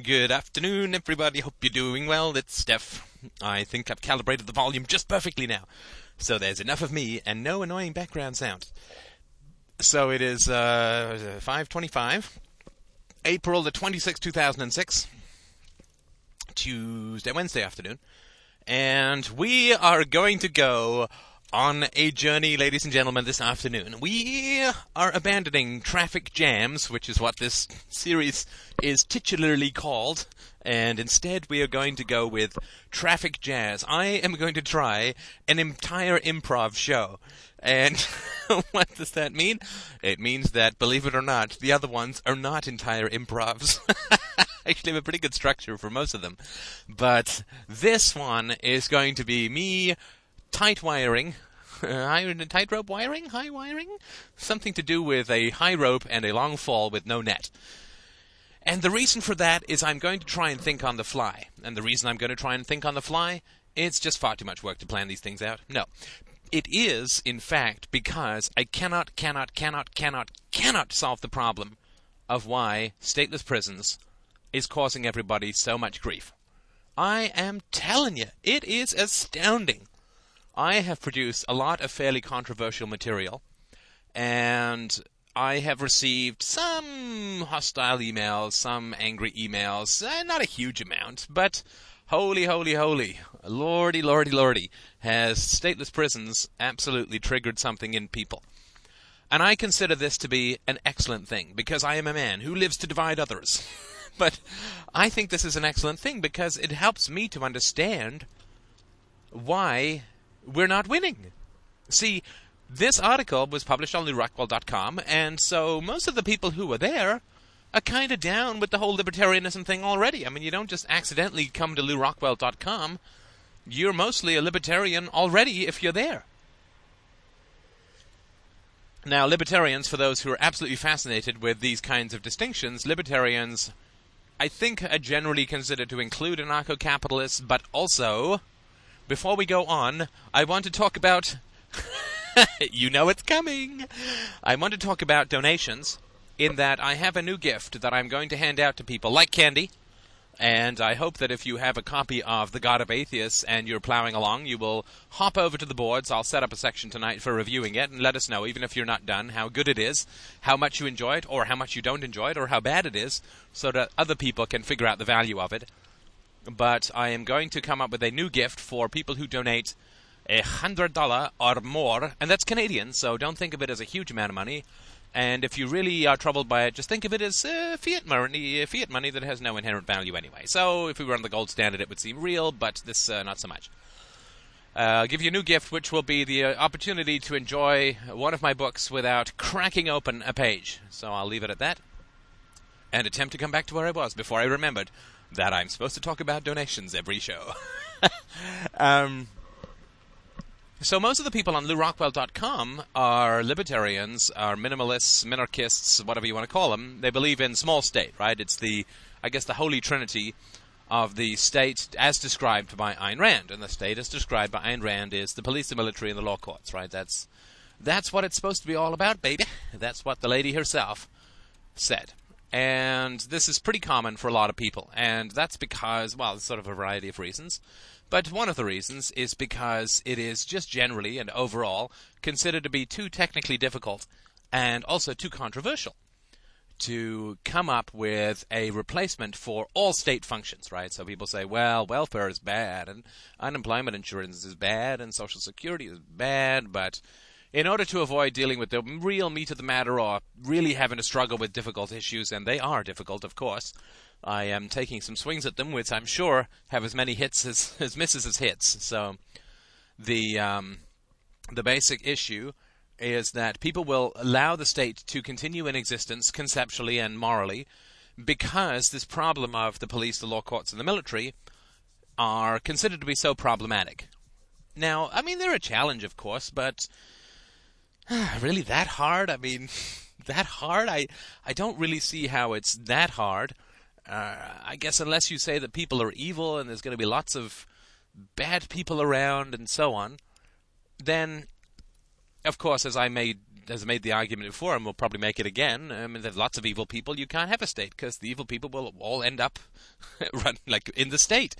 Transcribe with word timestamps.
Good 0.00 0.30
afternoon, 0.30 0.94
everybody. 0.94 1.40
Hope 1.40 1.54
you're 1.60 1.70
doing 1.70 2.06
well. 2.06 2.36
It's 2.36 2.56
Steph. 2.56 3.04
I 3.42 3.64
think 3.64 3.90
I've 3.90 4.00
calibrated 4.00 4.46
the 4.46 4.52
volume 4.52 4.86
just 4.86 5.08
perfectly 5.08 5.44
now. 5.44 5.64
So 6.18 6.38
there's 6.38 6.60
enough 6.60 6.82
of 6.82 6.92
me 6.92 7.20
and 7.26 7.42
no 7.42 7.62
annoying 7.62 7.94
background 7.94 8.36
sounds. 8.36 8.72
So 9.80 10.10
it 10.10 10.22
is 10.22 10.48
uh, 10.48 11.38
525, 11.40 12.38
April 13.24 13.64
the 13.64 13.72
26th, 13.72 14.20
2006, 14.20 15.08
Tuesday, 16.54 17.32
Wednesday 17.32 17.64
afternoon. 17.64 17.98
And 18.68 19.26
we 19.36 19.74
are 19.74 20.04
going 20.04 20.38
to 20.38 20.48
go 20.48 21.08
on 21.52 21.86
a 21.94 22.10
journey, 22.10 22.56
ladies 22.56 22.84
and 22.84 22.92
gentlemen, 22.92 23.24
this 23.24 23.40
afternoon. 23.40 23.96
We 24.00 24.62
are 24.94 25.10
abandoning 25.14 25.80
traffic 25.80 26.32
jams, 26.32 26.90
which 26.90 27.08
is 27.08 27.20
what 27.20 27.36
this 27.36 27.66
series 27.88 28.44
is 28.82 29.02
titularly 29.02 29.72
called, 29.72 30.26
and 30.62 31.00
instead 31.00 31.48
we 31.48 31.62
are 31.62 31.66
going 31.66 31.96
to 31.96 32.04
go 32.04 32.26
with 32.26 32.58
traffic 32.90 33.40
jazz. 33.40 33.84
I 33.88 34.06
am 34.06 34.32
going 34.32 34.54
to 34.54 34.62
try 34.62 35.14
an 35.46 35.58
entire 35.58 36.18
improv 36.18 36.76
show. 36.76 37.18
And 37.60 37.98
what 38.70 38.94
does 38.94 39.12
that 39.12 39.32
mean? 39.32 39.58
It 40.02 40.20
means 40.20 40.52
that, 40.52 40.78
believe 40.78 41.06
it 41.06 41.14
or 41.14 41.22
not, 41.22 41.58
the 41.60 41.72
other 41.72 41.88
ones 41.88 42.22
are 42.26 42.36
not 42.36 42.68
entire 42.68 43.08
improvs. 43.08 43.80
Actually, 44.66 44.92
have 44.92 45.00
a 45.00 45.02
pretty 45.02 45.18
good 45.18 45.34
structure 45.34 45.78
for 45.78 45.88
most 45.88 46.12
of 46.12 46.20
them. 46.20 46.36
But 46.86 47.42
this 47.66 48.14
one 48.14 48.54
is 48.62 48.86
going 48.86 49.14
to 49.14 49.24
be 49.24 49.48
me 49.48 49.96
tight 50.50 50.82
wiring, 50.82 51.34
high 51.80 52.32
tightrope 52.32 52.88
wiring, 52.88 53.26
high 53.26 53.50
wiring, 53.50 53.98
something 54.36 54.72
to 54.74 54.82
do 54.82 55.02
with 55.02 55.30
a 55.30 55.50
high 55.50 55.74
rope 55.74 56.04
and 56.08 56.24
a 56.24 56.32
long 56.32 56.56
fall 56.56 56.90
with 56.90 57.06
no 57.06 57.20
net. 57.20 57.50
And 58.62 58.82
the 58.82 58.90
reason 58.90 59.22
for 59.22 59.34
that 59.36 59.64
is 59.68 59.82
I'm 59.82 59.98
going 59.98 60.20
to 60.20 60.26
try 60.26 60.50
and 60.50 60.60
think 60.60 60.84
on 60.84 60.96
the 60.96 61.04
fly. 61.04 61.48
And 61.64 61.76
the 61.76 61.82
reason 61.82 62.08
I'm 62.08 62.18
going 62.18 62.30
to 62.30 62.36
try 62.36 62.54
and 62.54 62.66
think 62.66 62.84
on 62.84 62.94
the 62.94 63.00
fly, 63.00 63.40
it's 63.74 64.00
just 64.00 64.18
far 64.18 64.36
too 64.36 64.44
much 64.44 64.62
work 64.62 64.78
to 64.78 64.86
plan 64.86 65.08
these 65.08 65.20
things 65.20 65.40
out. 65.40 65.60
No. 65.68 65.84
It 66.50 66.66
is, 66.70 67.22
in 67.24 67.40
fact, 67.40 67.90
because 67.90 68.50
I 68.56 68.64
cannot, 68.64 69.16
cannot, 69.16 69.54
cannot, 69.54 69.94
cannot, 69.94 70.30
cannot 70.50 70.92
solve 70.92 71.20
the 71.20 71.28
problem 71.28 71.76
of 72.28 72.46
why 72.46 72.92
stateless 73.00 73.44
prisons 73.44 73.98
is 74.52 74.66
causing 74.66 75.06
everybody 75.06 75.52
so 75.52 75.78
much 75.78 76.00
grief. 76.00 76.32
I 76.96 77.32
am 77.34 77.60
telling 77.70 78.16
you, 78.16 78.26
it 78.42 78.64
is 78.64 78.92
astounding. 78.92 79.86
I 80.58 80.80
have 80.80 81.00
produced 81.00 81.44
a 81.48 81.54
lot 81.54 81.80
of 81.80 81.88
fairly 81.92 82.20
controversial 82.20 82.88
material, 82.88 83.42
and 84.12 84.98
I 85.36 85.60
have 85.60 85.80
received 85.80 86.42
some 86.42 87.44
hostile 87.48 87.98
emails, 87.98 88.54
some 88.54 88.92
angry 88.98 89.30
emails, 89.30 90.04
uh, 90.04 90.24
not 90.24 90.42
a 90.42 90.46
huge 90.46 90.80
amount, 90.80 91.28
but 91.30 91.62
holy, 92.06 92.46
holy, 92.46 92.74
holy, 92.74 93.20
lordy, 93.44 94.02
lordy, 94.02 94.32
lordy, 94.32 94.68
has 94.98 95.38
stateless 95.38 95.92
prisons 95.92 96.48
absolutely 96.58 97.20
triggered 97.20 97.60
something 97.60 97.94
in 97.94 98.08
people. 98.08 98.42
And 99.30 99.44
I 99.44 99.54
consider 99.54 99.94
this 99.94 100.18
to 100.18 100.28
be 100.28 100.58
an 100.66 100.80
excellent 100.84 101.28
thing, 101.28 101.52
because 101.54 101.84
I 101.84 101.94
am 101.94 102.08
a 102.08 102.12
man 102.12 102.40
who 102.40 102.52
lives 102.52 102.76
to 102.78 102.88
divide 102.88 103.20
others. 103.20 103.64
but 104.18 104.40
I 104.92 105.08
think 105.08 105.30
this 105.30 105.44
is 105.44 105.54
an 105.54 105.64
excellent 105.64 106.00
thing 106.00 106.20
because 106.20 106.56
it 106.56 106.72
helps 106.72 107.08
me 107.08 107.28
to 107.28 107.44
understand 107.44 108.26
why 109.30 110.02
we're 110.52 110.66
not 110.66 110.88
winning. 110.88 111.32
See, 111.88 112.22
this 112.68 112.98
article 112.98 113.46
was 113.46 113.64
published 113.64 113.94
on 113.94 114.06
LewRockwell.com, 114.06 115.00
and 115.06 115.40
so 115.40 115.80
most 115.80 116.08
of 116.08 116.14
the 116.14 116.22
people 116.22 116.52
who 116.52 116.66
were 116.66 116.78
there 116.78 117.20
are 117.72 117.80
kind 117.80 118.12
of 118.12 118.20
down 118.20 118.60
with 118.60 118.70
the 118.70 118.78
whole 118.78 118.96
libertarianism 118.96 119.64
thing 119.64 119.84
already. 119.84 120.26
I 120.26 120.30
mean, 120.30 120.42
you 120.42 120.50
don't 120.50 120.70
just 120.70 120.86
accidentally 120.88 121.46
come 121.46 121.74
to 121.74 121.82
LewRockwell.com. 121.82 122.98
You're 123.66 123.92
mostly 123.92 124.36
a 124.36 124.42
libertarian 124.42 125.08
already 125.08 125.66
if 125.66 125.82
you're 125.82 125.92
there. 125.92 126.24
Now, 129.06 129.26
libertarians, 129.26 129.88
for 129.88 129.96
those 129.96 130.20
who 130.20 130.30
are 130.32 130.38
absolutely 130.40 130.76
fascinated 130.76 131.40
with 131.40 131.60
these 131.60 131.80
kinds 131.80 132.12
of 132.12 132.22
distinctions, 132.22 132.86
libertarians, 132.86 133.72
I 134.40 134.48
think, 134.48 134.82
are 134.82 134.98
generally 134.98 135.46
considered 135.46 135.88
to 135.90 136.00
include 136.00 136.38
anarcho 136.38 136.78
capitalists, 136.78 137.40
but 137.40 137.62
also 137.72 138.40
before 139.08 139.36
we 139.36 139.46
go 139.46 139.64
on, 139.64 140.08
I 140.34 140.44
want 140.44 140.64
to 140.66 140.70
talk 140.70 140.96
about. 140.96 141.36
you 142.60 142.90
know 142.90 143.08
it's 143.08 143.22
coming! 143.22 143.86
I 144.44 144.54
want 144.54 144.72
to 144.72 144.78
talk 144.78 145.00
about 145.00 145.30
donations, 145.30 145.98
in 146.38 146.56
that 146.56 146.78
I 146.78 146.94
have 146.94 147.16
a 147.16 147.22
new 147.22 147.38
gift 147.38 147.80
that 147.80 147.94
I'm 147.94 148.08
going 148.08 148.28
to 148.28 148.36
hand 148.36 148.60
out 148.60 148.76
to 148.76 148.84
people 148.84 149.10
like 149.10 149.30
candy. 149.30 149.70
And 150.38 150.80
I 150.80 150.94
hope 150.94 151.16
that 151.16 151.32
if 151.32 151.46
you 151.46 151.56
have 151.56 151.76
a 151.76 151.82
copy 151.82 152.22
of 152.22 152.52
The 152.52 152.60
God 152.60 152.80
of 152.80 152.92
Atheists 152.92 153.42
and 153.42 153.66
you're 153.66 153.80
plowing 153.80 154.14
along, 154.14 154.46
you 154.46 154.56
will 154.56 154.86
hop 155.08 155.36
over 155.36 155.58
to 155.58 155.66
the 155.66 155.74
boards. 155.74 156.12
I'll 156.12 156.22
set 156.22 156.44
up 156.44 156.52
a 156.52 156.56
section 156.56 156.90
tonight 156.90 157.20
for 157.20 157.32
reviewing 157.32 157.74
it 157.74 157.90
and 157.90 158.00
let 158.00 158.14
us 158.14 158.28
know, 158.28 158.46
even 158.46 158.62
if 158.62 158.76
you're 158.76 158.86
not 158.86 159.04
done, 159.04 159.30
how 159.30 159.48
good 159.48 159.66
it 159.66 159.80
is, 159.80 160.06
how 160.42 160.56
much 160.56 160.78
you 160.78 160.86
enjoy 160.86 161.16
it, 161.16 161.26
or 161.28 161.46
how 161.46 161.56
much 161.56 161.74
you 161.74 161.82
don't 161.82 162.04
enjoy 162.04 162.30
it, 162.30 162.36
or 162.36 162.48
how 162.48 162.60
bad 162.60 162.86
it 162.86 162.94
is, 162.94 163.20
so 163.52 163.72
that 163.72 163.90
other 163.98 164.14
people 164.14 164.46
can 164.46 164.62
figure 164.62 164.86
out 164.86 164.98
the 164.98 165.04
value 165.04 165.40
of 165.40 165.52
it 165.52 165.68
but 166.56 166.90
I 166.94 167.08
am 167.10 167.24
going 167.24 167.50
to 167.50 167.60
come 167.60 167.80
up 167.80 167.90
with 167.90 168.02
a 168.02 168.10
new 168.10 168.30
gift 168.30 168.58
for 168.60 168.88
people 168.88 169.16
who 169.16 169.26
donate 169.26 169.74
a 170.28 170.42
hundred 170.42 170.92
dollar 170.92 171.30
or 171.40 171.56
more, 171.62 172.12
and 172.20 172.30
that's 172.30 172.44
Canadian, 172.44 172.92
so 172.92 173.16
don't 173.16 173.38
think 173.38 173.54
of 173.54 173.62
it 173.62 173.70
as 173.70 173.80
a 173.80 173.84
huge 173.84 174.10
amount 174.10 174.30
of 174.30 174.34
money. 174.34 174.64
And 175.14 175.42
if 175.42 175.56
you 175.56 175.66
really 175.66 176.06
are 176.06 176.18
troubled 176.18 176.48
by 176.48 176.64
it, 176.64 176.74
just 176.74 176.88
think 176.88 177.04
of 177.04 177.14
it 177.14 177.22
as 177.22 177.44
uh, 177.44 177.76
fiat 177.80 178.06
money, 178.06 178.62
uh, 178.62 178.66
fiat 178.66 178.90
money 178.90 179.10
that 179.10 179.22
has 179.22 179.40
no 179.40 179.56
inherent 179.56 179.86
value 179.86 180.14
anyway. 180.16 180.42
So 180.44 180.88
if 180.88 180.98
we 180.98 181.04
were 181.06 181.14
on 181.14 181.22
the 181.22 181.30
gold 181.30 181.48
standard, 181.48 181.80
it 181.80 181.88
would 181.88 181.98
seem 181.98 182.20
real, 182.20 182.52
but 182.52 182.82
this 182.84 183.08
uh, 183.08 183.22
not 183.22 183.38
so 183.38 183.48
much. 183.48 183.70
Uh, 184.76 184.80
I'll 184.80 185.06
give 185.06 185.22
you 185.22 185.28
a 185.28 185.32
new 185.32 185.42
gift, 185.42 185.72
which 185.72 185.90
will 185.90 186.02
be 186.02 186.24
the 186.24 186.44
uh, 186.44 186.54
opportunity 186.56 187.18
to 187.20 187.34
enjoy 187.34 187.96
one 188.12 188.34
of 188.34 188.42
my 188.42 188.52
books 188.52 188.90
without 188.90 189.32
cracking 189.38 189.88
open 189.88 190.22
a 190.26 190.34
page. 190.34 190.80
So 190.90 191.10
I'll 191.10 191.26
leave 191.26 191.42
it 191.42 191.50
at 191.50 191.58
that, 191.58 191.80
and 192.92 193.06
attempt 193.06 193.32
to 193.32 193.38
come 193.38 193.50
back 193.50 193.66
to 193.66 193.74
where 193.74 193.86
I 193.86 193.90
was 193.90 194.14
before 194.14 194.40
I 194.40 194.44
remembered 194.44 194.90
that 195.32 195.52
I'm 195.52 195.68
supposed 195.68 195.94
to 195.94 196.00
talk 196.00 196.20
about 196.20 196.44
donations 196.44 196.94
every 196.94 197.18
show. 197.18 197.52
um, 198.78 199.28
so 200.80 201.00
most 201.00 201.18
of 201.18 201.24
the 201.24 201.30
people 201.30 201.56
on 201.56 201.66
LewRockwell.com 201.66 202.82
are 202.94 203.42
libertarians, 203.42 204.30
are 204.30 204.56
minimalists, 204.56 205.24
minarchists, 205.24 206.04
whatever 206.04 206.26
you 206.26 206.34
want 206.34 206.48
to 206.48 206.52
call 206.52 206.70
them. 206.70 206.98
They 207.00 207.10
believe 207.10 207.40
in 207.40 207.56
small 207.56 207.82
state, 207.82 208.14
right? 208.18 208.38
It's 208.38 208.56
the, 208.56 208.86
I 209.22 209.28
guess, 209.28 209.44
the 209.44 209.54
holy 209.54 209.80
trinity 209.80 210.34
of 210.90 211.16
the 211.16 211.36
state 211.36 211.88
as 211.98 212.18
described 212.18 212.76
by 212.76 212.94
Ayn 212.94 213.18
Rand. 213.18 213.50
And 213.50 213.62
the 213.62 213.68
state 213.68 213.98
as 213.98 214.08
described 214.08 214.52
by 214.52 214.60
Ayn 214.60 214.82
Rand 214.82 215.12
is 215.12 215.34
the 215.34 215.42
police, 215.42 215.68
the 215.68 215.76
military, 215.76 216.12
and 216.12 216.18
the 216.18 216.24
law 216.24 216.36
courts, 216.36 216.72
right? 216.72 216.90
That's, 216.90 217.26
that's 217.80 218.12
what 218.12 218.24
it's 218.24 218.36
supposed 218.36 218.62
to 218.62 218.68
be 218.68 218.76
all 218.76 218.94
about, 218.94 219.20
baby. 219.20 219.44
That's 219.74 220.04
what 220.04 220.20
the 220.20 220.28
lady 220.28 220.52
herself 220.52 221.08
said. 221.74 222.12
And 222.52 223.20
this 223.20 223.48
is 223.48 223.58
pretty 223.58 223.80
common 223.80 224.16
for 224.16 224.28
a 224.28 224.32
lot 224.32 224.50
of 224.50 224.56
people. 224.56 224.90
And 224.94 225.30
that's 225.30 225.56
because, 225.56 226.16
well, 226.16 226.34
it's 226.34 226.44
sort 226.44 226.58
of 226.58 226.66
a 226.66 226.74
variety 226.74 227.08
of 227.08 227.18
reasons. 227.18 227.60
But 228.10 228.32
one 228.32 228.48
of 228.48 228.56
the 228.56 228.64
reasons 228.64 229.10
is 229.12 229.34
because 229.34 230.02
it 230.06 230.18
is 230.18 230.46
just 230.46 230.70
generally 230.70 231.18
and 231.18 231.28
overall 231.30 231.92
considered 232.22 232.62
to 232.64 232.70
be 232.70 232.86
too 232.86 233.10
technically 233.10 233.58
difficult 233.58 234.06
and 234.50 234.82
also 234.84 235.12
too 235.12 235.28
controversial 235.28 235.94
to 236.78 237.38
come 237.44 237.68
up 237.68 237.90
with 237.92 238.46
a 238.50 238.70
replacement 238.70 239.36
for 239.36 239.66
all 239.74 239.92
state 239.92 240.24
functions, 240.24 240.70
right? 240.70 240.92
So 240.92 241.04
people 241.04 241.26
say, 241.26 241.44
well, 241.44 241.86
welfare 241.86 242.28
is 242.28 242.38
bad 242.38 242.88
and 242.88 243.02
unemployment 243.40 243.96
insurance 243.96 244.44
is 244.44 244.54
bad 244.54 245.00
and 245.00 245.12
social 245.12 245.40
security 245.40 245.86
is 245.88 245.98
bad, 245.98 246.72
but 246.72 247.00
in 247.52 247.66
order 247.66 247.84
to 247.86 248.02
avoid 248.02 248.32
dealing 248.34 248.58
with 248.58 248.70
the 248.70 248.82
real 248.82 249.30
meat 249.30 249.50
of 249.50 249.56
the 249.56 249.62
matter 249.62 249.98
or 249.98 250.20
really 250.42 250.74
having 250.74 250.98
to 250.98 251.02
struggle 251.02 251.38
with 251.38 251.52
difficult 251.52 251.92
issues, 251.92 252.30
and 252.30 252.46
they 252.46 252.58
are 252.58 252.84
difficult, 252.84 253.24
of 253.24 253.34
course, 253.34 253.72
I 254.22 254.44
am 254.44 254.68
taking 254.68 255.00
some 255.00 255.16
swings 255.16 255.46
at 255.46 255.56
them, 255.56 255.72
which 255.72 255.92
I'm 255.92 256.04
sure 256.04 256.48
have 256.68 256.84
as 256.84 256.94
many 256.94 257.14
hits 257.14 257.46
as, 257.46 257.74
as 257.80 257.96
misses 257.96 258.26
as 258.26 258.38
hits. 258.38 258.84
So 258.84 259.16
the 259.98 260.38
um, 260.38 260.78
the 261.50 261.62
basic 261.62 262.06
issue 262.06 262.52
is 262.98 263.30
that 263.30 263.60
people 263.60 263.84
will 263.84 264.12
allow 264.16 264.56
the 264.56 264.66
state 264.66 265.04
to 265.06 265.22
continue 265.22 265.66
in 265.66 265.76
existence 265.76 266.30
conceptually 266.30 266.98
and 266.98 267.18
morally 267.18 267.66
because 268.22 268.90
this 268.90 269.04
problem 269.04 269.54
of 269.54 269.78
the 269.78 269.86
police, 269.86 270.18
the 270.18 270.26
law 270.26 270.42
courts, 270.42 270.72
and 270.72 270.80
the 270.80 270.84
military 270.84 271.34
are 272.18 272.58
considered 272.58 273.00
to 273.00 273.06
be 273.06 273.14
so 273.14 273.34
problematic. 273.34 274.08
Now, 274.74 275.08
I 275.12 275.22
mean, 275.22 275.38
they're 275.38 275.54
a 275.54 275.60
challenge, 275.60 276.02
of 276.02 276.16
course, 276.16 276.50
but 276.50 276.88
really 278.40 278.62
that 278.62 278.86
hard? 278.86 279.30
I 279.30 279.36
mean, 279.36 279.68
that 280.26 280.46
hard? 280.46 280.88
I 280.88 281.08
I 281.46 281.52
don't 281.52 281.78
really 281.78 282.00
see 282.00 282.26
how 282.26 282.52
it's 282.52 282.74
that 282.74 283.10
hard. 283.10 283.54
Uh, 284.08 284.36
I 284.64 284.76
guess 284.76 285.00
unless 285.00 285.30
you 285.30 285.38
say 285.38 285.58
that 285.58 285.72
people 285.72 286.02
are 286.02 286.12
evil 286.12 286.58
and 286.58 286.68
there's 286.68 286.80
going 286.80 286.92
to 286.92 286.98
be 286.98 287.04
lots 287.04 287.36
of 287.36 287.66
bad 288.36 288.68
people 288.70 289.02
around 289.02 289.54
and 289.54 289.68
so 289.68 289.92
on, 289.92 290.16
then, 291.02 291.44
of 292.44 292.56
course, 292.56 292.86
as 292.86 292.96
I 292.96 293.08
may 293.08 293.34
has 293.68 293.84
made 293.84 294.02
the 294.02 294.12
argument 294.12 294.48
before 294.48 294.74
and 294.74 294.84
will 294.84 294.94
probably 294.94 295.20
make 295.20 295.38
it 295.38 295.44
again. 295.46 295.92
I 295.92 296.06
mean, 296.06 296.22
there's 296.22 296.36
lots 296.36 296.56
of 296.56 296.64
evil 296.64 296.86
people. 296.86 297.18
You 297.18 297.26
can't 297.26 297.50
have 297.50 297.60
a 297.60 297.66
state 297.66 297.90
because 297.90 298.16
the 298.16 298.30
evil 298.30 298.46
people 298.46 298.70
will 298.70 298.94
all 298.98 299.22
end 299.22 299.40
up 299.40 299.58
run 300.32 300.56
like 300.66 300.88
in 300.90 301.10
the 301.10 301.18
state. 301.18 301.54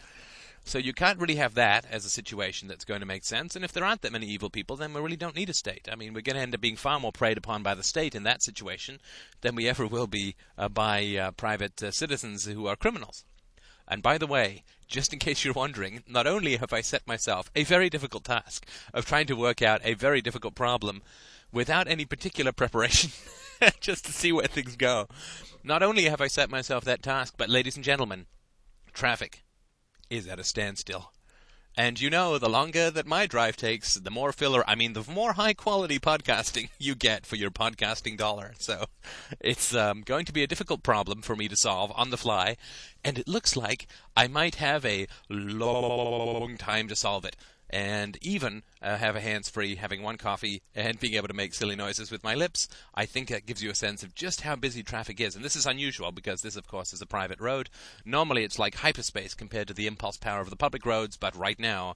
So 0.65 0.79
you 0.79 0.93
can't 0.93 1.19
really 1.19 1.37
have 1.37 1.55
that 1.55 1.87
as 1.91 2.05
a 2.05 2.11
situation 2.11 2.69
that's 2.69 2.85
going 2.85 3.01
to 3.01 3.07
make 3.07 3.25
sense. 3.25 3.57
And 3.57 3.65
if 3.65 3.73
there 3.73 3.85
aren't 3.85 4.03
that 4.03 4.13
many 4.13 4.27
evil 4.27 4.51
people, 4.51 4.77
then 4.77 4.93
we 4.93 5.01
really 5.01 5.17
don't 5.17 5.37
need 5.37 5.49
a 5.49 5.55
state. 5.55 5.89
I 5.91 5.95
mean, 5.95 6.13
we're 6.13 6.21
going 6.21 6.37
to 6.37 6.43
end 6.43 6.55
up 6.55 6.61
being 6.61 6.77
far 6.77 7.01
more 7.01 7.13
preyed 7.13 7.39
upon 7.39 7.63
by 7.63 7.75
the 7.75 7.83
state 7.83 8.15
in 8.15 8.25
that 8.25 8.43
situation 8.43 9.01
than 9.41 9.55
we 9.55 9.69
ever 9.69 9.87
will 9.87 10.07
be 10.07 10.35
uh, 10.59 10.69
by 10.69 11.17
uh, 11.17 11.31
private 11.33 11.83
uh, 11.83 11.91
citizens 11.91 12.45
who 12.45 12.67
are 12.67 12.77
criminals. 12.77 13.25
And 13.89 14.03
by 14.03 14.19
the 14.19 14.27
way, 14.27 14.65
just 14.87 15.13
in 15.13 15.19
case 15.21 15.45
you're 15.45 15.55
wondering, 15.55 16.05
not 16.07 16.27
only 16.27 16.57
have 16.57 16.73
I 16.73 16.83
set 16.83 17.07
myself 17.07 17.51
a 17.57 17.65
very 17.65 17.89
difficult 17.89 18.25
task 18.25 18.67
of 18.93 19.07
trying 19.07 19.27
to 19.29 19.37
work 19.37 19.63
out 19.63 19.81
a 19.85 19.95
very 19.95 20.21
difficult 20.21 20.55
problem 20.55 21.03
without 21.51 21.89
any 21.89 22.05
particular 22.05 22.53
preparation, 22.53 23.11
just 23.81 24.05
to 24.05 24.13
see 24.13 24.33
where 24.33 24.47
things 24.47 24.77
go. 24.77 25.09
Not 25.65 25.83
only 25.83 26.05
have 26.05 26.21
I 26.21 26.27
set 26.27 26.51
myself 26.51 26.85
that 26.85 27.03
task, 27.03 27.35
but 27.37 27.49
ladies 27.49 27.77
and 27.77 27.85
gentlemen, 27.85 28.27
traffic 28.93 29.43
is 30.11 30.27
at 30.27 30.39
a 30.39 30.45
standstill. 30.45 31.13
And 31.77 32.01
you 32.01 32.11
know, 32.11 32.39
the 32.39 32.49
longer 32.49 32.91
that 32.91 33.07
my 33.07 33.27
drive 33.27 33.57
takes, 33.57 33.95
the 33.95 34.11
more 34.11 34.33
filler, 34.33 34.65
I 34.67 34.75
mean, 34.75 34.95
the 34.95 35.05
more 35.09 35.35
high 35.35 35.55
quality 35.55 36.01
podcasting 36.01 36.71
you 36.79 36.97
get 36.97 37.25
for 37.25 37.37
your 37.37 37.53
podcasting 37.53 38.17
dollar. 38.17 38.55
So 38.59 38.87
it's 39.41 39.73
um, 39.75 40.03
going 40.03 40.25
to 40.25 40.33
be 40.33 40.43
a 40.43 40.49
difficult 40.49 40.83
problem 40.83 41.23
for 41.23 41.37
me 41.37 41.47
to 41.47 41.57
solve 41.57 41.93
on 41.95 42.11
the 42.11 42.17
fly. 42.17 42.57
And 43.05 43.17
it 43.17 43.29
looks 43.29 43.55
like 43.55 43.87
I 44.17 44.27
might 44.27 44.57
have 44.57 44.85
a 44.85 45.07
long 45.31 46.57
time 46.59 46.89
to 46.89 46.97
solve 46.97 47.25
it 47.25 47.37
and 47.71 48.17
even 48.23 48.63
uh, 48.81 48.97
have 48.97 49.17
a 49.17 49.21
hands 49.21 49.49
free, 49.49 49.77
having 49.77 50.03
one 50.03 50.17
coffee, 50.17 50.63
and 50.75 50.99
being 50.99 51.15
able 51.15 51.29
to 51.29 51.35
make 51.35 51.55
silly 51.55 51.77
noises 51.77 52.11
with 52.11 52.25
my 52.25 52.35
lips, 52.35 52.69
I 52.95 53.07
think 53.07 53.29
that 53.29 53.47
gives 53.47 53.63
you 53.63 53.71
a 53.71 53.75
sense 53.75 54.03
of 54.03 54.15
just 54.15 54.43
how 54.43 54.57
busy 54.57 54.83
traffic 54.83 55.21
is. 55.21 55.37
And 55.37 55.45
this 55.45 55.57
is 55.57 55.67
unusual 55.67 56.13
because 56.13 56.43
this, 56.43 56.57
of 56.57 56.67
course, 56.67 56.93
is 56.93 57.03
a 57.03 57.07
private 57.07 57.41
road. 57.41 57.69
Normally 58.05 58.45
it's 58.45 58.59
like 58.59 58.77
hyperspace 58.77 59.35
compared 59.35 59.69
to 59.69 59.75
the 59.75 59.87
impulse 59.87 60.17
power 60.17 60.41
of 60.41 60.51
the 60.51 60.57
public 60.57 60.87
roads, 60.87 61.17
but 61.17 61.37
right 61.37 61.59
now, 61.59 61.95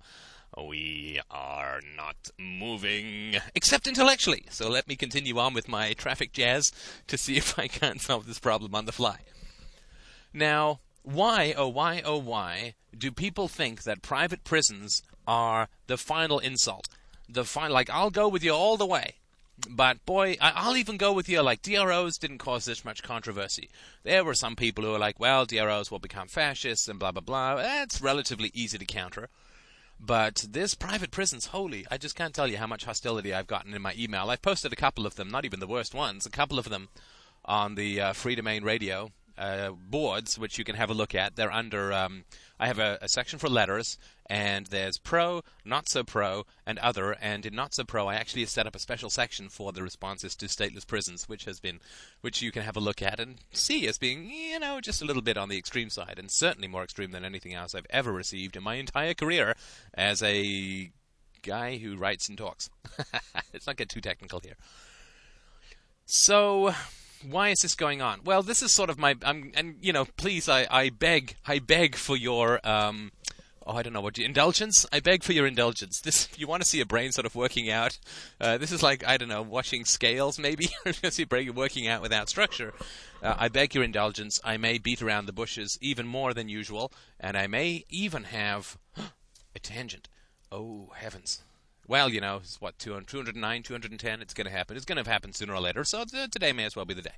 we 0.66 1.19
are 1.30 1.80
not 1.96 2.16
moving, 2.38 3.36
except 3.54 3.86
intellectually. 3.86 4.44
So 4.50 4.68
let 4.68 4.86
me 4.86 4.96
continue 4.96 5.38
on 5.38 5.54
with 5.54 5.68
my 5.68 5.94
traffic 5.94 6.32
jazz 6.32 6.72
to 7.06 7.16
see 7.16 7.36
if 7.36 7.58
I 7.58 7.68
can't 7.68 8.00
solve 8.00 8.26
this 8.26 8.38
problem 8.38 8.75
on 8.75 8.84
the 8.84 8.92
fly. 8.92 9.20
Now, 10.34 10.80
why, 11.02 11.54
oh 11.56 11.68
why, 11.68 12.02
oh 12.04 12.18
why, 12.18 12.75
do 12.96 13.10
people 13.10 13.48
think 13.48 13.82
that 13.84 14.02
private 14.02 14.44
prisons 14.44 15.02
are 15.26 15.69
the 15.86 15.98
final 15.98 16.38
insult. 16.38 16.88
The 17.28 17.44
final, 17.44 17.74
like 17.74 17.90
I'll 17.90 18.10
go 18.10 18.28
with 18.28 18.44
you 18.44 18.52
all 18.52 18.76
the 18.76 18.86
way. 18.86 19.14
But 19.69 20.04
boy, 20.04 20.36
I'll 20.40 20.76
even 20.76 20.96
go 20.96 21.12
with 21.12 21.28
you. 21.28 21.40
Like 21.40 21.62
DROs 21.62 22.19
didn't 22.19 22.38
cause 22.38 22.64
this 22.64 22.84
much 22.84 23.02
controversy. 23.02 23.70
There 24.02 24.24
were 24.24 24.34
some 24.34 24.56
people 24.56 24.82
who 24.84 24.90
were 24.90 24.98
like, 24.98 25.20
"Well, 25.20 25.46
DROs 25.46 25.90
will 25.90 25.98
become 25.98 26.28
fascists 26.28 26.88
and 26.88 26.98
blah 26.98 27.12
blah 27.12 27.20
blah." 27.20 27.56
That's 27.56 28.00
relatively 28.00 28.50
easy 28.54 28.78
to 28.78 28.84
counter. 28.84 29.28
But 30.00 30.46
this 30.50 30.74
private 30.74 31.12
prisons, 31.12 31.46
holy, 31.46 31.86
I 31.88 31.96
just 31.96 32.16
can't 32.16 32.34
tell 32.34 32.48
you 32.48 32.56
how 32.56 32.66
much 32.66 32.86
hostility 32.86 33.32
I've 33.32 33.46
gotten 33.46 33.72
in 33.72 33.82
my 33.82 33.94
email. 33.96 34.30
I've 34.30 34.42
posted 34.42 34.72
a 34.72 34.76
couple 34.76 35.06
of 35.06 35.14
them, 35.14 35.30
not 35.30 35.44
even 35.44 35.60
the 35.60 35.66
worst 35.68 35.94
ones, 35.94 36.26
a 36.26 36.30
couple 36.30 36.58
of 36.58 36.68
them 36.68 36.88
on 37.44 37.76
the 37.76 38.00
uh, 38.00 38.12
Freedomain 38.12 38.64
Radio 38.64 39.12
uh, 39.38 39.70
boards, 39.70 40.38
which 40.38 40.58
you 40.58 40.64
can 40.64 40.76
have 40.76 40.90
a 40.90 40.94
look 40.94 41.14
at. 41.14 41.37
They're 41.37 41.52
under. 41.52 41.93
Um, 41.93 42.25
I 42.58 42.67
have 42.67 42.79
a, 42.79 42.99
a, 43.00 43.08
section 43.08 43.38
for 43.38 43.49
letters, 43.49 43.99
and 44.26 44.67
there's 44.67 44.99
pro, 44.99 45.43
not 45.64 45.88
so 45.88 46.05
pro, 46.05 46.44
and 46.67 46.79
other. 46.79 47.12
And 47.12 47.44
in 47.44 47.55
not 47.55 47.75
so 47.75 47.84
pro, 47.84 48.06
I 48.06 48.14
actually 48.14 48.44
set 48.46 48.67
up 48.67 48.76
a 48.76 48.79
special 48.79 49.11
section 49.11 49.49
for 49.49 49.73
the 49.73 49.82
responses 49.82 50.37
to 50.37 50.46
stateless 50.46 50.87
prisons, 50.87 51.29
which 51.29 51.44
has 51.44 51.61
been, 51.61 51.81
which 52.20 52.40
you 52.40 52.52
can 52.52 52.62
have 52.62 52.76
a 52.76 52.81
look 52.81 53.02
at 53.02 53.19
and 53.19 53.38
see 53.52 53.88
as 53.88 53.99
being, 53.99 54.31
you 54.31 54.58
know, 54.58 54.81
just 54.81 55.02
a 55.02 55.05
little 55.05 55.23
bit 55.23 55.37
on 55.37 55.49
the 55.49 55.58
extreme 55.58 55.90
side, 55.90 56.19
and 56.19 56.31
certainly 56.31 56.69
more 56.69 56.85
extreme 56.85 57.11
than 57.11 57.25
anything 57.25 57.55
else 57.55 57.75
I've 57.75 57.87
ever 57.90 58.12
received 58.12 58.56
in 58.56 58.62
my 58.62 58.75
entire 58.75 59.14
career 59.14 59.56
as 59.94 60.23
a 60.23 60.93
guy 61.43 61.78
who 61.78 61.96
writes 61.96 62.28
and 62.28 62.38
talks. 62.38 62.70
Let's 63.52 63.67
not 63.67 63.76
get 63.76 63.88
too 63.88 64.00
technical 64.00 64.40
here. 64.40 64.56
So 66.06 66.75
why 67.28 67.48
is 67.50 67.60
this 67.60 67.74
going 67.74 68.02
on? 68.02 68.20
Well, 68.24 68.42
this 68.42 68.62
is 68.62 68.72
sort 68.72 68.90
of 68.90 68.98
my, 68.98 69.16
I'm, 69.22 69.52
and 69.54 69.76
you 69.80 69.92
know, 69.92 70.06
please, 70.16 70.48
I, 70.48 70.66
I 70.70 70.90
beg, 70.90 71.36
I 71.46 71.58
beg 71.58 71.96
for 71.96 72.16
your, 72.16 72.66
um, 72.66 73.12
oh, 73.66 73.76
I 73.76 73.82
don't 73.82 73.92
know 73.92 74.00
what 74.00 74.19
indulgence. 74.19 74.86
I 74.92 75.00
beg 75.00 75.22
for 75.22 75.32
your 75.32 75.46
indulgence. 75.46 76.00
This, 76.00 76.28
if 76.32 76.38
you 76.38 76.46
want 76.46 76.62
to 76.62 76.69
see 76.69 76.80
a 76.80 76.86
brain 76.86 77.12
sort 77.12 77.26
of 77.26 77.34
working 77.34 77.70
out, 77.70 77.98
uh, 78.40 78.58
this 78.58 78.72
is 78.72 78.82
like 78.82 79.06
I 79.06 79.16
don't 79.16 79.28
know, 79.28 79.42
watching 79.42 79.84
scales 79.84 80.38
maybe. 80.38 80.69
see 81.10 81.22
a 81.22 81.26
brain 81.26 81.54
working 81.54 81.88
out 81.88 82.02
without 82.02 82.28
structure. 82.28 82.74
Uh, 83.22 83.34
I 83.38 83.48
beg 83.48 83.75
your 83.75 83.84
indulgence. 83.84 84.40
I 84.44 84.56
may 84.56 84.78
beat 84.78 85.02
around 85.02 85.26
the 85.26 85.32
bushes 85.32 85.78
even 85.80 86.06
more 86.06 86.34
than 86.34 86.48
usual, 86.48 86.92
and 87.20 87.36
I 87.36 87.46
may 87.46 87.84
even 87.88 88.25
have 88.25 88.78
a 88.96 89.58
tangent. 89.58 90.08
Oh 90.50 90.90
heavens! 90.94 91.42
Well, 91.92 92.08
you 92.08 92.22
know, 92.22 92.36
it's 92.36 92.58
what, 92.58 92.78
200, 92.78 93.06
209, 93.06 93.62
210, 93.62 94.22
it's 94.22 94.32
going 94.32 94.46
to 94.46 94.50
happen. 94.50 94.78
It's 94.78 94.86
going 94.86 95.04
to 95.04 95.10
happen 95.10 95.34
sooner 95.34 95.52
or 95.52 95.60
later, 95.60 95.84
so 95.84 96.04
today 96.06 96.50
may 96.54 96.64
as 96.64 96.74
well 96.74 96.86
be 96.86 96.94
the 96.94 97.02
day. 97.02 97.12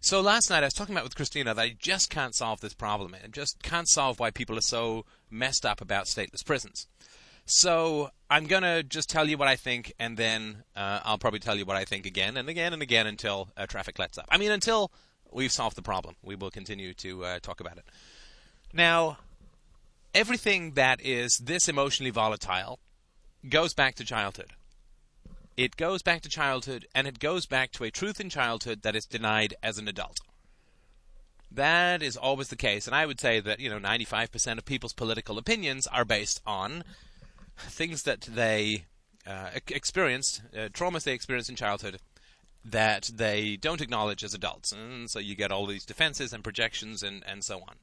So 0.00 0.20
last 0.20 0.50
night 0.50 0.64
I 0.64 0.66
was 0.66 0.74
talking 0.74 0.92
about 0.92 1.04
with 1.04 1.14
Christina 1.14 1.54
that 1.54 1.62
I 1.62 1.76
just 1.78 2.10
can't 2.10 2.34
solve 2.34 2.60
this 2.60 2.74
problem 2.74 3.14
and 3.14 3.32
just 3.32 3.62
can't 3.62 3.88
solve 3.88 4.18
why 4.18 4.32
people 4.32 4.58
are 4.58 4.60
so 4.60 5.04
messed 5.30 5.64
up 5.64 5.80
about 5.80 6.06
stateless 6.06 6.44
prisons. 6.44 6.88
So 7.44 8.10
I'm 8.28 8.46
going 8.46 8.64
to 8.64 8.82
just 8.82 9.08
tell 9.08 9.28
you 9.28 9.38
what 9.38 9.46
I 9.46 9.54
think, 9.54 9.92
and 10.00 10.16
then 10.16 10.64
uh, 10.74 10.98
I'll 11.04 11.16
probably 11.16 11.38
tell 11.38 11.54
you 11.54 11.64
what 11.64 11.76
I 11.76 11.84
think 11.84 12.06
again 12.06 12.36
and 12.36 12.48
again 12.48 12.72
and 12.72 12.82
again 12.82 13.06
until 13.06 13.50
uh, 13.56 13.66
traffic 13.66 14.00
lets 14.00 14.18
up. 14.18 14.26
I 14.30 14.38
mean, 14.38 14.50
until 14.50 14.90
we've 15.30 15.52
solved 15.52 15.76
the 15.76 15.82
problem. 15.82 16.16
We 16.24 16.34
will 16.34 16.50
continue 16.50 16.92
to 16.94 17.24
uh, 17.24 17.38
talk 17.40 17.60
about 17.60 17.76
it. 17.76 17.84
Now, 18.72 19.18
everything 20.12 20.72
that 20.72 21.00
is 21.00 21.36
this 21.38 21.68
emotionally 21.68 22.10
volatile 22.10 22.80
goes 23.48 23.74
back 23.74 23.94
to 23.96 24.04
childhood. 24.04 24.52
It 25.56 25.76
goes 25.76 26.02
back 26.02 26.22
to 26.22 26.28
childhood, 26.28 26.86
and 26.94 27.06
it 27.06 27.18
goes 27.18 27.46
back 27.46 27.72
to 27.72 27.84
a 27.84 27.90
truth 27.90 28.20
in 28.20 28.30
childhood 28.30 28.82
that 28.82 28.96
is 28.96 29.04
denied 29.04 29.54
as 29.62 29.78
an 29.78 29.88
adult. 29.88 30.20
That 31.50 32.02
is 32.02 32.16
always 32.16 32.48
the 32.48 32.56
case, 32.56 32.86
and 32.86 32.96
I 32.96 33.04
would 33.04 33.20
say 33.20 33.38
that 33.40 33.60
you 33.60 33.68
know 33.68 33.78
95% 33.78 34.58
of 34.58 34.64
people's 34.64 34.94
political 34.94 35.36
opinions 35.36 35.86
are 35.86 36.06
based 36.06 36.40
on 36.46 36.84
things 37.58 38.04
that 38.04 38.22
they 38.22 38.86
uh, 39.26 39.50
experienced, 39.68 40.42
uh, 40.54 40.68
traumas 40.70 41.04
they 41.04 41.12
experienced 41.12 41.50
in 41.50 41.56
childhood, 41.56 41.98
that 42.64 43.10
they 43.14 43.56
don't 43.56 43.82
acknowledge 43.82 44.24
as 44.24 44.32
adults, 44.32 44.72
and 44.72 45.10
so 45.10 45.18
you 45.18 45.34
get 45.34 45.52
all 45.52 45.66
these 45.66 45.84
defenses 45.84 46.32
and 46.32 46.42
projections 46.42 47.02
and 47.02 47.22
and 47.26 47.44
so 47.44 47.58
on. 47.58 47.76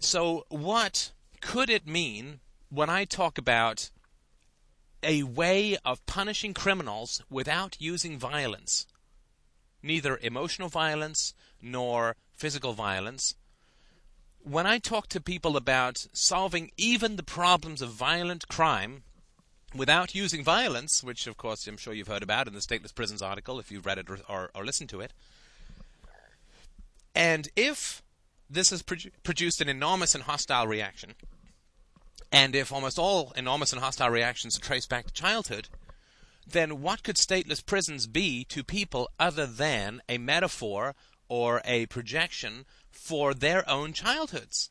So, 0.00 0.46
what 0.48 1.12
could 1.40 1.70
it 1.70 1.86
mean 1.86 2.40
when 2.72 2.88
I 2.88 3.04
talk 3.04 3.36
about 3.36 3.90
a 5.02 5.24
way 5.24 5.76
of 5.84 6.04
punishing 6.06 6.54
criminals 6.54 7.22
without 7.28 7.76
using 7.78 8.18
violence, 8.18 8.86
neither 9.82 10.18
emotional 10.22 10.70
violence 10.70 11.34
nor 11.60 12.16
physical 12.34 12.72
violence, 12.72 13.34
when 14.40 14.66
I 14.66 14.78
talk 14.78 15.08
to 15.08 15.20
people 15.20 15.54
about 15.54 16.06
solving 16.14 16.70
even 16.78 17.16
the 17.16 17.22
problems 17.22 17.82
of 17.82 17.90
violent 17.90 18.48
crime 18.48 19.02
without 19.74 20.14
using 20.14 20.42
violence, 20.42 21.04
which 21.04 21.26
of 21.26 21.36
course 21.36 21.66
I'm 21.66 21.76
sure 21.76 21.92
you've 21.92 22.08
heard 22.08 22.22
about 22.22 22.48
in 22.48 22.54
the 22.54 22.60
Stateless 22.60 22.94
Prisons 22.94 23.20
article 23.20 23.58
if 23.58 23.70
you've 23.70 23.84
read 23.84 23.98
it 23.98 24.08
or, 24.08 24.18
or, 24.30 24.50
or 24.54 24.64
listened 24.64 24.88
to 24.90 25.00
it, 25.00 25.12
and 27.14 27.50
if 27.54 28.02
this 28.48 28.70
has 28.70 28.82
produ- 28.82 29.12
produced 29.22 29.60
an 29.60 29.68
enormous 29.68 30.14
and 30.14 30.24
hostile 30.24 30.66
reaction, 30.66 31.14
and 32.32 32.56
if 32.56 32.72
almost 32.72 32.98
all 32.98 33.32
enormous 33.36 33.72
and 33.72 33.82
hostile 33.82 34.08
reactions 34.08 34.56
are 34.56 34.62
traced 34.62 34.88
back 34.88 35.06
to 35.06 35.12
childhood, 35.12 35.68
then 36.46 36.80
what 36.80 37.02
could 37.02 37.16
stateless 37.16 37.64
prisons 37.64 38.06
be 38.06 38.42
to 38.44 38.64
people 38.64 39.10
other 39.20 39.46
than 39.46 40.00
a 40.08 40.16
metaphor 40.16 40.94
or 41.28 41.60
a 41.66 41.86
projection 41.86 42.64
for 42.90 43.34
their 43.34 43.68
own 43.68 43.92
childhoods? 43.92 44.70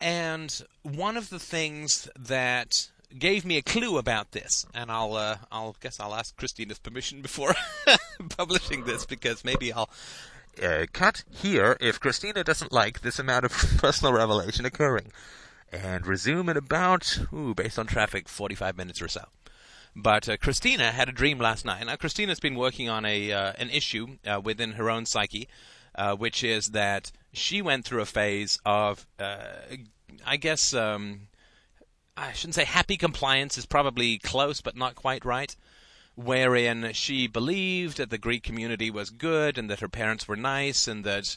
And 0.00 0.60
one 0.82 1.16
of 1.16 1.30
the 1.30 1.38
things 1.38 2.08
that 2.18 2.88
gave 3.16 3.44
me 3.44 3.56
a 3.56 3.62
clue 3.62 3.96
about 3.96 4.32
this, 4.32 4.66
and 4.74 4.90
I'll 4.90 5.14
uh, 5.14 5.38
I'll 5.50 5.76
guess 5.80 5.98
I'll 6.00 6.14
ask 6.14 6.36
Christina's 6.36 6.78
permission 6.78 7.22
before 7.22 7.54
publishing 8.36 8.84
this 8.84 9.06
because 9.06 9.44
maybe 9.44 9.72
I'll 9.72 9.88
uh, 10.62 10.86
cut 10.92 11.24
here 11.30 11.76
if 11.80 12.00
Christina 12.00 12.44
doesn't 12.44 12.72
like 12.72 13.00
this 13.00 13.18
amount 13.18 13.44
of 13.44 13.52
personal 13.78 14.14
revelation 14.14 14.64
occurring. 14.64 15.12
And 15.72 16.06
resume 16.06 16.48
in 16.48 16.56
about, 16.56 17.18
ooh, 17.32 17.54
based 17.54 17.78
on 17.78 17.86
traffic, 17.86 18.28
45 18.28 18.76
minutes 18.76 19.02
or 19.02 19.08
so. 19.08 19.24
But 19.96 20.28
uh, 20.28 20.36
Christina 20.36 20.92
had 20.92 21.08
a 21.08 21.12
dream 21.12 21.38
last 21.38 21.64
night. 21.64 21.84
Now, 21.86 21.96
Christina's 21.96 22.38
been 22.38 22.54
working 22.54 22.88
on 22.88 23.06
a 23.06 23.32
uh, 23.32 23.52
an 23.58 23.70
issue 23.70 24.18
uh, 24.26 24.40
within 24.42 24.72
her 24.72 24.90
own 24.90 25.06
psyche, 25.06 25.48
uh, 25.94 26.14
which 26.14 26.44
is 26.44 26.68
that 26.68 27.10
she 27.32 27.62
went 27.62 27.86
through 27.86 28.02
a 28.02 28.06
phase 28.06 28.58
of, 28.66 29.06
uh, 29.18 29.46
I 30.24 30.36
guess, 30.36 30.74
um, 30.74 31.28
I 32.16 32.32
shouldn't 32.32 32.56
say 32.56 32.64
happy 32.64 32.98
compliance 32.98 33.56
is 33.56 33.64
probably 33.64 34.18
close, 34.18 34.60
but 34.60 34.76
not 34.76 34.94
quite 34.94 35.24
right. 35.24 35.56
Wherein 36.16 36.92
she 36.92 37.26
believed 37.26 37.98
that 37.98 38.10
the 38.10 38.18
Greek 38.18 38.42
community 38.42 38.90
was 38.90 39.10
good 39.10 39.58
and 39.58 39.70
that 39.70 39.80
her 39.80 39.88
parents 39.88 40.26
were 40.26 40.36
nice 40.36 40.88
and 40.88 41.04
that 41.04 41.36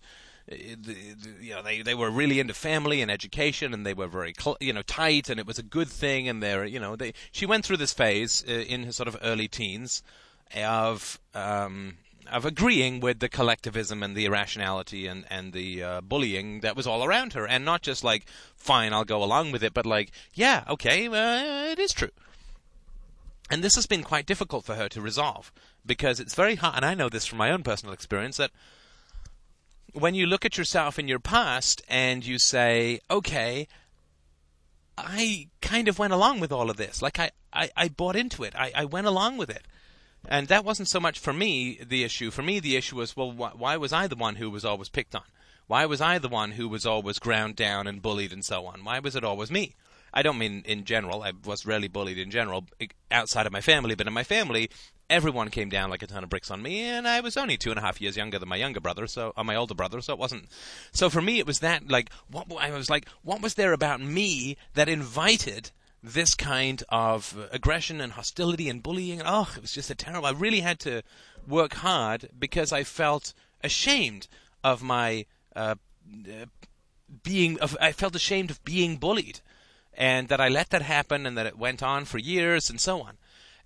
uh, 0.51 0.55
you 0.55 1.53
know 1.53 1.61
they 1.61 1.81
they 1.81 1.93
were 1.93 2.09
really 2.09 2.39
into 2.39 2.53
family 2.53 3.01
and 3.01 3.11
education 3.11 3.73
and 3.73 3.85
they 3.85 3.93
were 3.93 4.07
very 4.07 4.33
cl- 4.39 4.57
you 4.61 4.71
know 4.71 4.81
tight 4.81 5.29
and 5.29 5.39
it 5.39 5.45
was 5.45 5.59
a 5.59 5.63
good 5.63 5.89
thing 5.89 6.29
and 6.29 6.41
they're 6.41 6.65
you 6.65 6.79
know 6.79 6.95
they 6.95 7.13
she 7.31 7.45
went 7.45 7.65
through 7.65 7.77
this 7.77 7.93
phase 7.93 8.43
uh, 8.47 8.51
in 8.51 8.83
her 8.85 8.93
sort 8.93 9.09
of 9.09 9.17
early 9.21 9.49
teens 9.49 10.01
of 10.55 11.19
um, 11.35 11.97
of 12.31 12.45
agreeing 12.45 12.99
with 12.99 13.19
the 13.19 13.29
collectivism 13.29 14.03
and 14.03 14.15
the 14.15 14.25
irrationality 14.25 15.07
and 15.07 15.25
and 15.29 15.53
the 15.53 15.83
uh, 15.83 16.01
bullying 16.01 16.61
that 16.61 16.75
was 16.75 16.87
all 16.87 17.03
around 17.03 17.33
her, 17.33 17.47
and 17.47 17.65
not 17.65 17.81
just 17.81 18.03
like, 18.03 18.25
fine, 18.55 18.93
I'll 18.93 19.05
go 19.05 19.23
along 19.23 19.51
with 19.51 19.63
it, 19.63 19.73
but 19.73 19.85
like, 19.85 20.11
yeah, 20.33 20.63
okay, 20.67 21.07
uh, 21.07 21.71
it 21.71 21.79
is 21.79 21.93
true. 21.93 22.11
And 23.49 23.63
this 23.63 23.75
has 23.75 23.87
been 23.87 24.03
quite 24.03 24.25
difficult 24.25 24.65
for 24.65 24.75
her 24.75 24.87
to 24.89 25.01
resolve 25.01 25.51
because 25.85 26.19
it's 26.19 26.35
very 26.35 26.55
hard, 26.55 26.75
and 26.77 26.85
I 26.85 26.93
know 26.93 27.09
this 27.09 27.25
from 27.25 27.39
my 27.39 27.51
own 27.51 27.63
personal 27.63 27.93
experience 27.93 28.37
that 28.37 28.51
when 29.93 30.13
you 30.13 30.27
look 30.27 30.45
at 30.45 30.57
yourself 30.57 30.99
in 30.99 31.07
your 31.07 31.19
past 31.19 31.81
and 31.89 32.25
you 32.25 32.37
say, 32.37 32.99
okay, 33.09 33.67
I 34.97 35.47
kind 35.61 35.87
of 35.87 35.97
went 35.97 36.13
along 36.13 36.39
with 36.41 36.51
all 36.51 36.69
of 36.69 36.77
this. 36.77 37.01
Like 37.01 37.19
I, 37.19 37.31
I, 37.51 37.69
I 37.75 37.87
bought 37.87 38.15
into 38.15 38.43
it. 38.43 38.53
I, 38.55 38.71
I 38.75 38.85
went 38.85 39.07
along 39.07 39.37
with 39.37 39.49
it. 39.49 39.63
And 40.27 40.47
that 40.49 40.65
wasn't 40.65 40.89
so 40.89 40.99
much 40.99 41.17
for 41.17 41.31
me 41.31 41.79
the 41.81 42.03
issue. 42.03 42.29
For 42.29 42.43
me, 42.43 42.59
the 42.59 42.75
issue 42.75 42.97
was, 42.97 43.15
well, 43.15 43.31
wh- 43.31 43.59
why 43.59 43.77
was 43.77 43.93
I 43.93 44.07
the 44.07 44.15
one 44.15 44.35
who 44.35 44.49
was 44.49 44.65
always 44.65 44.89
picked 44.89 45.15
on? 45.15 45.23
Why 45.67 45.85
was 45.85 46.01
I 46.01 46.17
the 46.17 46.27
one 46.27 46.51
who 46.51 46.67
was 46.67 46.85
always 46.85 47.19
ground 47.19 47.55
down 47.55 47.87
and 47.87 48.01
bullied 48.01 48.33
and 48.33 48.43
so 48.43 48.65
on? 48.65 48.83
Why 48.83 48.99
was 48.99 49.15
it 49.15 49.23
always 49.23 49.49
me? 49.49 49.75
I 50.13 50.21
don't 50.21 50.37
mean 50.37 50.63
in 50.65 50.85
general. 50.85 51.23
I 51.23 51.33
was 51.45 51.65
rarely 51.65 51.87
bullied 51.87 52.17
in 52.17 52.31
general 52.31 52.65
outside 53.11 53.45
of 53.45 53.53
my 53.53 53.61
family, 53.61 53.95
but 53.95 54.07
in 54.07 54.13
my 54.13 54.23
family, 54.23 54.69
everyone 55.09 55.49
came 55.49 55.69
down 55.69 55.89
like 55.89 56.03
a 56.03 56.07
ton 56.07 56.23
of 56.23 56.29
bricks 56.29 56.51
on 56.51 56.61
me, 56.61 56.81
and 56.81 57.07
I 57.07 57.19
was 57.21 57.37
only 57.37 57.57
two 57.57 57.71
and 57.71 57.79
a 57.79 57.81
half 57.81 58.01
years 58.01 58.17
younger 58.17 58.39
than 58.39 58.49
my 58.49 58.55
younger 58.55 58.79
brother, 58.79 59.07
so 59.07 59.33
uh, 59.35 59.43
my 59.43 59.55
older 59.55 59.75
brother, 59.75 60.01
so 60.01 60.13
it 60.13 60.19
wasn't. 60.19 60.47
So 60.91 61.09
for 61.09 61.21
me, 61.21 61.39
it 61.39 61.47
was 61.47 61.59
that 61.59 61.89
like 61.89 62.11
what 62.29 62.47
I 62.59 62.71
was 62.71 62.89
like, 62.89 63.07
what 63.23 63.41
was 63.41 63.55
there 63.55 63.73
about 63.73 64.01
me 64.01 64.57
that 64.73 64.89
invited 64.89 65.71
this 66.01 66.33
kind 66.33 66.83
of 66.89 67.49
aggression 67.51 67.99
and 68.01 68.13
hostility 68.13 68.69
and 68.69 68.81
bullying. 68.81 69.19
And 69.19 69.27
oh, 69.29 69.51
it 69.55 69.61
was 69.61 69.71
just 69.71 69.89
a 69.89 69.95
terrible. 69.95 70.27
I 70.27 70.31
really 70.31 70.61
had 70.61 70.79
to 70.81 71.01
work 71.47 71.75
hard 71.75 72.29
because 72.37 72.71
I 72.71 72.83
felt 72.83 73.33
ashamed 73.63 74.27
of 74.63 74.81
my 74.81 75.25
uh, 75.55 75.75
being. 77.23 77.59
Of, 77.59 77.75
I 77.81 77.91
felt 77.91 78.15
ashamed 78.15 78.51
of 78.51 78.63
being 78.63 78.97
bullied, 78.97 79.41
and 79.99 80.29
that 80.29 80.39
I 80.39 80.47
let 80.47 80.69
that 80.69 80.81
happen, 80.81 81.25
and 81.25 81.37
that 81.37 81.45
it 81.45 81.57
went 81.57 81.83
on 81.83 82.05
for 82.05 82.17
years, 82.17 82.69
and 82.69 82.79
so 82.79 83.01
on. 83.01 83.17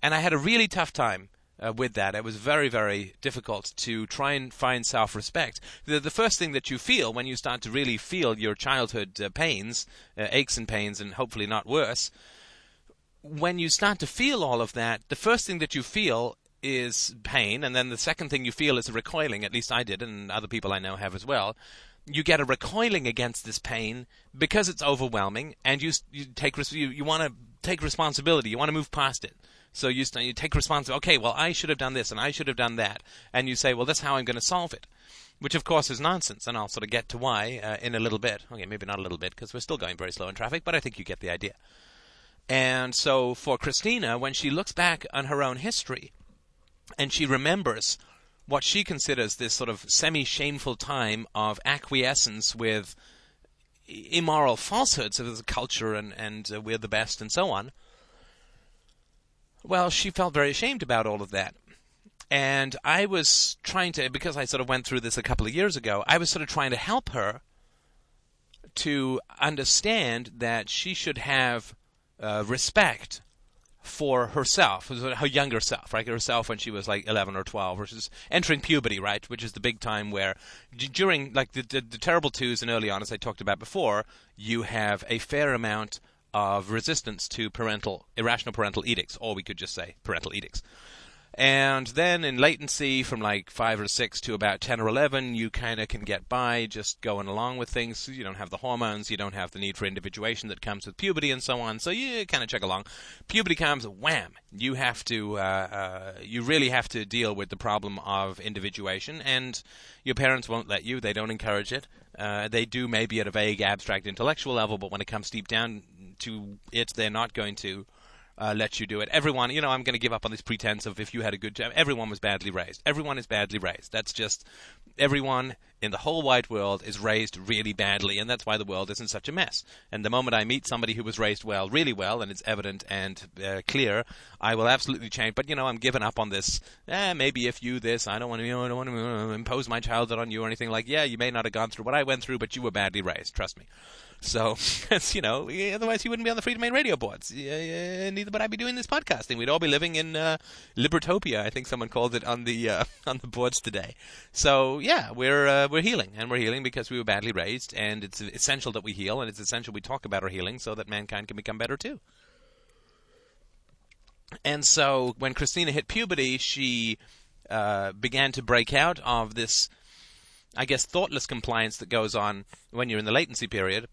And 0.02 0.12
I 0.12 0.18
had 0.18 0.32
a 0.32 0.38
really 0.38 0.66
tough 0.68 0.92
time 0.92 1.28
uh, 1.64 1.72
with 1.72 1.94
that. 1.94 2.16
It 2.16 2.24
was 2.24 2.36
very, 2.36 2.68
very 2.68 3.14
difficult 3.20 3.72
to 3.76 4.06
try 4.06 4.32
and 4.32 4.52
find 4.52 4.84
self 4.84 5.14
respect. 5.14 5.60
The, 5.86 6.00
the 6.00 6.10
first 6.10 6.38
thing 6.38 6.50
that 6.50 6.70
you 6.70 6.76
feel 6.76 7.12
when 7.12 7.26
you 7.26 7.36
start 7.36 7.62
to 7.62 7.70
really 7.70 7.96
feel 7.96 8.36
your 8.36 8.56
childhood 8.56 9.20
uh, 9.20 9.30
pains, 9.30 9.86
uh, 10.18 10.26
aches 10.32 10.58
and 10.58 10.66
pains, 10.66 11.00
and 11.00 11.14
hopefully 11.14 11.46
not 11.46 11.66
worse, 11.66 12.10
when 13.22 13.60
you 13.60 13.68
start 13.68 14.00
to 14.00 14.06
feel 14.06 14.42
all 14.42 14.60
of 14.60 14.72
that, 14.74 15.02
the 15.08 15.16
first 15.16 15.46
thing 15.46 15.58
that 15.60 15.74
you 15.74 15.82
feel 15.82 16.36
is 16.64 17.14
pain, 17.22 17.62
and 17.62 17.76
then 17.76 17.90
the 17.90 17.96
second 17.96 18.30
thing 18.30 18.44
you 18.44 18.52
feel 18.52 18.76
is 18.76 18.88
a 18.88 18.92
recoiling. 18.92 19.44
At 19.44 19.52
least 19.52 19.70
I 19.70 19.84
did, 19.84 20.02
and 20.02 20.30
other 20.32 20.48
people 20.48 20.72
I 20.72 20.80
know 20.80 20.96
have 20.96 21.14
as 21.14 21.24
well. 21.24 21.56
You 22.06 22.22
get 22.22 22.40
a 22.40 22.44
recoiling 22.44 23.06
against 23.06 23.44
this 23.44 23.58
pain 23.58 24.06
because 24.36 24.68
it's 24.68 24.82
overwhelming, 24.82 25.54
and 25.64 25.82
you 25.82 25.92
you 26.12 26.26
take 26.26 26.56
you, 26.72 26.88
you 26.88 27.04
want 27.04 27.22
to 27.22 27.32
take 27.62 27.82
responsibility. 27.82 28.50
You 28.50 28.58
want 28.58 28.68
to 28.68 28.74
move 28.74 28.90
past 28.90 29.24
it. 29.24 29.34
So 29.74 29.88
you, 29.88 30.04
you 30.20 30.32
take 30.32 30.54
responsibility. 30.54 30.98
Okay, 30.98 31.18
well, 31.18 31.34
I 31.36 31.50
should 31.50 31.68
have 31.68 31.78
done 31.78 31.94
this 31.94 32.12
and 32.12 32.20
I 32.20 32.30
should 32.30 32.46
have 32.46 32.56
done 32.56 32.76
that. 32.76 33.02
And 33.32 33.48
you 33.48 33.56
say, 33.56 33.74
well, 33.74 33.84
that's 33.84 34.00
how 34.00 34.14
I'm 34.14 34.24
going 34.24 34.36
to 34.36 34.40
solve 34.40 34.72
it. 34.72 34.86
Which, 35.40 35.56
of 35.56 35.64
course, 35.64 35.90
is 35.90 36.00
nonsense. 36.00 36.46
And 36.46 36.56
I'll 36.56 36.68
sort 36.68 36.84
of 36.84 36.90
get 36.90 37.08
to 37.08 37.18
why 37.18 37.60
uh, 37.62 37.76
in 37.82 37.96
a 37.96 38.00
little 38.00 38.20
bit. 38.20 38.44
Okay, 38.52 38.66
maybe 38.66 38.86
not 38.86 39.00
a 39.00 39.02
little 39.02 39.18
bit 39.18 39.34
because 39.34 39.52
we're 39.52 39.58
still 39.58 39.76
going 39.76 39.96
very 39.96 40.12
slow 40.12 40.28
in 40.28 40.36
traffic, 40.36 40.62
but 40.64 40.76
I 40.76 40.80
think 40.80 40.96
you 40.96 41.04
get 41.04 41.18
the 41.18 41.30
idea. 41.30 41.54
And 42.48 42.94
so 42.94 43.34
for 43.34 43.58
Christina, 43.58 44.16
when 44.16 44.32
she 44.32 44.48
looks 44.48 44.70
back 44.70 45.06
on 45.12 45.24
her 45.24 45.42
own 45.42 45.56
history 45.56 46.12
and 46.96 47.12
she 47.12 47.26
remembers 47.26 47.98
what 48.46 48.64
she 48.64 48.84
considers 48.84 49.36
this 49.36 49.54
sort 49.54 49.70
of 49.70 49.84
semi 49.88 50.24
shameful 50.24 50.76
time 50.76 51.26
of 51.34 51.58
acquiescence 51.64 52.54
with 52.54 52.94
immoral 53.86 54.56
falsehoods 54.56 55.20
of 55.20 55.36
the 55.36 55.42
culture 55.42 55.94
and, 55.94 56.12
and 56.16 56.50
uh, 56.52 56.60
we're 56.60 56.78
the 56.78 56.88
best 56.88 57.20
and 57.20 57.30
so 57.30 57.50
on, 57.50 57.70
well, 59.62 59.90
she 59.90 60.10
felt 60.10 60.34
very 60.34 60.50
ashamed 60.50 60.82
about 60.82 61.06
all 61.06 61.22
of 61.22 61.30
that. 61.30 61.54
And 62.30 62.76
I 62.84 63.06
was 63.06 63.56
trying 63.62 63.92
to, 63.92 64.10
because 64.10 64.36
I 64.36 64.44
sort 64.44 64.60
of 64.60 64.68
went 64.68 64.86
through 64.86 65.00
this 65.00 65.18
a 65.18 65.22
couple 65.22 65.46
of 65.46 65.54
years 65.54 65.76
ago, 65.76 66.04
I 66.06 66.18
was 66.18 66.30
sort 66.30 66.42
of 66.42 66.48
trying 66.48 66.70
to 66.70 66.76
help 66.76 67.10
her 67.10 67.40
to 68.76 69.20
understand 69.40 70.30
that 70.38 70.68
she 70.68 70.94
should 70.94 71.18
have 71.18 71.74
uh, 72.20 72.44
respect 72.46 73.22
for 73.84 74.28
herself, 74.28 74.88
her 74.88 75.26
younger 75.26 75.60
self, 75.60 75.92
right? 75.92 76.08
Herself 76.08 76.48
when 76.48 76.56
she 76.56 76.70
was 76.70 76.88
like 76.88 77.06
11 77.06 77.36
or 77.36 77.44
12, 77.44 77.78
versus 77.78 78.10
entering 78.30 78.60
puberty, 78.60 78.98
right? 78.98 79.28
Which 79.28 79.44
is 79.44 79.52
the 79.52 79.60
big 79.60 79.78
time 79.78 80.10
where 80.10 80.34
during 80.74 81.32
like 81.34 81.52
the, 81.52 81.62
the, 81.62 81.82
the 81.82 81.98
terrible 81.98 82.30
twos 82.30 82.62
and 82.62 82.70
early 82.70 82.88
on, 82.88 83.02
as 83.02 83.12
I 83.12 83.18
talked 83.18 83.42
about 83.42 83.58
before, 83.58 84.06
you 84.36 84.62
have 84.62 85.04
a 85.08 85.18
fair 85.18 85.52
amount 85.52 86.00
of 86.32 86.70
resistance 86.70 87.28
to 87.28 87.50
parental 87.50 88.06
irrational 88.16 88.54
parental 88.54 88.84
edicts, 88.86 89.18
or 89.20 89.34
we 89.34 89.42
could 89.42 89.58
just 89.58 89.74
say 89.74 89.96
parental 90.02 90.34
edicts. 90.34 90.62
And 91.36 91.88
then 91.88 92.24
in 92.24 92.38
latency 92.38 93.02
from 93.02 93.20
like 93.20 93.50
5 93.50 93.80
or 93.80 93.88
6 93.88 94.20
to 94.20 94.34
about 94.34 94.60
10 94.60 94.80
or 94.80 94.86
11, 94.86 95.34
you 95.34 95.50
kind 95.50 95.80
of 95.80 95.88
can 95.88 96.02
get 96.02 96.28
by 96.28 96.66
just 96.66 97.00
going 97.00 97.26
along 97.26 97.56
with 97.56 97.68
things. 97.68 98.08
You 98.08 98.22
don't 98.22 98.36
have 98.36 98.50
the 98.50 98.58
hormones, 98.58 99.10
you 99.10 99.16
don't 99.16 99.34
have 99.34 99.50
the 99.50 99.58
need 99.58 99.76
for 99.76 99.84
individuation 99.84 100.48
that 100.48 100.60
comes 100.60 100.86
with 100.86 100.96
puberty 100.96 101.32
and 101.32 101.42
so 101.42 101.60
on. 101.60 101.80
So 101.80 101.90
you 101.90 102.24
kind 102.26 102.44
of 102.44 102.48
chug 102.48 102.62
along. 102.62 102.84
Puberty 103.26 103.56
comes, 103.56 103.86
wham! 103.86 104.34
You 104.52 104.74
have 104.74 105.04
to, 105.06 105.38
uh, 105.38 105.40
uh, 105.40 106.12
you 106.22 106.42
really 106.42 106.68
have 106.68 106.88
to 106.90 107.04
deal 107.04 107.34
with 107.34 107.48
the 107.48 107.56
problem 107.56 107.98
of 108.00 108.38
individuation, 108.38 109.20
and 109.20 109.60
your 110.04 110.14
parents 110.14 110.48
won't 110.48 110.68
let 110.68 110.84
you. 110.84 111.00
They 111.00 111.12
don't 111.12 111.32
encourage 111.32 111.72
it. 111.72 111.88
Uh, 112.16 112.46
they 112.46 112.64
do 112.64 112.86
maybe 112.86 113.18
at 113.18 113.26
a 113.26 113.32
vague, 113.32 113.60
abstract, 113.60 114.06
intellectual 114.06 114.54
level, 114.54 114.78
but 114.78 114.92
when 114.92 115.00
it 115.00 115.08
comes 115.08 115.30
deep 115.30 115.48
down 115.48 115.82
to 116.20 116.58
it, 116.70 116.92
they're 116.94 117.10
not 117.10 117.34
going 117.34 117.56
to 117.56 117.86
uh, 118.36 118.54
let 118.56 118.80
you 118.80 118.86
do 118.86 119.00
it. 119.00 119.08
Everyone, 119.12 119.50
you 119.50 119.60
know, 119.60 119.70
I'm 119.70 119.82
going 119.82 119.94
to 119.94 119.98
give 119.98 120.12
up 120.12 120.24
on 120.24 120.30
this 120.30 120.40
pretense 120.40 120.86
of 120.86 120.98
if 120.98 121.14
you 121.14 121.22
had 121.22 121.34
a 121.34 121.38
good 121.38 121.54
job. 121.54 121.72
Everyone 121.74 122.10
was 122.10 122.18
badly 122.18 122.50
raised. 122.50 122.82
Everyone 122.84 123.18
is 123.18 123.26
badly 123.26 123.58
raised. 123.58 123.92
That's 123.92 124.12
just 124.12 124.44
everyone 124.98 125.56
in 125.80 125.90
the 125.90 125.98
whole 125.98 126.22
wide 126.22 126.48
world 126.48 126.82
is 126.84 126.98
raised 126.98 127.36
really 127.36 127.72
badly, 127.72 128.18
and 128.18 128.28
that's 128.28 128.46
why 128.46 128.56
the 128.56 128.64
world 128.64 128.90
isn't 128.90 129.10
such 129.10 129.28
a 129.28 129.32
mess. 129.32 129.64
And 129.92 130.04
the 130.04 130.10
moment 130.10 130.34
I 130.34 130.44
meet 130.44 130.66
somebody 130.66 130.94
who 130.94 131.04
was 131.04 131.18
raised 131.18 131.44
well, 131.44 131.68
really 131.68 131.92
well, 131.92 132.22
and 132.22 132.30
it's 132.30 132.42
evident 132.46 132.84
and 132.88 133.22
uh, 133.44 133.60
clear, 133.68 134.04
I 134.40 134.54
will 134.54 134.68
absolutely 134.68 135.10
change. 135.10 135.34
But 135.34 135.48
you 135.48 135.54
know, 135.54 135.66
I'm 135.66 135.76
giving 135.76 136.02
up 136.02 136.18
on 136.18 136.30
this. 136.30 136.60
Eh, 136.88 137.12
maybe 137.12 137.46
if 137.46 137.62
you 137.62 137.80
this, 137.80 138.06
I 138.06 138.18
don't 138.18 138.30
want 138.30 138.40
to, 138.40 138.46
you 138.46 138.52
know, 138.52 138.64
I 138.64 138.68
don't 138.68 138.76
want 138.76 138.90
to 138.90 138.98
uh, 138.98 139.28
impose 139.34 139.68
my 139.68 139.80
childhood 139.80 140.18
on 140.18 140.30
you 140.30 140.42
or 140.42 140.46
anything 140.46 140.70
like. 140.70 140.88
Yeah, 140.88 141.04
you 141.04 141.18
may 141.18 141.30
not 141.30 141.44
have 141.44 141.52
gone 141.52 141.70
through 141.70 141.84
what 141.84 141.94
I 141.94 142.02
went 142.02 142.22
through, 142.22 142.38
but 142.38 142.56
you 142.56 142.62
were 142.62 142.70
badly 142.70 143.02
raised. 143.02 143.34
Trust 143.34 143.58
me. 143.58 143.66
So, 144.24 144.56
you 145.12 145.20
know, 145.20 145.50
otherwise 145.74 146.02
he 146.02 146.08
wouldn't 146.08 146.24
be 146.24 146.30
on 146.30 146.36
the 146.36 146.42
Freedomain 146.42 146.72
radio 146.72 146.96
boards. 146.96 147.30
Uh, 147.30 148.10
neither 148.10 148.30
would 148.30 148.40
I 148.40 148.46
be 148.46 148.56
doing 148.56 148.74
this 148.74 148.86
podcasting. 148.86 149.36
We'd 149.36 149.50
all 149.50 149.58
be 149.58 149.68
living 149.68 149.96
in 149.96 150.16
uh, 150.16 150.38
Libertopia. 150.76 151.40
I 151.40 151.50
think 151.50 151.66
someone 151.66 151.90
called 151.90 152.14
it 152.14 152.24
on 152.24 152.44
the 152.44 152.70
uh, 152.70 152.84
on 153.06 153.18
the 153.18 153.26
boards 153.26 153.60
today. 153.60 153.94
So, 154.32 154.78
yeah, 154.78 155.10
we're 155.10 155.46
uh, 155.46 155.68
we're 155.70 155.82
healing, 155.82 156.12
and 156.16 156.30
we're 156.30 156.38
healing 156.38 156.62
because 156.62 156.90
we 156.90 156.96
were 156.96 157.04
badly 157.04 157.32
raised, 157.32 157.74
and 157.74 158.02
it's 158.02 158.22
essential 158.22 158.72
that 158.72 158.82
we 158.82 158.92
heal, 158.92 159.20
and 159.20 159.28
it's 159.28 159.38
essential 159.38 159.74
we 159.74 159.82
talk 159.82 160.06
about 160.06 160.22
our 160.22 160.30
healing 160.30 160.58
so 160.58 160.74
that 160.74 160.88
mankind 160.88 161.28
can 161.28 161.36
become 161.36 161.58
better 161.58 161.76
too. 161.76 162.00
And 164.42 164.64
so, 164.64 165.14
when 165.18 165.34
Christina 165.34 165.70
hit 165.70 165.86
puberty, 165.86 166.38
she 166.38 166.96
uh, 167.50 167.92
began 167.92 168.32
to 168.32 168.42
break 168.42 168.72
out 168.72 169.00
of 169.04 169.34
this, 169.34 169.68
I 170.56 170.64
guess, 170.64 170.86
thoughtless 170.86 171.26
compliance 171.26 171.76
that 171.76 171.90
goes 171.90 172.14
on 172.14 172.46
when 172.70 172.88
you're 172.88 172.98
in 172.98 173.04
the 173.04 173.12
latency 173.12 173.46
period 173.46 173.86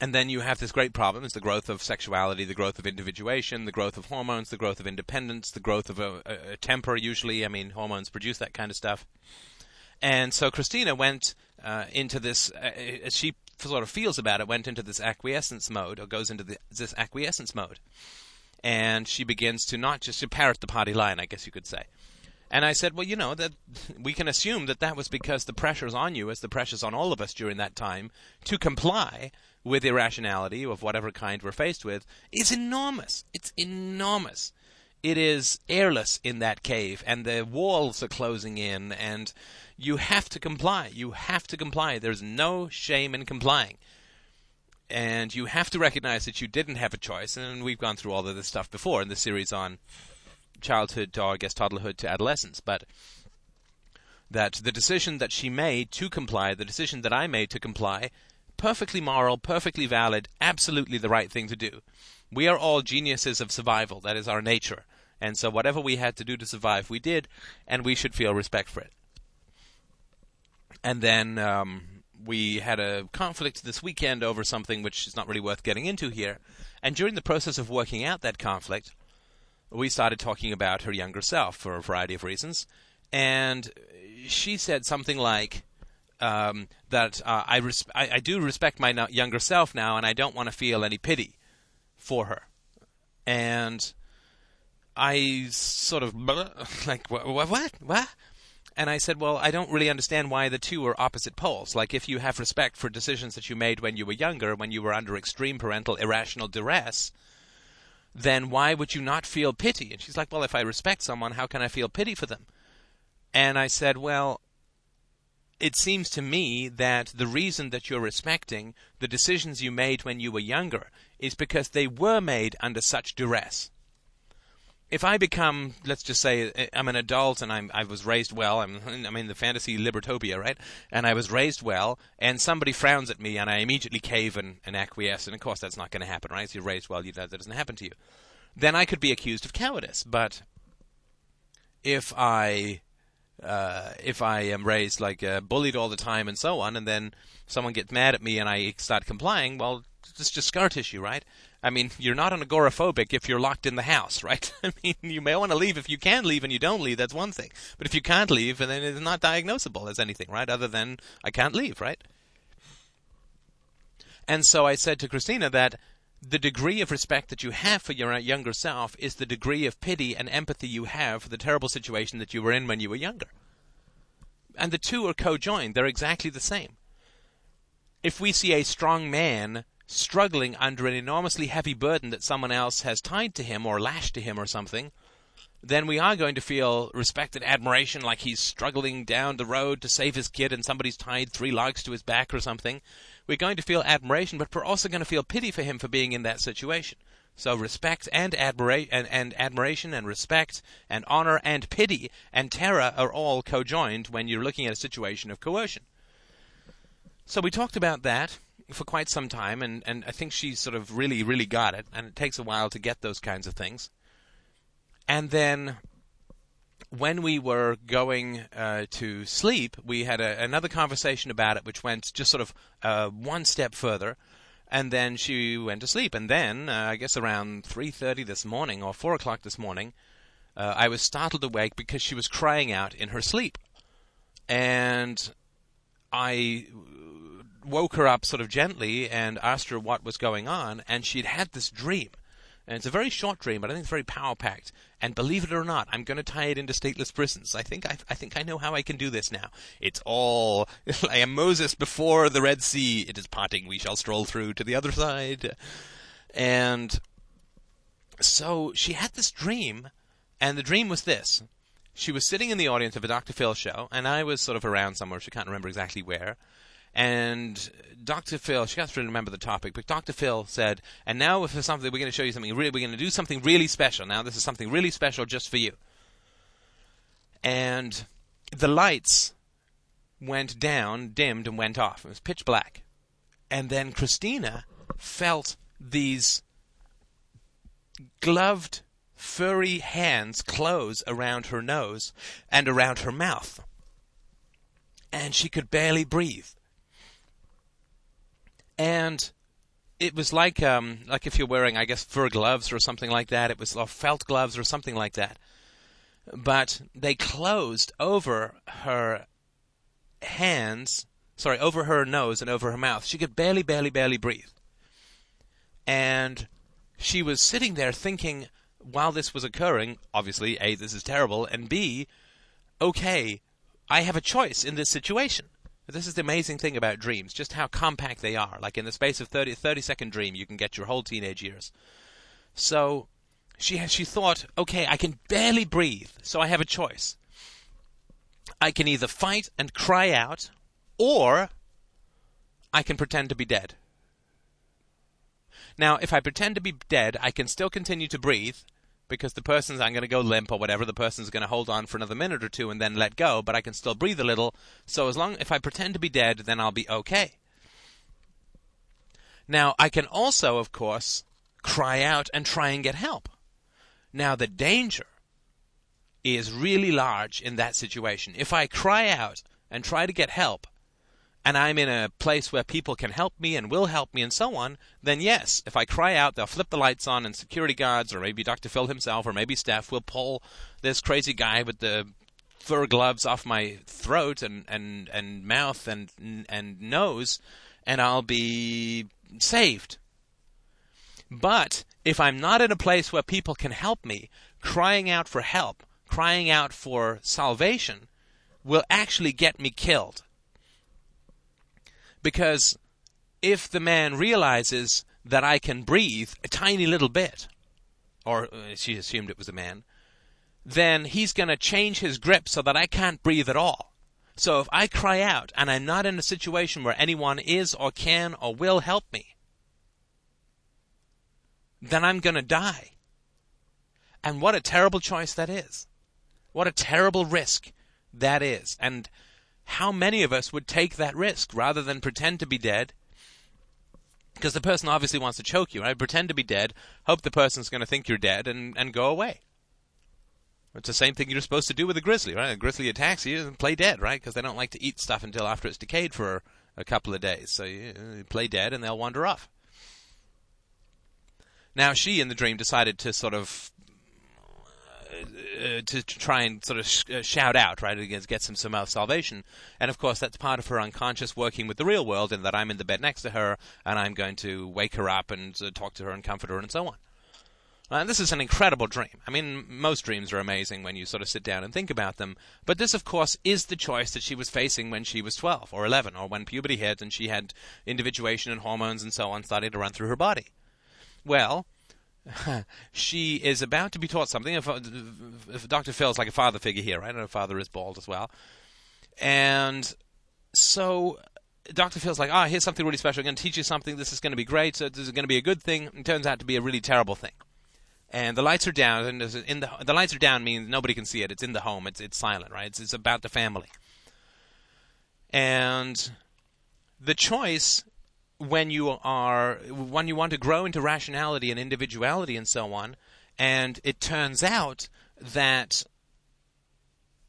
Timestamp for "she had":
258.74-259.14, 477.10-477.54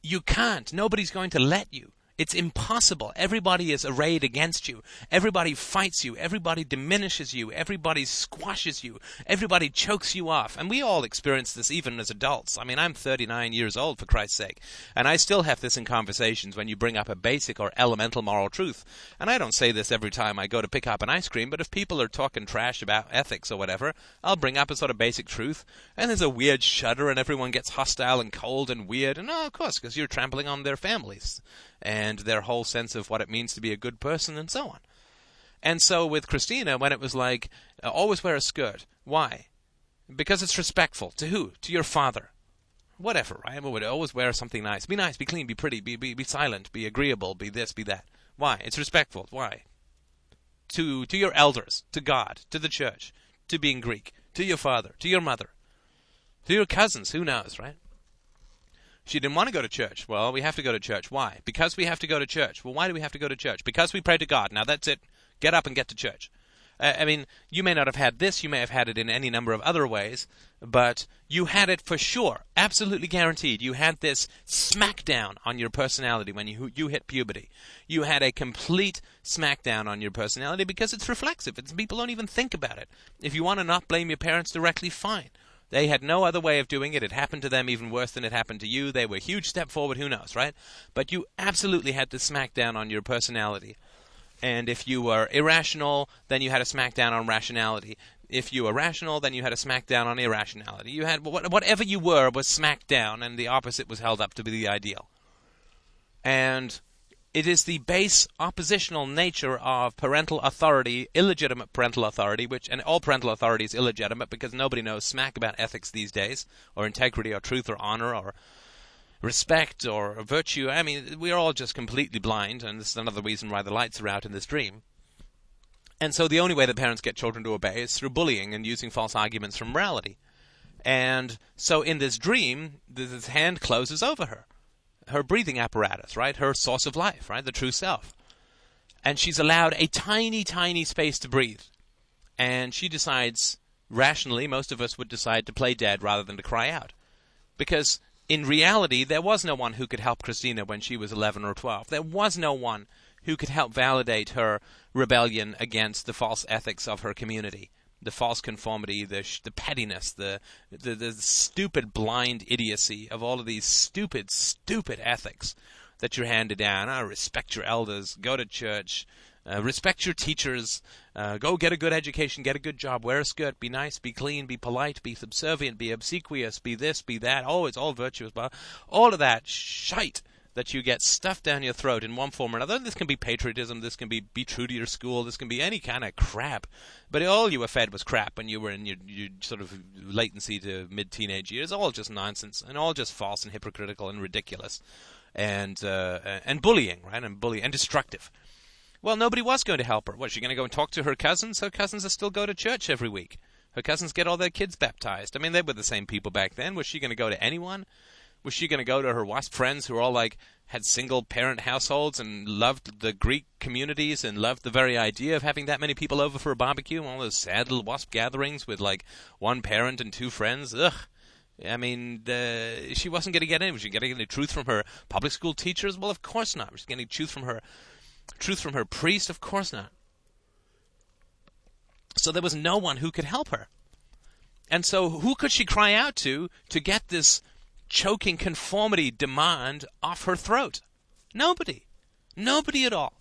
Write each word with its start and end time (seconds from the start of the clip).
you 0.02 0.22
can't. 0.22 0.72
Nobody's 0.72 1.12
going 1.12 1.32
to 1.32 1.39
let 1.39 1.67
you. 1.72 1.91
It's 2.20 2.34
impossible. 2.34 3.14
Everybody 3.16 3.72
is 3.72 3.86
arrayed 3.86 4.26
against 4.26 4.68
you. 4.68 4.84
Everybody 5.10 5.54
fights 5.54 6.04
you. 6.04 6.18
Everybody 6.18 6.66
diminishes 6.66 7.34
you. 7.34 7.50
Everybody 7.50 8.04
squashes 8.04 8.84
you. 8.84 9.00
Everybody 9.26 9.70
chokes 9.70 10.16
you 10.16 10.28
off. 10.28 10.58
And 10.58 10.70
we 10.70 10.82
all 10.82 11.06
experience 11.06 11.54
this 11.54 11.72
even 11.72 11.98
as 11.98 12.10
adults. 12.10 12.58
I 12.58 12.66
mean, 12.66 12.78
I'm 12.78 12.94
39 12.94 13.54
years 13.54 13.78
old, 13.78 14.00
for 14.00 14.06
Christ's 14.06 14.36
sake. 14.36 14.60
And 14.98 15.08
I 15.08 15.16
still 15.16 15.44
have 15.44 15.62
this 15.62 15.78
in 15.78 15.86
conversations 15.86 16.58
when 16.58 16.68
you 16.68 16.76
bring 16.76 16.98
up 16.98 17.08
a 17.08 17.16
basic 17.16 17.58
or 17.58 17.72
elemental 17.78 18.22
moral 18.22 18.50
truth. 18.50 18.84
And 19.18 19.30
I 19.30 19.38
don't 19.38 19.54
say 19.54 19.72
this 19.72 19.90
every 19.90 20.12
time 20.12 20.38
I 20.38 20.48
go 20.48 20.62
to 20.62 20.68
pick 20.68 20.88
up 20.88 21.02
an 21.02 21.08
ice 21.08 21.30
cream, 21.30 21.50
but 21.50 21.62
if 21.62 21.72
people 21.72 22.02
are 22.02 22.10
talking 22.10 22.46
trash 22.46 22.82
about 22.82 23.08
ethics 23.14 23.50
or 23.50 23.56
whatever, 23.56 23.94
I'll 24.26 24.36
bring 24.36 24.58
up 24.58 24.70
a 24.70 24.76
sort 24.76 24.92
of 24.92 24.98
basic 24.98 25.26
truth. 25.26 25.64
And 25.96 26.10
there's 26.10 26.22
a 26.22 26.28
weird 26.28 26.64
shudder, 26.64 27.10
and 27.10 27.18
everyone 27.18 27.52
gets 27.52 27.70
hostile 27.70 28.20
and 28.20 28.34
cold 28.34 28.70
and 28.70 28.90
weird. 28.90 29.18
And 29.18 29.32
oh, 29.32 29.46
of 29.46 29.54
course, 29.54 29.80
because 29.80 29.96
you're 29.96 30.08
trampling 30.08 30.50
on 30.50 30.64
their 30.64 30.76
families 30.76 31.42
and 31.82 32.20
their 32.20 32.42
whole 32.42 32.63
sense 32.63 32.96
of 32.96 33.10
what 33.10 33.22
it 33.22 33.30
means 33.30 33.54
to 33.54 33.62
be 33.62 33.72
a 33.72 33.78
good 33.78 34.00
person 34.00 34.38
and 34.38 34.50
so 34.50 34.70
on. 34.70 34.80
And 35.62 35.82
so 35.82 36.06
with 36.06 36.28
Christina, 36.28 36.78
when 36.78 36.92
it 36.92 37.00
was 37.00 37.15
like, 37.15 37.50
uh, 37.84 37.89
always 37.89 38.24
wear 38.24 38.36
a 38.36 38.42
skirt. 38.42 38.86
Why? 39.04 39.48
Because 40.13 40.42
it's 40.42 40.58
respectful. 40.58 41.12
To 41.12 41.28
who? 41.28 41.54
To 41.62 41.72
your 41.72 41.84
father. 41.84 42.32
Whatever, 42.98 43.42
right? 43.46 43.62
would 43.63 43.84
always 43.84 44.13
wear 44.13 44.34
something 44.34 44.63
nice. 44.63 44.86
Be 44.86 44.96
nice, 44.96 45.15
be 45.15 45.26
clean, 45.26 45.48
be 45.48 45.56
pretty, 45.56 45.80
be, 45.80 45.96
be, 45.96 46.13
be 46.13 46.24
silent, 46.24 46.72
be 46.74 46.86
agreeable, 46.86 47.34
be 47.34 47.50
this, 47.50 47.72
be 47.72 47.84
that. 47.84 48.06
Why? 48.38 48.62
It's 48.63 48.78
respectful. 48.78 49.28
Why? 49.32 49.63
To, 50.70 51.06
to 51.06 51.18
your 51.18 51.34
elders, 51.34 51.84
to 51.94 52.02
God, 52.02 52.42
to 52.52 52.60
the 52.60 52.68
church, 52.68 53.13
to 53.48 53.58
being 53.58 53.80
Greek, 53.80 54.13
to 54.34 54.44
your 54.44 54.58
father, 54.58 54.96
to 55.00 55.08
your 55.08 55.22
mother, 55.22 55.52
to 56.46 56.54
your 56.54 56.65
cousins, 56.65 57.12
who 57.12 57.24
knows, 57.24 57.58
right? 57.58 57.76
She 59.10 59.19
didn't 59.19 59.34
want 59.34 59.48
to 59.48 59.54
go 59.54 59.63
to 59.63 59.67
church. 59.67 60.08
Well, 60.08 60.32
we 60.32 60.41
have 60.41 60.56
to 60.58 60.62
go 60.62 60.72
to 60.72 60.80
church. 60.80 61.10
Why? 61.10 61.39
Because 61.43 61.76
we 61.76 61.86
have 61.86 61.98
to 61.98 62.06
go 62.06 62.19
to 62.19 62.28
church. 62.28 62.63
Well, 62.63 62.76
why 62.76 62.88
do 62.88 62.93
we 62.93 63.02
have 63.02 63.12
to 63.13 63.17
go 63.17 63.28
to 63.28 63.36
church? 63.36 63.63
Because 63.63 63.91
we 63.91 64.02
pray 64.02 64.19
to 64.19 64.26
God. 64.28 64.52
Now 64.52 64.63
that's 64.63 64.88
it. 64.88 65.00
Get 65.39 65.56
up 65.56 65.65
and 65.65 65.76
get 65.76 65.88
to 65.88 65.95
church. 65.95 66.30
Uh, 66.80 66.93
I 66.98 67.06
mean, 67.06 67.26
you 67.50 67.63
may 67.63 67.74
not 67.74 67.88
have 67.88 67.95
had 67.95 68.19
this, 68.19 68.43
you 68.43 68.50
may 68.50 68.60
have 68.60 68.69
had 68.69 68.88
it 68.88 69.00
in 69.00 69.10
any 69.10 69.32
number 69.32 69.52
of 69.52 69.62
other 69.62 69.88
ways, 69.88 70.28
but 70.62 71.08
you 71.28 71.45
had 71.45 71.69
it 71.69 71.82
for 71.82 71.98
sure, 71.98 72.45
absolutely 72.56 73.08
guaranteed. 73.08 73.63
You 73.63 73.74
had 73.74 74.00
this 74.00 74.28
smackdown 74.45 75.38
on 75.43 75.58
your 75.58 75.72
personality 75.72 76.32
when 76.32 76.48
you 76.48 76.72
you 76.76 76.88
hit 76.88 77.08
puberty. 77.08 77.50
You 77.88 78.04
had 78.04 78.22
a 78.22 78.32
complete 78.32 79.02
smackdown 79.24 79.88
on 79.88 80.02
your 80.02 80.12
personality 80.12 80.65
because 80.65 80.93
it's 80.93 81.10
reflexive. 81.10 81.58
It's, 81.58 81.74
people 81.74 81.98
don't 81.98 82.12
even 82.12 82.28
think 82.28 82.54
about 82.54 82.78
it. 82.78 82.88
If 83.19 83.34
you 83.34 83.43
want 83.43 83.60
to 83.60 83.63
not 83.63 83.88
blame 83.88 84.10
your 84.10 84.17
parents 84.17 84.52
directly, 84.52 84.91
fine. 84.91 85.32
They 85.70 85.88
had 85.88 86.02
no 86.02 86.24
other 86.24 86.40
way 86.40 86.60
of 86.60 86.68
doing 86.68 86.94
it. 86.94 87.04
It 87.04 87.12
happened 87.12 87.42
to 87.44 87.50
them 87.50 87.70
even 87.70 87.92
worse 87.92 88.12
than 88.12 88.24
it 88.24 88.32
happened 88.32 88.60
to 88.62 88.68
you. 88.68 88.92
They 88.92 89.06
were 89.06 89.18
a 89.18 89.20
huge 89.20 89.48
step 89.48 89.70
forward, 89.70 89.98
who 89.98 90.10
knows, 90.10 90.36
right? 90.36 90.56
But 90.94 91.12
you 91.12 91.26
absolutely 91.38 91.92
had 91.92 92.10
to 92.12 92.20
smack 92.20 92.54
down 92.54 92.76
on 92.76 92.90
your 92.90 93.02
personality. 93.02 93.78
And 94.42 94.70
if 94.70 94.88
you 94.88 95.02
were 95.02 95.30
irrational, 95.32 96.10
then 96.28 96.42
you 96.42 96.50
had 96.50 96.62
a 96.62 96.66
smackdown 96.66 97.12
on 97.12 97.28
rationality. 97.28 97.98
If 98.30 98.54
you 98.54 98.64
were 98.64 98.74
rational, 98.74 99.20
then 99.20 99.34
you 99.34 99.44
had 99.44 99.54
a 99.54 99.58
smackdown 99.58 100.06
on 100.06 100.20
irrationality. 100.20 100.92
You 100.92 101.06
had 101.06 101.26
whatever 101.26 101.84
you 101.84 102.00
were 102.00 102.30
was 102.30 102.48
smacked 102.48 102.88
down, 102.88 103.22
and 103.22 103.38
the 103.38 103.48
opposite 103.48 103.90
was 103.90 104.00
held 104.00 104.22
up 104.22 104.34
to 104.36 104.44
be 104.44 104.52
the 104.52 104.68
ideal. 104.68 105.10
And 106.24 106.80
it 107.34 107.46
is 107.46 107.63
the 107.63 107.78
base 107.80 108.28
oppositional 108.39 109.06
nature 109.06 109.58
of 109.60 109.96
parental 109.96 110.39
authority, 110.42 111.08
illegitimate 111.13 111.72
parental 111.74 112.06
authority, 112.06 112.48
which 112.48 112.68
and 112.70 112.82
all 112.82 113.00
parental 113.00 113.30
authority 113.30 113.65
is 113.65 113.76
illegitimate 113.76 114.30
because 114.30 114.54
nobody 114.54 114.82
knows 114.82 115.04
smack 115.04 115.38
about 115.38 115.56
ethics 115.60 115.92
these 115.92 116.12
days, 116.12 116.48
or 116.76 116.88
integrity, 116.88 117.32
or 117.32 117.39
truth, 117.39 117.70
or 117.70 117.80
honor, 117.80 118.15
or 118.15 118.34
respect, 119.22 119.86
or 119.86 120.24
virtue. 120.24 120.70
I 120.70 120.82
mean, 120.82 121.20
we 121.20 121.32
are 121.32 121.38
all 121.38 121.54
just 121.54 121.76
completely 121.76 122.20
blind, 122.20 122.63
and 122.63 122.80
this 122.80 122.92
is 122.92 122.98
another 122.98 123.22
reason 123.22 123.50
why 123.50 123.62
the 123.62 123.74
lights 123.74 124.02
are 124.02 124.08
out 124.08 124.26
in 124.26 124.32
this 124.32 124.48
dream. 124.48 124.82
And 126.02 126.15
so 126.15 126.28
the 126.28 126.39
only 126.39 126.56
way 126.56 126.65
that 126.65 126.78
parents 126.78 127.02
get 127.02 127.15
children 127.15 127.44
to 127.44 127.54
obey 127.54 127.82
is 127.84 127.94
through 127.94 128.12
bullying 128.12 128.56
and 128.56 128.65
using 128.65 128.89
false 128.89 129.15
arguments 129.15 129.58
from 129.58 129.72
morality. 129.72 130.18
And 130.84 131.38
so 131.58 131.82
in 131.82 132.00
this 132.00 132.18
dream, 132.18 132.80
this 132.89 133.28
hand 133.28 133.60
closes 133.60 134.02
over 134.02 134.28
her 134.28 134.46
her 135.10 135.24
breathing 135.24 135.60
apparatus, 135.60 136.17
right? 136.17 136.38
Her 136.38 136.54
source 136.54 136.86
of 136.86 136.95
life, 136.95 137.30
right? 137.30 137.43
The 137.43 137.52
true 137.52 137.72
self. 137.72 138.13
And 139.04 139.17
she's 139.17 139.39
allowed 139.39 139.76
a 139.78 139.88
tiny, 139.88 140.43
tiny 140.43 140.84
space 140.84 141.19
to 141.19 141.30
breathe. 141.30 141.62
And 142.38 142.74
she 142.74 142.89
decides, 142.89 143.58
rationally, 143.89 144.48
most 144.48 144.72
of 144.72 144.82
us 144.82 144.98
would 144.98 145.10
decide 145.10 145.45
to 145.45 145.54
play 145.54 145.74
dead 145.74 146.04
rather 146.04 146.24
than 146.24 146.38
to 146.38 146.43
cry 146.43 146.69
out. 146.69 146.93
Because 147.58 148.00
in 148.28 148.45
reality, 148.45 149.04
there 149.04 149.22
was 149.22 149.43
no 149.43 149.56
one 149.56 149.74
who 149.74 149.88
could 149.88 150.00
help 150.00 150.24
Christina 150.24 150.65
when 150.65 150.82
she 150.82 150.98
was 150.98 151.12
11 151.12 151.43
or 151.43 151.54
12. 151.54 151.88
There 151.88 152.02
was 152.02 152.38
no 152.38 152.54
one 152.54 152.88
who 153.24 153.36
could 153.36 153.50
help 153.50 153.74
validate 153.74 154.30
her 154.30 154.62
rebellion 154.93 155.56
against 155.60 156.06
the 156.06 156.13
false 156.13 156.45
ethics 156.48 156.88
of 156.88 157.02
her 157.02 157.13
community 157.13 157.72
the 158.02 158.12
false 158.12 158.42
conformity, 158.42 159.06
the 159.06 159.24
sh- 159.24 159.42
the 159.42 159.52
pettiness, 159.52 160.12
the, 160.12 160.40
the 160.72 160.96
the 160.96 161.12
stupid 161.14 161.94
blind 161.94 162.46
idiocy 162.48 163.10
of 163.10 163.22
all 163.22 163.40
of 163.40 163.46
these 163.46 163.66
stupid 163.66 164.32
stupid 164.32 165.00
ethics 165.04 165.56
that 166.00 166.18
you're 166.18 166.28
handed 166.28 166.58
down. 166.58 166.90
I 166.90 167.02
respect 167.02 167.56
your 167.56 167.66
elders, 167.66 168.18
go 168.20 168.38
to 168.38 168.46
church, 168.46 169.06
uh, 169.50 169.62
respect 169.62 170.06
your 170.06 170.14
teachers, 170.14 170.82
uh, 171.16 171.38
go 171.38 171.58
get 171.58 171.74
a 171.74 171.78
good 171.78 171.94
education, 171.94 172.44
get 172.44 172.56
a 172.56 172.60
good 172.60 172.78
job, 172.78 173.04
wear 173.04 173.20
a 173.20 173.26
skirt, 173.26 173.60
be 173.60 173.70
nice, 173.70 174.00
be 174.00 174.14
clean, 174.14 174.46
be 174.46 174.58
polite, 174.58 175.04
be 175.04 175.16
subservient, 175.16 175.78
be 175.78 175.92
obsequious, 175.92 176.60
be 176.60 176.76
this, 176.76 177.02
be 177.02 177.18
that. 177.18 177.44
Oh, 177.46 177.66
it's 177.66 177.78
all 177.78 177.94
virtuous, 177.94 178.32
but 178.32 178.54
all 178.88 179.14
of 179.14 179.20
that 179.20 179.48
shite 179.48 180.22
that 180.60 180.74
you 180.74 180.82
get 180.82 181.02
stuffed 181.02 181.45
down 181.45 181.63
your 181.63 181.72
throat 181.72 182.04
in 182.04 182.17
one 182.17 182.32
form 182.32 182.54
or 182.54 182.58
another. 182.58 182.78
This 182.78 182.93
can 182.93 183.08
be 183.08 183.15
patriotism, 183.15 183.80
this 183.80 183.95
can 183.95 184.10
be 184.10 184.19
be 184.19 184.43
true 184.43 184.67
to 184.67 184.74
your 184.74 184.88
school, 184.88 185.24
this 185.24 185.38
can 185.38 185.48
be 185.48 185.62
any 185.62 185.80
kind 185.80 186.04
of 186.04 186.17
crap. 186.17 186.67
But 187.10 187.24
all 187.24 187.50
you 187.50 187.62
were 187.62 187.69
fed 187.69 187.93
was 187.93 188.04
crap 188.04 188.38
when 188.38 188.50
you 188.50 188.60
were 188.60 188.69
in 188.69 188.86
your, 188.86 188.98
your 189.08 189.30
sort 189.39 189.62
of 189.62 189.74
latency 189.95 190.60
to 190.60 190.89
mid 190.91 191.12
teenage 191.12 191.50
years. 191.50 191.72
All 191.72 191.91
just 191.91 192.12
nonsense 192.12 192.62
and 192.62 192.78
all 192.78 192.93
just 192.93 193.13
false 193.13 193.45
and 193.45 193.54
hypocritical 193.54 194.10
and 194.10 194.22
ridiculous, 194.22 194.82
and 195.34 195.82
uh, 195.82 196.19
and 196.43 196.62
bullying, 196.62 197.00
right? 197.10 197.24
And 197.24 197.39
bully 197.39 197.62
and 197.62 197.72
destructive. 197.72 198.30
Well, 199.02 199.15
nobody 199.15 199.41
was 199.41 199.63
going 199.63 199.80
to 199.80 199.86
help 199.86 200.10
her. 200.10 200.15
Was 200.17 200.34
she 200.34 200.41
going 200.41 200.50
to 200.50 200.56
go 200.56 200.63
and 200.63 200.72
talk 200.74 200.91
to 200.91 201.04
her 201.04 201.15
cousins? 201.15 201.62
Her 201.62 201.69
cousins 201.69 202.12
still 202.12 202.32
go 202.32 202.45
to 202.45 202.54
church 202.54 202.89
every 202.89 203.08
week. 203.08 203.38
Her 203.72 203.82
cousins 203.82 204.12
get 204.12 204.28
all 204.28 204.36
their 204.36 204.50
kids 204.50 204.76
baptized. 204.76 205.38
I 205.38 205.39
mean, 205.39 205.54
they 205.54 205.62
were 205.62 205.72
the 205.72 205.84
same 205.86 206.06
people 206.06 206.32
back 206.32 206.56
then. 206.56 206.76
Was 206.76 206.86
she 206.86 207.00
going 207.00 207.12
to 207.12 207.15
go 207.15 207.30
to 207.30 207.41
anyone? 207.41 207.86
Was 208.43 208.54
she 208.54 208.67
going 208.67 208.80
to 208.80 208.86
go 208.86 209.02
to 209.02 209.13
her 209.13 209.25
WASP 209.25 209.54
friends 209.54 209.88
who 209.88 209.95
were 209.95 210.02
all 210.02 210.12
like 210.12 210.38
had 210.67 210.86
single 210.86 211.23
parent 211.23 211.62
households 211.62 212.19
and 212.19 212.47
loved 212.47 213.02
the 213.02 213.12
Greek 213.12 213.45
communities 213.60 214.23
and 214.23 214.38
loved 214.38 214.63
the 214.63 214.69
very 214.69 214.97
idea 214.97 215.36
of 215.36 215.43
having 215.43 215.65
that 215.65 215.80
many 215.80 215.93
people 215.93 216.21
over 216.21 216.39
for 216.39 216.52
a 216.52 216.56
barbecue? 216.56 217.02
And 217.02 217.10
all 217.10 217.19
those 217.19 217.36
sad 217.36 217.69
little 217.69 217.84
WASP 217.84 218.12
gatherings 218.12 218.67
with 218.67 218.80
like 218.80 219.04
one 219.39 219.62
parent 219.62 219.99
and 219.99 220.13
two 220.13 220.30
friends. 220.30 220.73
Ugh. 220.73 220.93
I 221.67 221.78
mean, 221.78 222.23
uh, 222.30 222.93
she 222.93 223.10
wasn't 223.10 223.34
going 223.34 223.41
to 223.41 223.47
get 223.47 223.62
any. 223.62 223.71
Was 223.71 223.82
she 223.82 223.89
getting 223.89 224.12
any 224.12 224.25
truth 224.25 224.52
from 224.52 224.65
her 224.67 224.84
public 225.10 225.34
school 225.34 225.54
teachers? 225.54 225.97
Well, 225.97 226.12
of 226.12 226.21
course 226.21 226.56
not. 226.56 226.71
Was 226.71 226.82
she 226.82 226.88
getting 226.88 227.08
truth 227.08 227.32
from 227.32 227.43
her 227.43 227.62
truth 228.38 228.62
from 228.62 228.73
her 228.73 228.86
priest? 228.86 229.30
Of 229.30 229.41
course 229.41 229.73
not. 229.73 229.91
So 232.15 232.32
there 232.32 232.41
was 232.41 232.56
no 232.56 232.78
one 232.78 232.97
who 232.97 233.12
could 233.12 233.25
help 233.25 233.49
her. 233.49 233.67
And 234.69 234.86
so 234.86 235.10
who 235.10 235.36
could 235.36 235.52
she 235.52 235.65
cry 235.65 235.93
out 235.93 236.15
to 236.17 236.49
to 236.69 236.80
get 236.80 237.08
this 237.08 237.41
choking 237.89 238.38
conformity 238.38 239.12
demand 239.12 239.86
off 240.02 240.25
her 240.25 240.36
throat? 240.36 240.82
Nobody. 241.34 241.86
Nobody 242.36 242.86
at 242.86 242.93
all. 242.93 243.13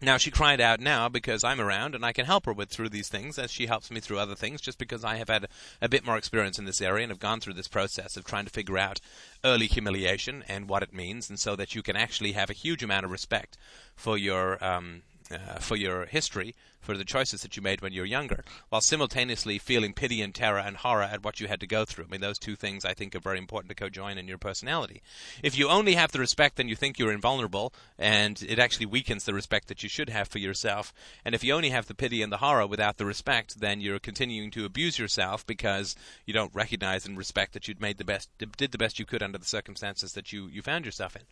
Now 0.00 0.16
she 0.16 0.30
cried 0.30 0.60
out 0.60 0.78
now 0.78 1.08
because 1.08 1.42
I'm 1.42 1.60
around 1.60 1.96
and 1.96 2.06
I 2.06 2.12
can 2.12 2.24
help 2.24 2.46
her 2.46 2.52
with 2.52 2.68
through 2.68 2.90
these 2.90 3.08
things 3.08 3.36
as 3.36 3.50
she 3.50 3.66
helps 3.66 3.90
me 3.90 3.98
through 3.98 4.20
other 4.20 4.36
things 4.36 4.60
just 4.60 4.78
because 4.78 5.02
I 5.04 5.16
have 5.16 5.28
had 5.28 5.48
a 5.82 5.88
bit 5.88 6.06
more 6.06 6.16
experience 6.16 6.56
in 6.56 6.66
this 6.66 6.80
area 6.80 7.02
and 7.02 7.10
have 7.10 7.18
gone 7.18 7.40
through 7.40 7.54
this 7.54 7.66
process 7.66 8.16
of 8.16 8.24
trying 8.24 8.44
to 8.44 8.50
figure 8.50 8.78
out 8.78 9.00
early 9.44 9.66
humiliation 9.66 10.44
and 10.46 10.68
what 10.68 10.84
it 10.84 10.94
means 10.94 11.28
and 11.28 11.38
so 11.38 11.56
that 11.56 11.74
you 11.74 11.82
can 11.82 11.96
actually 11.96 12.32
have 12.32 12.48
a 12.48 12.52
huge 12.52 12.84
amount 12.84 13.06
of 13.06 13.10
respect 13.10 13.58
for 13.96 14.16
your 14.16 14.62
um, 14.64 15.02
uh, 15.30 15.58
for 15.58 15.76
your 15.76 16.06
history, 16.06 16.54
for 16.80 16.96
the 16.96 17.04
choices 17.04 17.42
that 17.42 17.56
you 17.56 17.62
made 17.62 17.82
when 17.82 17.92
you 17.92 18.00
were 18.00 18.06
younger, 18.06 18.44
while 18.68 18.80
simultaneously 18.80 19.58
feeling 19.58 19.92
pity 19.92 20.22
and 20.22 20.34
terror 20.34 20.58
and 20.58 20.78
horror 20.78 21.02
at 21.02 21.22
what 21.22 21.40
you 21.40 21.48
had 21.48 21.60
to 21.60 21.66
go 21.66 21.84
through. 21.84 22.04
I 22.04 22.08
mean, 22.08 22.20
those 22.20 22.38
two 22.38 22.56
things 22.56 22.84
I 22.84 22.94
think 22.94 23.14
are 23.14 23.20
very 23.20 23.38
important 23.38 23.68
to 23.68 23.74
co-join 23.74 24.16
in 24.16 24.28
your 24.28 24.38
personality. 24.38 25.02
If 25.42 25.58
you 25.58 25.68
only 25.68 25.94
have 25.94 26.12
the 26.12 26.18
respect, 26.18 26.56
then 26.56 26.68
you 26.68 26.76
think 26.76 26.98
you're 26.98 27.12
invulnerable, 27.12 27.72
and 27.98 28.42
it 28.48 28.58
actually 28.58 28.86
weakens 28.86 29.24
the 29.24 29.34
respect 29.34 29.68
that 29.68 29.82
you 29.82 29.88
should 29.88 30.08
have 30.08 30.28
for 30.28 30.38
yourself. 30.38 30.94
And 31.24 31.34
if 31.34 31.44
you 31.44 31.52
only 31.52 31.70
have 31.70 31.86
the 31.86 31.94
pity 31.94 32.22
and 32.22 32.32
the 32.32 32.38
horror 32.38 32.66
without 32.66 32.96
the 32.96 33.06
respect, 33.06 33.60
then 33.60 33.80
you're 33.80 33.98
continuing 33.98 34.50
to 34.52 34.64
abuse 34.64 34.98
yourself 34.98 35.46
because 35.46 35.94
you 36.24 36.32
don't 36.32 36.54
recognize 36.54 37.06
and 37.06 37.18
respect 37.18 37.52
that 37.52 37.68
you'd 37.68 37.80
made 37.80 37.98
the 37.98 38.04
best, 38.04 38.30
did 38.38 38.72
the 38.72 38.78
best 38.78 38.98
you 38.98 39.04
could 39.04 39.22
under 39.22 39.38
the 39.38 39.44
circumstances 39.44 40.12
that 40.12 40.32
you, 40.32 40.46
you 40.46 40.62
found 40.62 40.86
yourself 40.86 41.16
in. 41.16 41.22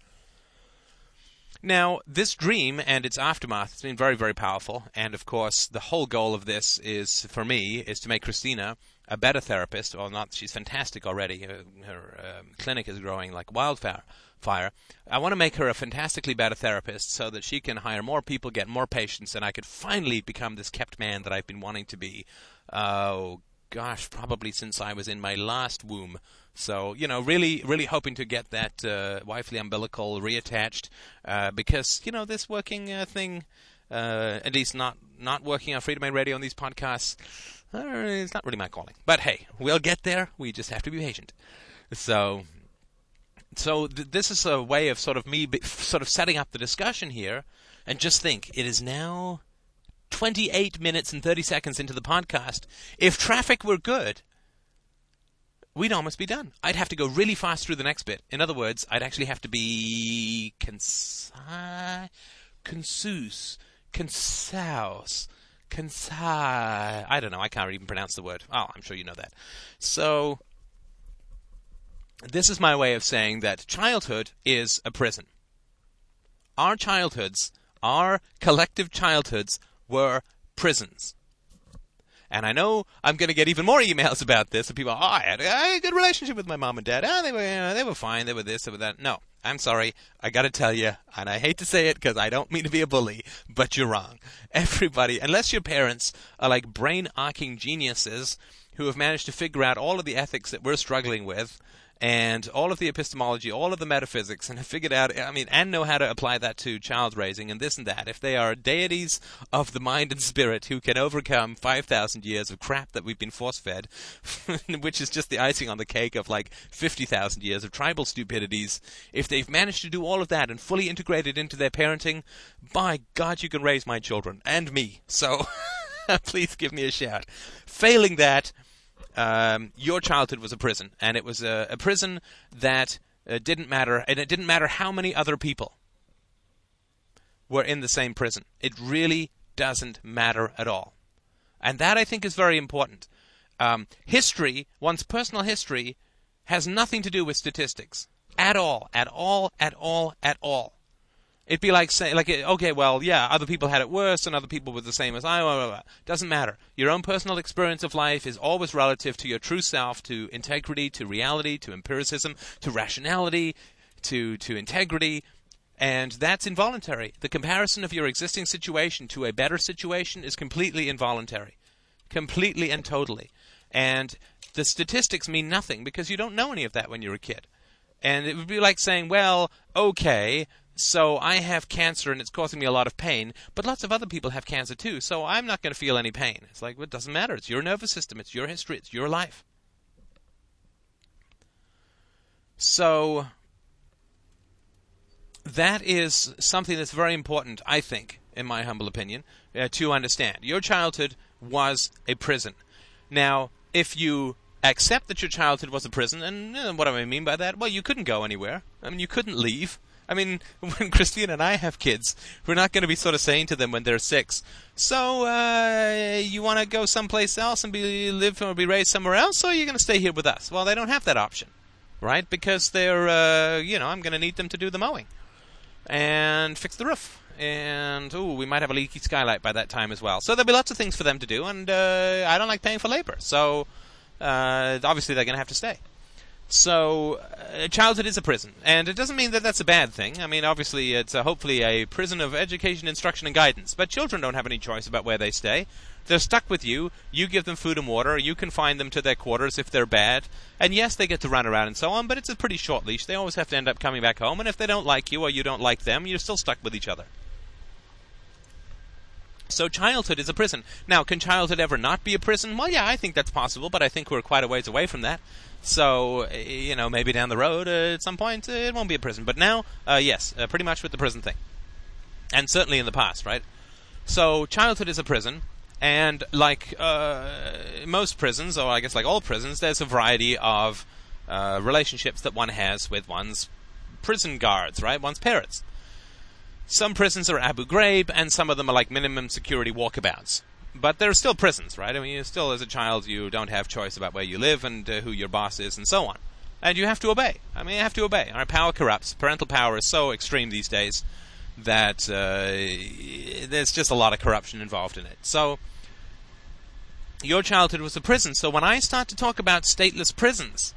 Now, 1.62 2.01
this 2.07 2.35
dream 2.35 2.81
and 2.85 3.05
its 3.07 3.19
aftermath 3.19 3.73
has 3.73 3.83
been 3.83 3.97
very, 3.97 4.16
very 4.16 4.35
powerful. 4.35 4.85
And 4.95 5.14
of 5.14 5.27
course, 5.27 5.66
the 5.66 5.81
whole 5.81 6.07
goal 6.07 6.35
of 6.35 6.45
this 6.45 6.79
is, 6.79 7.27
for 7.27 7.45
me, 7.45 7.79
is 7.79 8.01
to 8.01 8.09
make 8.09 8.23
Christina 8.23 8.77
a 9.09 9.16
better 9.16 9.40
therapist. 9.40 9.95
Well, 9.95 10.11
not 10.11 10.35
she's 10.35 10.53
fantastic 10.53 11.07
already. 11.07 11.42
Her, 11.42 11.62
her 11.85 12.21
um, 12.38 12.47
clinic 12.59 12.88
is 12.88 12.99
growing 12.99 13.33
like 13.33 13.53
wildfire. 13.53 14.03
Fire. 14.40 14.71
I 15.11 15.19
want 15.19 15.33
to 15.33 15.37
make 15.37 15.57
her 15.57 15.69
a 15.69 15.75
fantastically 15.75 16.35
better 16.35 16.55
therapist 16.55 17.11
so 17.11 17.31
that 17.31 17.42
she 17.42 17.59
can 17.59 17.79
hire 17.79 18.03
more 18.03 18.21
people, 18.21 18.51
get 18.51 18.69
more 18.69 18.87
patients, 18.87 19.35
and 19.35 19.45
I 19.45 19.51
could 19.51 19.64
finally 19.64 20.21
become 20.21 20.57
this 20.57 20.69
kept 20.69 20.99
man 20.99 21.23
that 21.23 21.33
I've 21.33 21.47
been 21.47 21.61
wanting 21.61 21.87
to 21.87 21.97
be. 21.97 22.27
Oh 22.71 23.40
gosh, 23.70 24.09
probably 24.11 24.52
since 24.52 24.81
I 24.81 24.92
was 24.92 25.09
in 25.09 25.20
my 25.20 25.35
last 25.35 25.85
womb. 25.85 26.18
So 26.55 26.94
you 26.94 27.07
know, 27.07 27.20
really, 27.20 27.62
really 27.64 27.85
hoping 27.85 28.14
to 28.14 28.24
get 28.24 28.50
that 28.50 28.85
uh, 28.85 29.20
wifely 29.24 29.59
umbilical 29.59 30.20
reattached 30.20 30.88
uh, 31.24 31.50
because 31.50 32.00
you 32.05 32.12
know 32.12 32.24
this 32.24 32.48
working 32.48 32.92
uh, 32.92 33.05
thing, 33.05 33.44
uh, 33.90 34.40
at 34.44 34.55
least 34.55 34.74
not 34.74 34.96
not 35.18 35.42
working 35.42 35.74
on 35.74 35.81
Freedomain 35.81 36.12
Radio 36.12 36.35
on 36.35 36.40
these 36.40 36.55
podcasts, 36.55 37.16
uh, 37.74 37.83
it's 37.85 38.35
not 38.35 38.44
really 38.44 38.57
my 38.57 38.68
calling. 38.68 38.94
But 39.05 39.20
hey, 39.20 39.46
we'll 39.59 39.79
get 39.79 40.02
there. 40.02 40.31
We 40.38 40.52
just 40.52 40.70
have 40.70 40.83
to 40.83 40.90
be 40.90 40.98
patient. 40.98 41.33
So. 41.92 42.44
So 43.55 43.87
th- 43.87 44.11
this 44.11 44.31
is 44.31 44.44
a 44.44 44.62
way 44.62 44.88
of 44.88 44.98
sort 44.98 45.16
of 45.16 45.26
me, 45.26 45.46
be, 45.46 45.61
sort 45.62 46.02
of 46.02 46.11
setting 46.11 46.37
up 46.37 46.50
the 46.50 46.59
discussion 46.59 47.09
here, 47.09 47.44
and 47.87 47.98
just 47.98 48.20
think 48.20 48.50
it 48.52 48.66
is 48.66 48.83
now 48.83 49.40
28 50.11 50.81
minutes 50.81 51.12
and 51.12 51.23
30 51.23 51.42
seconds 51.42 51.81
into 51.81 51.92
the 51.92 52.01
podcast. 52.01 52.61
If 52.99 53.19
traffic 53.19 53.64
were 53.64 53.79
good, 53.79 54.23
we'd 55.75 55.92
almost 55.92 56.19
be 56.19 56.27
done. 56.27 56.53
I'd 56.62 56.77
have 56.77 56.88
to 56.88 56.97
go 56.97 57.07
really 57.07 57.35
fast 57.35 57.66
through 57.66 57.77
the 57.77 57.85
next 57.85 58.05
bit. 58.05 58.23
In 58.31 58.40
other 58.40 58.55
words, 58.55 58.87
I'd 58.90 59.03
actually 59.03 59.27
have 59.27 59.40
to 59.42 59.49
be 59.49 60.55
concise, 60.59 62.09
concise, 62.64 63.59
concise, 63.92 65.29
concise. 65.69 67.05
I 67.09 67.19
don't 67.21 67.31
know. 67.31 67.40
I 67.40 67.49
can't 67.49 67.73
even 67.73 67.87
pronounce 67.87 68.14
the 68.14 68.23
word. 68.23 68.45
Oh, 68.51 68.66
I'm 68.75 68.83
sure 68.83 68.97
you 68.97 69.05
know 69.05 69.14
that. 69.14 69.33
So, 69.79 70.38
this 72.23 72.49
is 72.49 72.59
my 72.59 72.75
way 72.75 72.95
of 72.95 73.05
saying 73.05 73.40
that 73.40 73.66
childhood 73.66 74.31
is 74.45 74.81
a 74.85 74.90
prison. 74.90 75.27
Our 76.57 76.77
childhoods, 76.77 77.53
our 77.83 78.23
collective 78.40 78.90
childhoods, 78.90 79.61
were 79.88 80.22
prisons. 80.57 81.14
And 82.31 82.44
I 82.44 82.53
know 82.53 82.87
I'm 83.05 83.16
going 83.16 83.29
to 83.29 83.35
get 83.35 83.49
even 83.49 83.64
more 83.64 83.81
emails 83.81 84.22
about 84.27 84.51
this. 84.51 84.68
And 84.68 84.77
people, 84.77 84.92
oh, 84.92 84.96
I 84.96 85.20
had, 85.20 85.40
had, 85.40 85.77
a 85.77 85.81
good 85.81 85.94
relationship 85.94 86.37
with 86.37 86.49
my 86.49 86.57
mom 86.57 86.79
and 86.79 86.85
dad. 86.85 87.05
Oh, 87.07 87.22
they 87.22 87.33
were, 87.33 87.42
you 87.42 87.57
know, 87.57 87.75
they 87.75 87.85
were 87.85 87.94
fine. 87.94 88.27
They 88.27 88.33
were 88.33 88.42
this, 88.42 88.64
they 88.64 88.70
were 88.70 88.79
that. 88.79 89.01
No, 89.01 89.18
I'm 89.44 89.59
sorry. 89.59 89.94
I 90.20 90.31
got 90.31 90.42
to 90.42 90.51
tell 90.51 90.72
you, 90.72 90.92
and 91.16 91.29
I 91.29 91.38
hate 91.38 91.59
to 91.59 91.64
say 91.64 91.88
it 91.88 91.94
because 91.94 92.16
I 92.16 92.31
don't 92.31 92.51
mean 92.51 92.64
to 92.64 92.70
be 92.70 92.81
a 92.81 92.87
bully, 92.87 93.25
but 93.49 93.77
you're 93.77 93.87
wrong. 93.87 94.18
Everybody, 94.53 95.18
unless 95.18 95.53
your 95.53 95.62
parents 95.62 96.12
are 96.40 96.49
like 96.49 96.66
brain 96.66 97.09
arcing 97.16 97.57
geniuses 97.57 98.38
who 98.75 98.87
have 98.87 98.96
managed 98.96 99.27
to 99.27 99.33
figure 99.33 99.62
out 99.62 99.79
all 99.79 99.99
of 99.99 100.05
the 100.05 100.16
ethics 100.16 100.51
that 100.51 100.62
we're 100.62 100.77
struggling 100.77 101.25
with 101.25 101.61
and 102.00 102.48
all 102.48 102.72
of 102.72 102.78
the 102.78 102.88
epistemology, 102.88 103.50
all 103.50 103.72
of 103.72 103.78
the 103.78 103.87
metaphysics, 103.87 104.48
and 104.48 104.59
have 104.59 104.66
figured 104.76 104.92
out, 104.92 105.18
I 105.18 105.30
mean, 105.30 105.46
and 105.50 105.70
know 105.70 105.85
how 105.85 105.98
to 105.98 106.11
apply 106.11 106.38
that 106.38 106.56
to 106.59 106.78
child 106.78 107.16
raising 107.16 107.50
and 107.50 107.61
this 107.61 107.78
and 107.78 107.87
that. 107.87 108.09
If 108.09 108.20
they 108.20 108.37
are 108.37 108.54
deities 108.54 109.20
of 109.52 109.72
the 109.72 109.80
mind 109.80 110.12
and 110.12 110.20
spirit 110.20 110.66
who 110.66 110.80
can 110.80 110.98
overcome 110.98 111.54
5,000 111.54 112.24
years 112.24 112.50
of 112.50 112.59
crap 112.59 112.92
that 112.92 113.04
we've 113.04 113.18
been 113.18 113.30
force 113.30 113.59
fed, 113.59 113.88
which 114.80 115.00
is 115.00 115.11
just 115.11 115.30
the 115.30 115.38
icing 115.38 115.68
on 115.68 115.78
the 115.78 115.87
cake 115.87 116.14
of 116.14 116.28
like 116.28 116.52
50,000 116.70 117.42
years 117.42 117.64
of 117.64 117.70
tribal 117.70 118.04
stupidities, 118.04 118.80
if 119.12 119.28
they've 119.28 119.48
managed 119.48 119.82
to 119.82 119.90
do 119.90 120.04
all 120.04 120.20
of 120.20 120.28
that 120.28 120.50
and 120.50 120.61
fully 120.61 120.88
integrate 120.88 121.26
it 121.26 121.38
into 121.38 121.56
their 121.56 121.70
parenting, 121.70 122.22
by 122.72 123.00
God, 123.14 123.42
you 123.42 123.48
can 123.48 123.62
raise 123.62 123.87
my 123.87 123.98
children 123.98 124.42
and 124.44 124.72
me. 124.72 125.00
So 125.06 125.46
please 126.24 126.54
give 126.54 126.72
me 126.72 126.85
a 126.85 126.90
shout. 126.90 127.26
Failing 127.66 128.16
that, 128.16 128.52
um, 129.16 129.72
your 129.76 130.00
childhood 130.00 130.38
was 130.40 130.52
a 130.52 130.57
prison, 130.57 130.92
and 131.00 131.16
it 131.16 131.24
was 131.24 131.42
a, 131.42 131.66
a 131.70 131.76
prison 131.76 132.20
that 132.55 132.98
uh, 133.29 133.38
didn't 133.42 133.68
matter, 133.68 134.05
and 134.07 134.18
it 134.18 134.29
didn't 134.29 134.46
matter 134.46 134.66
how 134.66 134.92
many 134.92 135.14
other 135.14 135.37
people 135.37 135.72
were 137.48 137.62
in 137.62 137.81
the 137.81 137.88
same 137.88 138.14
prison. 138.14 138.44
It 138.61 138.79
really 138.79 139.31
doesn't 139.57 140.00
matter 140.05 140.52
at 140.59 140.68
all, 140.68 140.94
and 141.61 141.79
that 141.79 141.96
I 141.96 142.05
think 142.05 142.24
is 142.24 142.35
very 142.35 142.59
important. 142.59 143.09
Um, 143.59 143.87
history, 144.05 144.66
one's 144.81 145.02
personal 145.02 145.42
history, 145.42 145.96
has 146.44 146.66
nothing 146.66 147.02
to 147.02 147.11
do 147.11 147.24
with 147.24 147.37
statistics 147.37 148.07
at 148.38 148.57
all, 148.57 148.88
at 148.92 149.09
all, 149.09 149.52
at 149.59 149.74
all, 149.74 150.14
at 150.22 150.37
all. 150.40 150.76
It'd 151.46 151.61
be 151.61 151.70
like 151.70 151.92
saying, 151.92 152.16
like, 152.16 152.28
okay, 152.28 152.72
well, 152.72 153.02
yeah, 153.02 153.28
other 153.30 153.46
people 153.46 153.68
had 153.68 153.80
it 153.80 153.88
worse, 153.88 154.26
and 154.26 154.35
other 154.35 154.48
people 154.48 154.72
were 154.72 154.80
the 154.80 154.92
same 154.92 155.14
as 155.14 155.24
I. 155.24 155.42
Blah, 155.42 155.56
blah, 155.56 155.68
blah. 155.68 155.82
Doesn't 156.04 156.28
matter. 156.28 156.59
Your 156.76 156.90
own 156.90 157.02
personal 157.02 157.38
experience 157.38 157.85
of 157.85 157.94
life 157.94 158.26
is 158.26 158.37
always 158.37 158.74
relative 158.74 159.16
to 159.18 159.28
your 159.28 159.38
true 159.38 159.61
self, 159.61 160.02
to 160.04 160.28
integrity, 160.32 160.90
to 160.90 161.06
reality, 161.06 161.56
to 161.59 161.72
empiricism, 161.72 162.35
to 162.61 162.70
rationality, 162.72 163.54
to 164.02 164.37
to 164.38 164.56
integrity, 164.56 165.22
and 165.78 166.12
that's 166.12 166.46
involuntary. 166.46 167.12
The 167.20 167.28
comparison 167.28 167.85
of 167.85 167.92
your 167.92 168.06
existing 168.06 168.46
situation 168.46 169.09
to 169.09 169.24
a 169.24 169.32
better 169.32 169.59
situation 169.59 170.24
is 170.24 170.35
completely 170.35 170.88
involuntary, 170.88 171.59
completely 172.09 172.70
and 172.70 172.85
totally. 172.85 173.30
And 173.70 174.16
the 174.54 174.64
statistics 174.64 175.28
mean 175.28 175.48
nothing 175.48 175.85
because 175.85 176.11
you 176.11 176.16
don't 176.16 176.35
know 176.35 176.50
any 176.50 176.64
of 176.64 176.72
that 176.72 176.88
when 176.88 177.02
you're 177.02 177.14
a 177.14 177.18
kid. 177.18 177.46
And 178.02 178.26
it 178.26 178.37
would 178.37 178.46
be 178.46 178.61
like 178.61 178.78
saying, 178.78 179.09
well, 179.09 179.50
okay, 179.74 180.46
so 180.77 181.19
I 181.19 181.37
have 181.37 181.69
cancer 181.69 182.12
and 182.12 182.21
it's 182.21 182.31
causing 182.31 182.61
me 182.61 182.67
a 182.67 182.71
lot 182.71 182.87
of 182.87 182.97
pain, 182.97 183.33
but 183.55 183.65
lots 183.65 183.83
of 183.83 183.91
other 183.91 184.07
people 184.07 184.31
have 184.31 184.45
cancer 184.45 184.75
too, 184.75 185.01
so 185.01 185.25
I'm 185.25 185.47
not 185.47 185.62
going 185.62 185.73
to 185.73 185.79
feel 185.79 185.99
any 185.99 186.12
pain. 186.12 186.41
It's 186.51 186.62
like, 186.62 186.77
well, 186.77 186.85
it 186.85 186.91
doesn't 186.91 187.12
matter. 187.12 187.35
It's 187.35 187.51
your 187.51 187.62
nervous 187.62 187.91
system, 187.91 188.21
it's 188.21 188.35
your 188.35 188.47
history, 188.47 188.77
it's 188.77 188.93
your 188.93 189.09
life. 189.09 189.43
So 192.59 193.27
that 195.45 195.83
is 195.83 196.35
something 196.39 196.77
that's 196.77 196.93
very 196.93 197.15
important, 197.15 197.62
I 197.67 197.81
think, 197.81 198.21
in 198.35 198.47
my 198.47 198.62
humble 198.62 198.87
opinion, 198.87 199.25
uh, 199.55 199.69
to 199.73 199.93
understand. 199.93 200.39
Your 200.43 200.61
childhood 200.61 201.17
was 201.41 201.91
a 202.07 202.15
prison. 202.15 202.55
Now, 203.11 203.51
if 203.73 203.97
you 203.97 204.37
accept 204.62 205.09
that 205.09 205.23
your 205.23 205.29
childhood 205.29 205.71
was 205.71 205.85
a 205.85 205.91
prison, 205.91 206.23
and 206.23 206.57
uh, 206.57 206.73
what 206.73 206.85
do 206.85 206.91
I 206.91 207.05
mean 207.05 207.25
by 207.25 207.37
that? 207.37 207.59
Well, 207.59 207.71
you 207.71 207.83
couldn't 207.83 208.05
go 208.05 208.25
anywhere. 208.25 208.62
I 208.83 208.91
mean, 208.91 208.99
you 208.99 209.07
couldn't 209.07 209.39
leave. 209.39 209.79
I 210.09 210.14
mean, 210.14 210.40
when 210.61 210.90
Christine 210.90 211.31
and 211.31 211.42
I 211.42 211.57
have 211.57 211.79
kids, 211.79 212.14
we're 212.47 212.55
not 212.55 212.73
going 212.73 212.83
to 212.83 212.88
be 212.88 212.95
sort 212.95 213.14
of 213.14 213.21
saying 213.21 213.47
to 213.49 213.57
them 213.57 213.73
when 213.73 213.83
they're 213.83 213.99
six, 213.99 214.42
"So, 214.75 215.27
uh, 215.27 216.19
you 216.23 216.42
want 216.42 216.59
to 216.61 216.66
go 216.66 216.87
someplace 216.87 217.38
else 217.38 217.64
and 217.64 217.73
be 217.73 218.11
live 218.11 218.40
or 218.42 218.55
be 218.55 218.66
raised 218.66 218.90
somewhere 218.90 219.14
else, 219.14 219.42
or 219.45 219.49
are 219.49 219.55
you 219.55 219.64
going 219.64 219.77
to 219.77 219.83
stay 219.83 219.99
here 219.99 220.12
with 220.12 220.27
us?" 220.27 220.51
Well, 220.51 220.64
they 220.64 220.75
don't 220.75 220.88
have 220.88 221.05
that 221.05 221.16
option, 221.16 221.49
right? 222.01 222.29
Because 222.29 222.71
they're, 222.71 223.09
uh, 223.09 223.59
you 223.59 223.79
know, 223.79 223.88
I'm 223.88 224.01
going 224.01 224.12
to 224.12 224.19
need 224.19 224.37
them 224.37 224.49
to 224.49 224.59
do 224.59 224.71
the 224.71 224.79
mowing 224.79 225.07
and 225.87 226.59
fix 226.59 226.77
the 226.77 226.87
roof, 226.87 227.21
and 227.38 228.14
oh, 228.14 228.35
we 228.35 228.47
might 228.47 228.62
have 228.62 228.71
a 228.71 228.75
leaky 228.75 228.99
skylight 228.99 229.42
by 229.42 229.53
that 229.53 229.69
time 229.69 229.92
as 229.92 230.03
well. 230.03 230.21
So 230.21 230.35
there'll 230.35 230.47
be 230.47 230.53
lots 230.53 230.71
of 230.71 230.77
things 230.77 230.97
for 230.97 231.05
them 231.05 231.19
to 231.19 231.27
do, 231.27 231.45
and 231.45 231.69
uh, 231.71 232.25
I 232.27 232.38
don't 232.38 232.49
like 232.49 232.62
paying 232.62 232.79
for 232.79 232.88
labor, 232.88 233.16
so 233.19 233.66
uh, 234.21 234.79
obviously 234.83 235.14
they're 235.14 235.25
going 235.25 235.35
to 235.35 235.38
have 235.38 235.49
to 235.49 235.55
stay. 235.55 235.79
So, 236.48 237.20
uh, 237.54 237.66
childhood 237.68 238.06
is 238.06 238.16
a 238.16 238.22
prison, 238.22 238.52
and 238.64 238.88
it 238.88 238.94
doesn't 238.94 239.16
mean 239.16 239.32
that 239.32 239.42
that's 239.42 239.59
a 239.59 239.64
bad 239.64 239.92
thing. 239.92 240.22
I 240.22 240.28
mean, 240.28 240.44
obviously, 240.44 240.94
it's 240.94 241.12
hopefully 241.12 241.62
a 241.62 241.87
prison 241.87 242.20
of 242.20 242.37
education, 242.37 242.87
instruction, 242.87 243.26
and 243.26 243.35
guidance. 243.35 243.74
But 243.74 243.88
children 243.88 244.20
don't 244.20 244.35
have 244.35 244.46
any 244.46 244.59
choice 244.59 244.87
about 244.87 245.04
where 245.04 245.18
they 245.18 245.32
stay. 245.32 245.66
They're 246.06 246.20
stuck 246.20 246.48
with 246.48 246.64
you. 246.64 246.92
You 247.11 247.26
give 247.26 247.44
them 247.44 247.56
food 247.56 247.78
and 247.78 247.88
water. 247.88 248.16
You 248.16 248.37
confine 248.37 248.78
them 248.78 248.90
to 248.90 249.02
their 249.02 249.16
quarters 249.16 249.59
if 249.59 249.70
they're 249.70 249.87
bad. 249.87 250.28
And 250.61 250.72
yes, 250.72 250.94
they 250.94 251.09
get 251.09 251.20
to 251.22 251.28
run 251.28 251.46
around 251.46 251.66
and 251.66 251.76
so 251.76 251.90
on, 251.90 252.06
but 252.06 252.16
it's 252.16 252.28
a 252.28 252.37
pretty 252.37 252.56
short 252.56 252.87
leash. 252.87 253.06
They 253.06 253.16
always 253.16 253.35
have 253.35 253.48
to 253.48 253.56
end 253.56 253.66
up 253.66 253.80
coming 253.80 254.02
back 254.02 254.20
home. 254.20 254.38
And 254.38 254.48
if 254.48 254.56
they 254.56 254.66
don't 254.66 254.87
like 254.87 255.11
you 255.11 255.22
or 255.22 255.30
you 255.30 255.42
don't 255.42 255.61
like 255.61 255.82
them, 255.82 256.06
you're 256.06 256.20
still 256.20 256.37
stuck 256.37 256.59
with 256.62 256.76
each 256.76 256.87
other. 256.87 257.06
So 259.48 259.68
childhood 259.68 260.18
is 260.18 260.28
a 260.28 260.35
prison. 260.35 260.64
Now, 260.88 261.04
can 261.04 261.20
childhood 261.20 261.61
ever 261.61 261.78
not 261.78 262.02
be 262.02 262.14
a 262.14 262.18
prison? 262.18 262.56
Well, 262.56 262.68
yeah, 262.68 262.87
I 262.87 262.96
think 262.96 263.14
that's 263.14 263.30
possible, 263.30 263.70
but 263.70 263.82
I 263.82 263.88
think 263.88 264.11
we're 264.11 264.22
quite 264.22 264.44
a 264.44 264.48
ways 264.48 264.66
away 264.66 264.87
from 264.87 265.02
that. 265.02 265.20
So, 265.62 266.22
eh, 266.22 266.42
you 266.42 266.76
know, 266.76 266.90
maybe 266.90 267.12
down 267.12 267.28
the 267.28 267.37
road 267.37 267.68
uh, 267.68 267.94
at 267.94 268.02
some 268.02 268.16
point 268.16 268.48
uh, 268.48 268.52
it 268.52 268.74
won't 268.74 268.88
be 268.88 268.94
a 268.94 269.00
prison. 269.00 269.24
But 269.24 269.37
now, 269.37 269.64
uh, 269.87 270.00
yes, 270.02 270.35
uh, 270.38 270.46
pretty 270.46 270.64
much 270.64 270.82
with 270.82 270.92
the 270.92 270.98
prison 270.98 271.22
thing. 271.22 271.37
And 272.32 272.50
certainly 272.50 272.78
in 272.78 272.87
the 272.87 272.92
past, 272.92 273.24
right? 273.24 273.42
So, 274.04 274.46
childhood 274.46 274.88
is 274.88 274.98
a 274.98 275.04
prison. 275.04 275.42
And 275.80 276.24
like 276.32 276.74
uh, 276.78 277.28
most 277.87 278.18
prisons, 278.18 278.56
or 278.56 278.70
I 278.70 278.80
guess 278.80 278.94
like 278.94 279.04
all 279.04 279.20
prisons, 279.20 279.61
there's 279.61 279.80
a 279.80 279.85
variety 279.85 280.37
of 280.38 280.87
uh, 281.28 281.61
relationships 281.62 282.22
that 282.22 282.35
one 282.35 282.48
has 282.48 282.90
with 282.90 283.09
one's 283.09 283.48
prison 284.02 284.38
guards, 284.38 284.82
right? 284.82 285.00
One's 285.00 285.18
parents. 285.18 285.62
Some 286.66 286.94
prisons 286.94 287.31
are 287.31 287.38
Abu 287.38 287.64
Ghraib, 287.64 288.11
and 288.12 288.33
some 288.33 288.50
of 288.50 288.57
them 288.57 288.68
are 288.68 288.72
like 288.72 288.90
minimum 288.90 289.29
security 289.29 289.72
walkabouts 289.72 290.42
but 290.81 290.98
there 290.98 291.11
are 291.11 291.14
still 291.14 291.35
prisons, 291.35 291.79
right? 291.79 291.94
I 291.94 292.00
mean, 292.00 292.14
you 292.14 292.24
still 292.24 292.52
as 292.52 292.61
a 292.61 292.66
child, 292.66 293.07
you 293.07 293.31
don't 293.31 293.50
have 293.50 293.68
choice 293.68 293.96
about 293.96 294.14
where 294.14 294.24
you 294.24 294.38
live 294.38 294.64
and 294.64 294.88
uh, 294.88 295.00
who 295.00 295.11
your 295.11 295.29
boss 295.29 295.59
is 295.59 295.76
and 295.76 295.87
so 295.87 296.07
on. 296.07 296.18
And 296.62 296.76
you 296.76 296.87
have 296.87 297.00
to 297.00 297.11
obey. 297.11 297.37
I 297.55 297.62
mean, 297.62 297.76
you 297.76 297.83
have 297.83 297.94
to 297.94 298.05
obey. 298.05 298.31
Our 298.33 298.46
power 298.46 298.72
corrupts. 298.72 299.14
Parental 299.14 299.46
power 299.46 299.76
is 299.76 299.87
so 299.87 300.11
extreme 300.11 300.50
these 300.50 300.68
days 300.68 301.05
that 301.59 302.09
uh, 302.09 303.46
there's 303.48 303.72
just 303.72 303.90
a 303.90 303.94
lot 303.94 304.12
of 304.12 304.18
corruption 304.18 304.61
involved 304.61 304.98
in 304.98 305.07
it. 305.07 305.18
So, 305.22 305.59
your 307.22 307.42
childhood 307.42 307.81
was 307.81 307.96
a 307.96 308.00
prison. 308.00 308.35
So, 308.35 308.50
when 308.50 308.64
I 308.64 308.81
start 308.81 309.09
to 309.09 309.16
talk 309.16 309.38
about 309.38 309.62
stateless 309.62 310.14
prisons, 310.14 310.74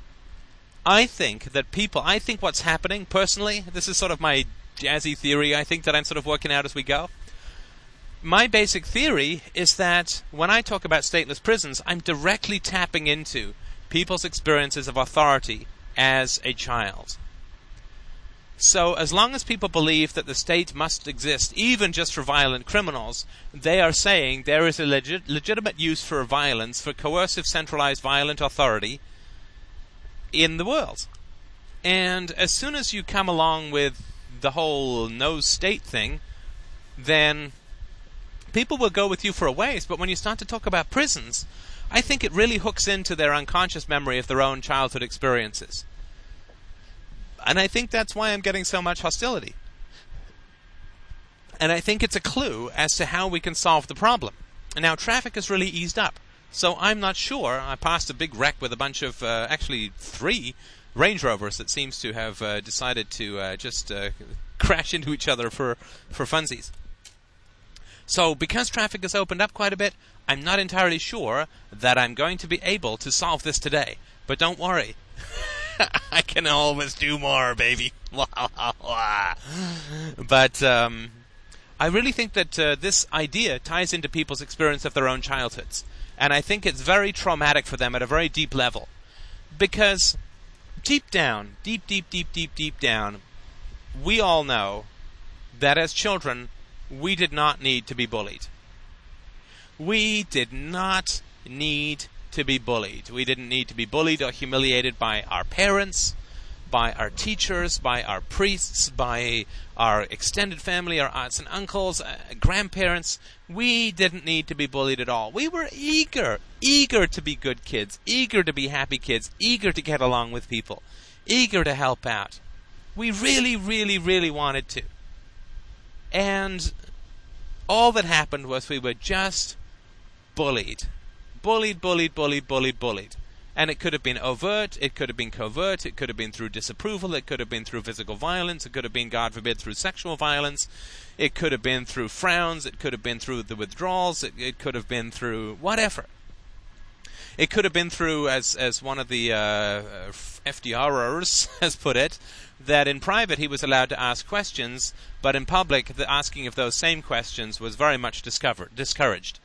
I 0.85 1.05
think 1.05 1.51
that 1.51 1.71
people, 1.71 2.01
I 2.05 2.19
think 2.19 2.41
what's 2.41 2.61
happening 2.61 3.05
personally, 3.05 3.65
this 3.71 3.87
is 3.87 3.97
sort 3.97 4.11
of 4.11 4.21
my 4.21 4.45
jazzy 4.79 5.17
theory, 5.17 5.55
I 5.55 5.63
think 5.63 5.83
that 5.83 5.95
I'm 5.95 6.03
sort 6.03 6.17
of 6.17 6.25
working 6.25 6.51
out 6.51 6.65
as 6.65 6.73
we 6.73 6.83
go 6.83 7.09
my 8.21 8.47
basic 8.47 8.85
theory 8.85 9.41
is 9.53 9.75
that 9.77 10.23
when 10.31 10.49
I 10.49 10.61
talk 10.61 10.83
about 10.83 11.03
stateless 11.03 11.41
prisons, 11.41 11.81
I'm 11.85 11.99
directly 11.99 12.59
tapping 12.59 13.07
into 13.07 13.53
people's 13.89 14.25
experiences 14.25 14.87
of 14.87 14.97
authority 14.97 15.67
as 15.97 16.39
a 16.43 16.53
child. 16.53 17.17
So, 18.57 18.93
as 18.93 19.13
long 19.13 19.33
as 19.35 19.45
people 19.45 19.69
believe 19.69 20.13
that 20.13 20.25
the 20.25 20.35
state 20.35 20.75
must 20.75 21.07
exist, 21.07 21.53
even 21.53 21.93
just 21.93 22.13
for 22.13 22.21
violent 22.23 22.65
criminals, 22.65 23.25
they 23.53 23.79
are 23.79 23.93
saying 23.93 24.43
there 24.43 24.67
is 24.67 24.81
a 24.81 24.85
legit, 24.85 25.29
legitimate 25.29 25.79
use 25.79 26.03
for 26.03 26.21
violence, 26.25 26.81
for 26.81 26.91
coercive, 26.91 27.45
centralized, 27.45 28.01
violent 28.01 28.41
authority 28.41 28.99
in 30.33 30.57
the 30.57 30.65
world. 30.65 31.07
And 31.85 32.31
as 32.31 32.51
soon 32.51 32.75
as 32.75 32.93
you 32.93 33.01
come 33.01 33.29
along 33.29 33.71
with 33.71 34.03
the 34.41 34.51
whole 34.51 35.09
no 35.09 35.39
state 35.39 35.81
thing, 35.81 36.19
then 36.97 37.51
people 38.53 38.77
will 38.77 38.89
go 38.89 39.07
with 39.07 39.23
you 39.23 39.33
for 39.33 39.47
a 39.47 39.51
ways, 39.51 39.85
but 39.85 39.99
when 39.99 40.09
you 40.09 40.15
start 40.15 40.39
to 40.39 40.45
talk 40.45 40.65
about 40.65 40.89
prisons, 40.89 41.45
I 41.91 42.01
think 42.01 42.23
it 42.23 42.31
really 42.31 42.57
hooks 42.57 42.87
into 42.87 43.15
their 43.15 43.33
unconscious 43.33 43.89
memory 43.89 44.17
of 44.17 44.27
their 44.27 44.41
own 44.41 44.61
childhood 44.61 45.03
experiences. 45.03 45.85
And 47.45 47.59
I 47.59 47.67
think 47.67 47.89
that's 47.89 48.15
why 48.15 48.31
I'm 48.31 48.41
getting 48.41 48.63
so 48.63 48.81
much 48.81 49.01
hostility. 49.01 49.55
And 51.59 51.71
I 51.71 51.79
think 51.79 52.03
it's 52.03 52.15
a 52.15 52.21
clue 52.21 52.69
as 52.75 52.95
to 52.97 53.07
how 53.07 53.27
we 53.27 53.39
can 53.39 53.55
solve 53.55 53.87
the 53.87 53.95
problem. 53.95 54.33
And 54.75 54.83
now 54.83 54.95
traffic 54.95 55.35
has 55.35 55.49
really 55.49 55.67
eased 55.67 55.97
up. 55.97 56.19
So 56.51 56.75
I'm 56.79 56.99
not 56.99 57.15
sure. 57.15 57.59
I 57.59 57.75
passed 57.75 58.09
a 58.09 58.13
big 58.13 58.33
wreck 58.35 58.55
with 58.59 58.73
a 58.73 58.77
bunch 58.77 59.01
of, 59.01 59.21
uh, 59.21 59.47
actually 59.49 59.91
three 59.97 60.55
Range 60.95 61.23
Rovers 61.23 61.57
that 61.57 61.69
seems 61.69 61.99
to 62.01 62.13
have 62.13 62.41
uh, 62.41 62.61
decided 62.61 63.09
to 63.11 63.39
uh, 63.39 63.55
just 63.55 63.91
uh, 63.91 64.09
crash 64.57 64.93
into 64.93 65.13
each 65.13 65.27
other 65.27 65.49
for, 65.49 65.75
for 66.09 66.25
funsies. 66.25 66.71
So, 68.05 68.33
because 68.33 68.69
traffic 68.69 69.03
has 69.03 69.13
opened 69.13 69.41
up 69.41 69.53
quite 69.53 69.71
a 69.71 69.77
bit, 69.77 69.93
I'm 70.27 70.43
not 70.43 70.59
entirely 70.59 70.97
sure 70.97 71.45
that 71.71 71.97
I'm 71.97 72.15
going 72.15 72.37
to 72.39 72.47
be 72.47 72.59
able 72.63 72.97
to 72.97 73.11
solve 73.11 73.43
this 73.43 73.59
today. 73.59 73.97
But 74.25 74.39
don't 74.39 74.59
worry. 74.59 74.95
I 76.11 76.21
can 76.21 76.47
always 76.47 76.93
do 76.93 77.17
more, 77.17 77.55
baby. 77.55 77.93
but 78.11 78.23
um, 80.63 81.11
I 81.79 81.87
really 81.87 82.11
think 82.11 82.33
that 82.33 82.59
uh, 82.59 82.75
this 82.79 83.07
idea 83.13 83.59
ties 83.59 83.93
into 83.93 84.09
people's 84.09 84.41
experience 84.41 84.85
of 84.85 84.93
their 84.93 85.07
own 85.07 85.21
childhoods. 85.21 85.83
And 86.17 86.33
I 86.33 86.41
think 86.41 86.65
it's 86.65 86.81
very 86.81 87.11
traumatic 87.11 87.65
for 87.65 87.77
them 87.77 87.95
at 87.95 88.01
a 88.01 88.07
very 88.07 88.27
deep 88.27 88.53
level. 88.53 88.89
Because 89.57 90.17
deep 90.83 91.09
down, 91.11 91.57
deep, 91.63 91.85
deep, 91.87 92.09
deep, 92.09 92.27
deep, 92.33 92.51
deep 92.55 92.79
down, 92.79 93.21
we 94.03 94.19
all 94.19 94.43
know 94.43 94.85
that 95.59 95.77
as 95.77 95.93
children, 95.93 96.49
we 96.89 97.15
did 97.15 97.31
not 97.31 97.61
need 97.61 97.85
to 97.87 97.95
be 97.95 98.05
bullied. 98.05 98.47
We 99.77 100.23
did 100.23 100.51
not 100.51 101.21
need 101.47 102.05
to 102.31 102.43
be 102.43 102.57
bullied. 102.57 103.09
We 103.09 103.25
didn't 103.25 103.49
need 103.49 103.67
to 103.69 103.73
be 103.73 103.85
bullied 103.85 104.21
or 104.21 104.31
humiliated 104.31 104.99
by 104.99 105.23
our 105.23 105.43
parents, 105.43 106.15
by 106.69 106.91
our 106.93 107.09
teachers, 107.09 107.79
by 107.79 108.03
our 108.03 108.21
priests, 108.21 108.89
by 108.89 109.45
our 109.77 110.03
extended 110.03 110.61
family, 110.61 110.99
our 110.99 111.09
aunts 111.09 111.39
and 111.39 111.47
uncles, 111.49 112.01
uh, 112.01 112.17
grandparents. 112.39 113.19
We 113.47 113.91
didn't 113.91 114.25
need 114.25 114.47
to 114.47 114.55
be 114.55 114.67
bullied 114.67 114.99
at 114.99 115.09
all. 115.09 115.31
We 115.31 115.47
were 115.47 115.69
eager, 115.71 116.39
eager 116.61 117.07
to 117.07 117.21
be 117.21 117.35
good 117.35 117.65
kids, 117.65 117.99
eager 118.05 118.43
to 118.43 118.53
be 118.53 118.67
happy 118.67 118.97
kids, 118.97 119.31
eager 119.39 119.71
to 119.71 119.81
get 119.81 120.01
along 120.01 120.31
with 120.31 120.49
people, 120.49 120.83
eager 121.25 121.63
to 121.63 121.73
help 121.73 122.05
out. 122.05 122.39
We 122.95 123.11
really, 123.11 123.55
really, 123.55 123.97
really 123.97 124.31
wanted 124.31 124.67
to. 124.69 124.81
And 126.11 126.73
all 127.67 127.91
that 127.93 128.05
happened 128.05 128.47
was 128.47 128.67
we 128.67 128.79
were 128.79 128.93
just 128.93 129.55
bullied. 130.35 130.83
Bullied, 131.41 131.79
bullied, 131.79 132.15
bullied, 132.15 132.47
bullied, 132.47 132.79
bullied. 132.79 133.15
And 133.55 133.69
it 133.69 133.79
could 133.79 133.93
have 133.93 134.03
been 134.03 134.17
overt, 134.17 134.77
it 134.79 134.95
could 134.95 135.09
have 135.09 135.17
been 135.17 135.31
covert, 135.31 135.85
it 135.85 135.95
could 135.95 136.07
have 136.07 136.15
been 136.15 136.31
through 136.31 136.49
disapproval, 136.49 137.13
it 137.13 137.25
could 137.25 137.39
have 137.39 137.49
been 137.49 137.65
through 137.65 137.81
physical 137.81 138.15
violence, 138.15 138.65
it 138.65 138.71
could 138.71 138.83
have 138.83 138.93
been, 138.93 139.09
God 139.09 139.33
forbid, 139.33 139.57
through 139.57 139.73
sexual 139.73 140.15
violence, 140.15 140.67
it 141.17 141.35
could 141.35 141.51
have 141.51 141.61
been 141.61 141.85
through 141.85 142.07
frowns, 142.07 142.65
it 142.65 142.79
could 142.79 142.93
have 142.93 143.03
been 143.03 143.19
through 143.19 143.43
the 143.43 143.55
withdrawals, 143.55 144.23
it, 144.23 144.33
it 144.37 144.59
could 144.59 144.75
have 144.75 144.87
been 144.87 145.11
through 145.11 145.55
whatever. 145.55 146.05
It 147.37 147.49
could 147.49 147.63
have 147.63 147.73
been 147.73 147.89
through, 147.89 148.27
as 148.27 148.53
as 148.55 148.83
one 148.83 148.99
of 148.99 149.07
the 149.07 149.31
uh, 149.31 149.81
FDRers 150.45 151.47
has 151.61 151.75
put 151.75 151.95
it, 151.95 152.19
that 152.59 152.87
in 152.87 152.99
private 152.99 153.39
he 153.39 153.47
was 153.47 153.63
allowed 153.63 153.89
to 153.89 153.99
ask 153.99 154.27
questions, 154.27 154.93
but 155.21 155.35
in 155.35 155.45
public 155.45 155.95
the 155.95 156.09
asking 156.09 156.47
of 156.47 156.55
those 156.55 156.75
same 156.75 157.01
questions 157.01 157.59
was 157.59 157.75
very 157.75 157.97
much 157.97 158.21
discovered, 158.21 158.75
discouraged. 158.75 159.39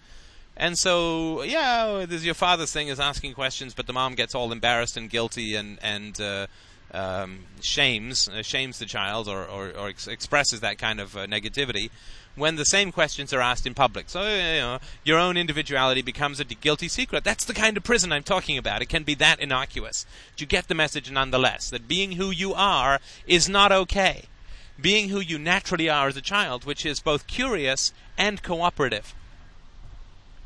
And 0.56 0.78
so, 0.78 1.42
yeah, 1.42 2.06
this 2.08 2.24
your 2.24 2.34
father's 2.34 2.72
thing 2.72 2.88
is 2.88 3.00
asking 3.00 3.34
questions, 3.34 3.74
but 3.74 3.86
the 3.86 3.92
mom 3.92 4.14
gets 4.14 4.34
all 4.34 4.52
embarrassed 4.52 4.96
and 4.96 5.10
guilty 5.10 5.56
and 5.56 5.78
and 5.82 6.20
uh, 6.20 6.46
um, 6.92 7.40
shames 7.60 8.28
uh, 8.28 8.42
shames 8.42 8.78
the 8.78 8.86
child 8.86 9.26
or 9.26 9.44
or, 9.44 9.70
or 9.70 9.88
ex- 9.88 10.06
expresses 10.06 10.60
that 10.60 10.78
kind 10.78 11.00
of 11.00 11.16
uh, 11.16 11.26
negativity 11.26 11.90
when 12.36 12.56
the 12.56 12.64
same 12.64 12.92
questions 12.92 13.32
are 13.32 13.40
asked 13.40 13.66
in 13.66 13.74
public. 13.74 14.08
So 14.08 14.22
you 14.22 14.60
know, 14.60 14.78
your 15.04 15.18
own 15.18 15.36
individuality 15.36 16.02
becomes 16.02 16.38
a 16.38 16.44
guilty 16.44 16.88
secret. 16.88 17.24
That's 17.24 17.44
the 17.44 17.54
kind 17.54 17.76
of 17.76 17.82
prison 17.82 18.12
I'm 18.12 18.22
talking 18.22 18.56
about. 18.56 18.80
It 18.80 18.88
can 18.88 19.02
be 19.02 19.14
that 19.16 19.40
innocuous. 19.40 20.06
But 20.32 20.40
you 20.40 20.46
get 20.46 20.68
the 20.68 20.74
message 20.74 21.10
nonetheless 21.10 21.68
that 21.70 21.88
being 21.88 22.12
who 22.12 22.30
you 22.30 22.54
are 22.54 23.00
is 23.26 23.48
not 23.48 23.72
okay. 23.72 24.24
Being 24.80 25.08
who 25.08 25.20
you 25.20 25.38
naturally 25.38 25.88
are 25.88 26.08
as 26.08 26.16
a 26.16 26.20
child, 26.20 26.64
which 26.64 26.84
is 26.84 27.00
both 27.00 27.26
curious 27.26 27.92
and 28.18 28.42
cooperative. 28.42 29.14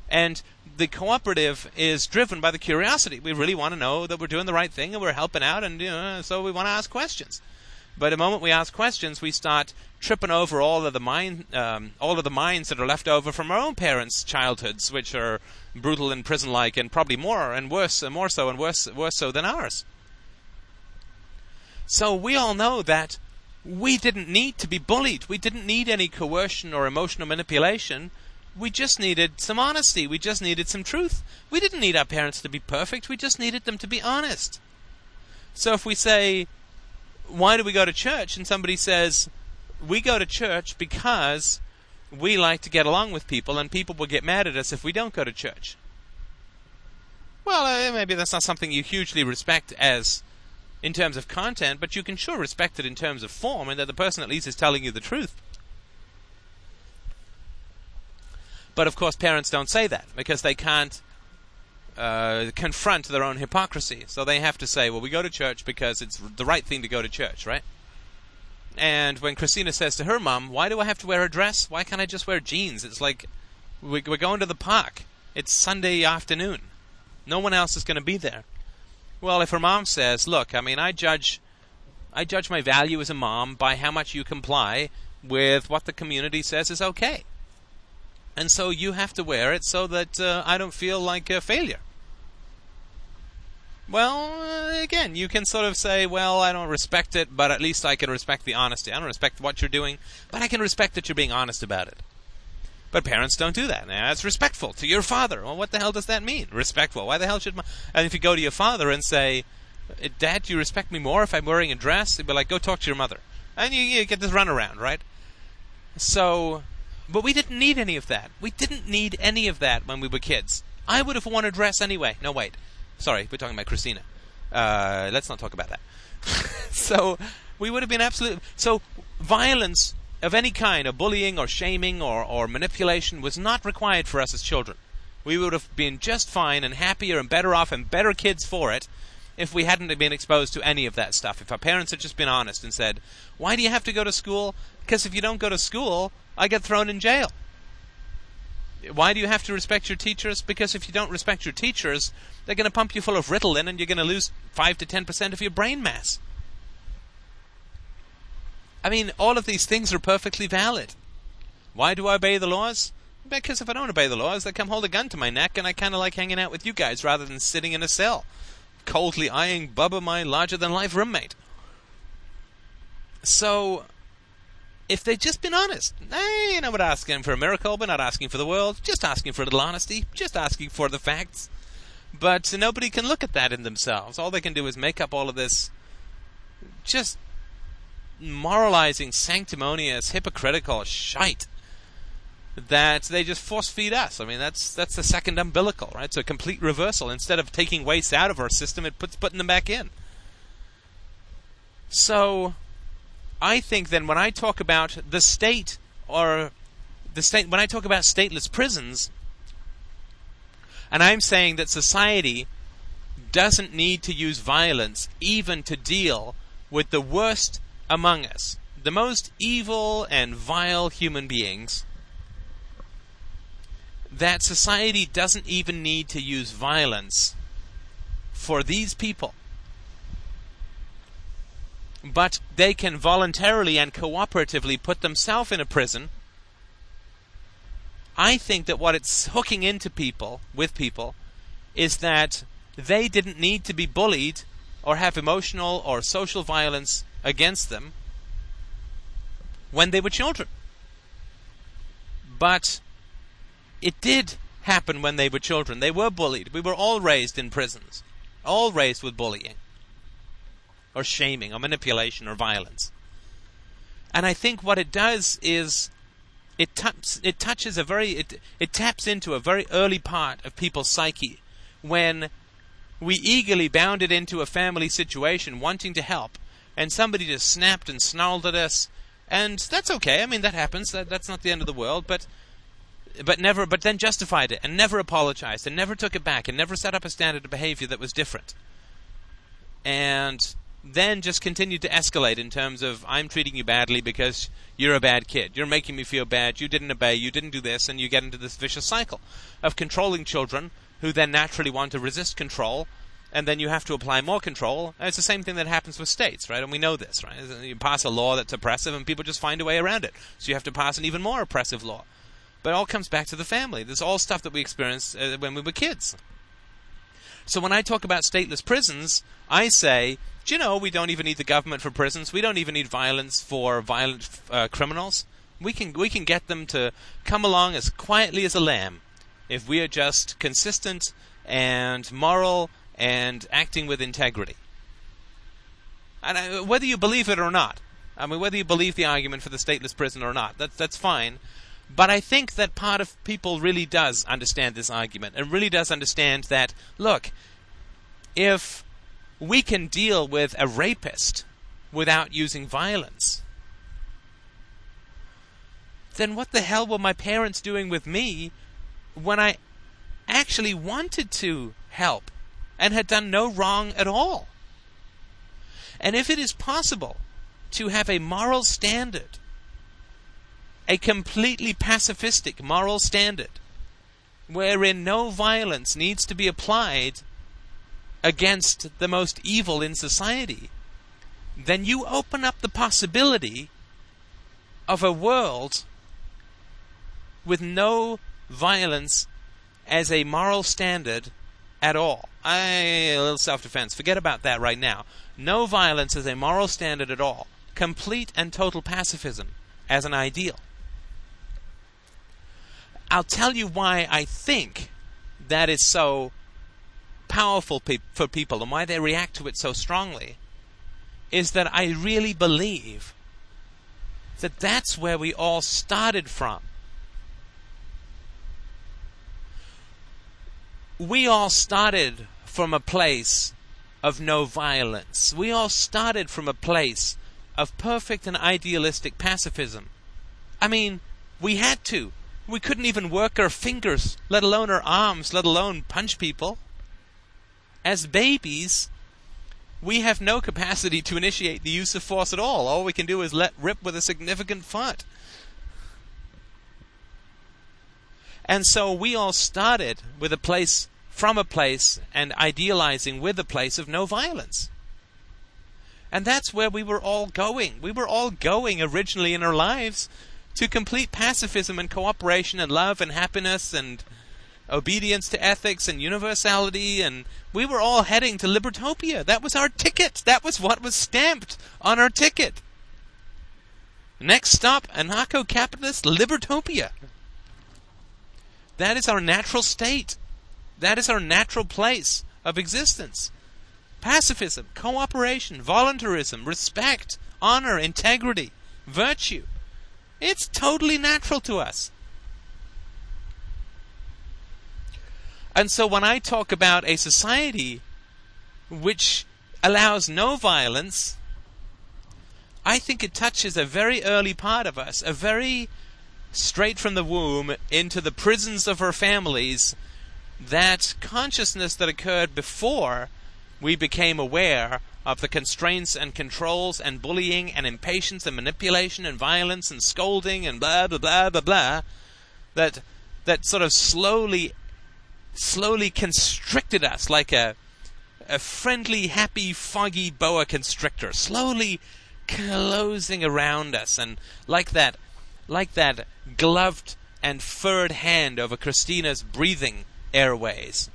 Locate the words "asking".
176.80-177.22, 178.00-178.30, 179.04-179.32, 180.36-180.70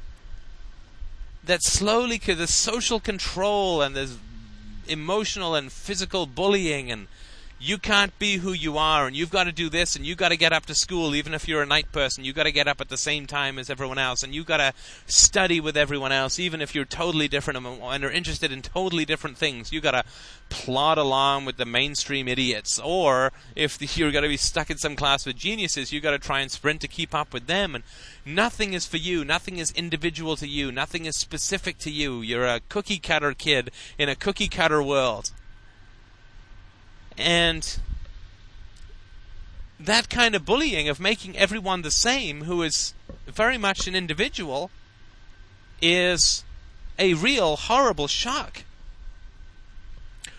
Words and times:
That 1.45 1.63
slowly, 1.63 2.17
the 2.17 2.47
social 2.47 2.99
control 2.99 3.81
and 3.81 3.95
the 3.95 4.09
emotional 4.87 5.55
and 5.55 5.71
physical 5.71 6.25
bullying 6.25 6.91
and 6.91 7.07
you 7.64 7.78
can't 7.78 8.20
be 8.20 8.38
who 8.38 8.51
you 8.51 8.78
are 8.78 9.07
and 9.07 9.16
you've 9.16 9.30
got 9.30 9.45
to 9.45 9.51
do 9.53 9.70
this 9.70 9.95
and 9.95 10.05
you've 10.05 10.18
got 10.18 10.30
to 10.30 10.36
get 10.36 10.51
up 10.51 10.66
to 10.66 10.76
school 10.76 11.16
even 11.16 11.34
if 11.34 11.47
you're 11.47 11.61
a 11.61 11.66
night 11.66 11.93
person. 11.93 12.26
You've 12.26 12.36
got 12.36 12.43
to 12.43 12.51
get 12.51 12.68
up 12.68 12.82
at 12.82 12.89
the 12.89 12.97
same 12.97 13.26
time 13.26 13.57
as 13.57 13.70
everyone 13.70 13.97
else 13.97 14.22
and 14.22 14.36
you've 14.36 14.45
got 14.45 14.57
to 14.57 14.74
study 15.05 15.61
with 15.61 15.78
everyone 15.78 16.11
else 16.11 16.39
even 16.39 16.59
if 16.59 16.76
you're 16.76 16.84
totally 16.84 17.30
different 17.30 17.66
and 17.66 18.03
are 18.03 18.11
interested 18.11 18.51
in 18.51 18.64
totally 18.64 19.05
different 19.05 19.38
things. 19.38 19.72
You've 19.72 19.84
got 19.84 19.91
to 19.91 20.03
plod 20.49 20.97
along 20.97 21.45
with 21.45 21.55
the 21.55 21.66
mainstream 21.66 22.28
idiots. 22.28 22.82
Or 22.84 23.32
if 23.55 23.82
you're 23.97 24.11
going 24.11 24.24
to 24.24 24.30
be 24.30 24.36
stuck 24.36 24.70
in 24.70 24.78
some 24.78 24.97
class 24.97 25.26
with 25.26 25.38
geniuses 25.38 25.93
you've 25.93 26.03
got 26.03 26.11
to 26.11 26.20
try 26.20 26.41
and 26.41 26.51
sprint 26.51 26.82
to 26.82 26.89
keep 26.89 27.16
up 27.16 27.34
with 27.34 27.47
them 27.47 27.76
and 27.76 27.86
nothing 28.26 28.74
is 28.74 28.86
for 28.86 28.97
you. 28.97 29.24
Nothing 29.24 29.57
is 29.57 29.72
individual 29.72 30.36
to 30.36 30.49
you. 30.49 30.70
Nothing 30.70 31.05
is 31.05 31.16
specific 31.16 31.78
to 31.78 31.91
you. 31.91 32.22
You're 32.22 32.45
a 32.45 32.59
cookie 32.68 32.99
cutter 32.99 33.34
kid 33.34 33.72
in 33.97 34.09
a 34.09 34.18
cookie 34.18 34.49
cutter 34.49 34.84
world 34.84 35.32
and 37.18 37.80
that 39.80 40.09
kind 40.09 40.36
of 40.36 40.45
bullying 40.45 40.88
of 40.88 40.99
making 40.99 41.38
everyone 41.38 41.82
the 41.82 41.91
same 41.91 42.43
who 42.43 42.61
is 42.61 42.93
very 43.28 43.57
much 43.57 43.88
an 43.88 43.95
individual 43.95 44.72
is 45.82 46.43
a 46.97 47.14
real 47.16 47.55
horrible 47.55 48.07
shock. 48.07 48.64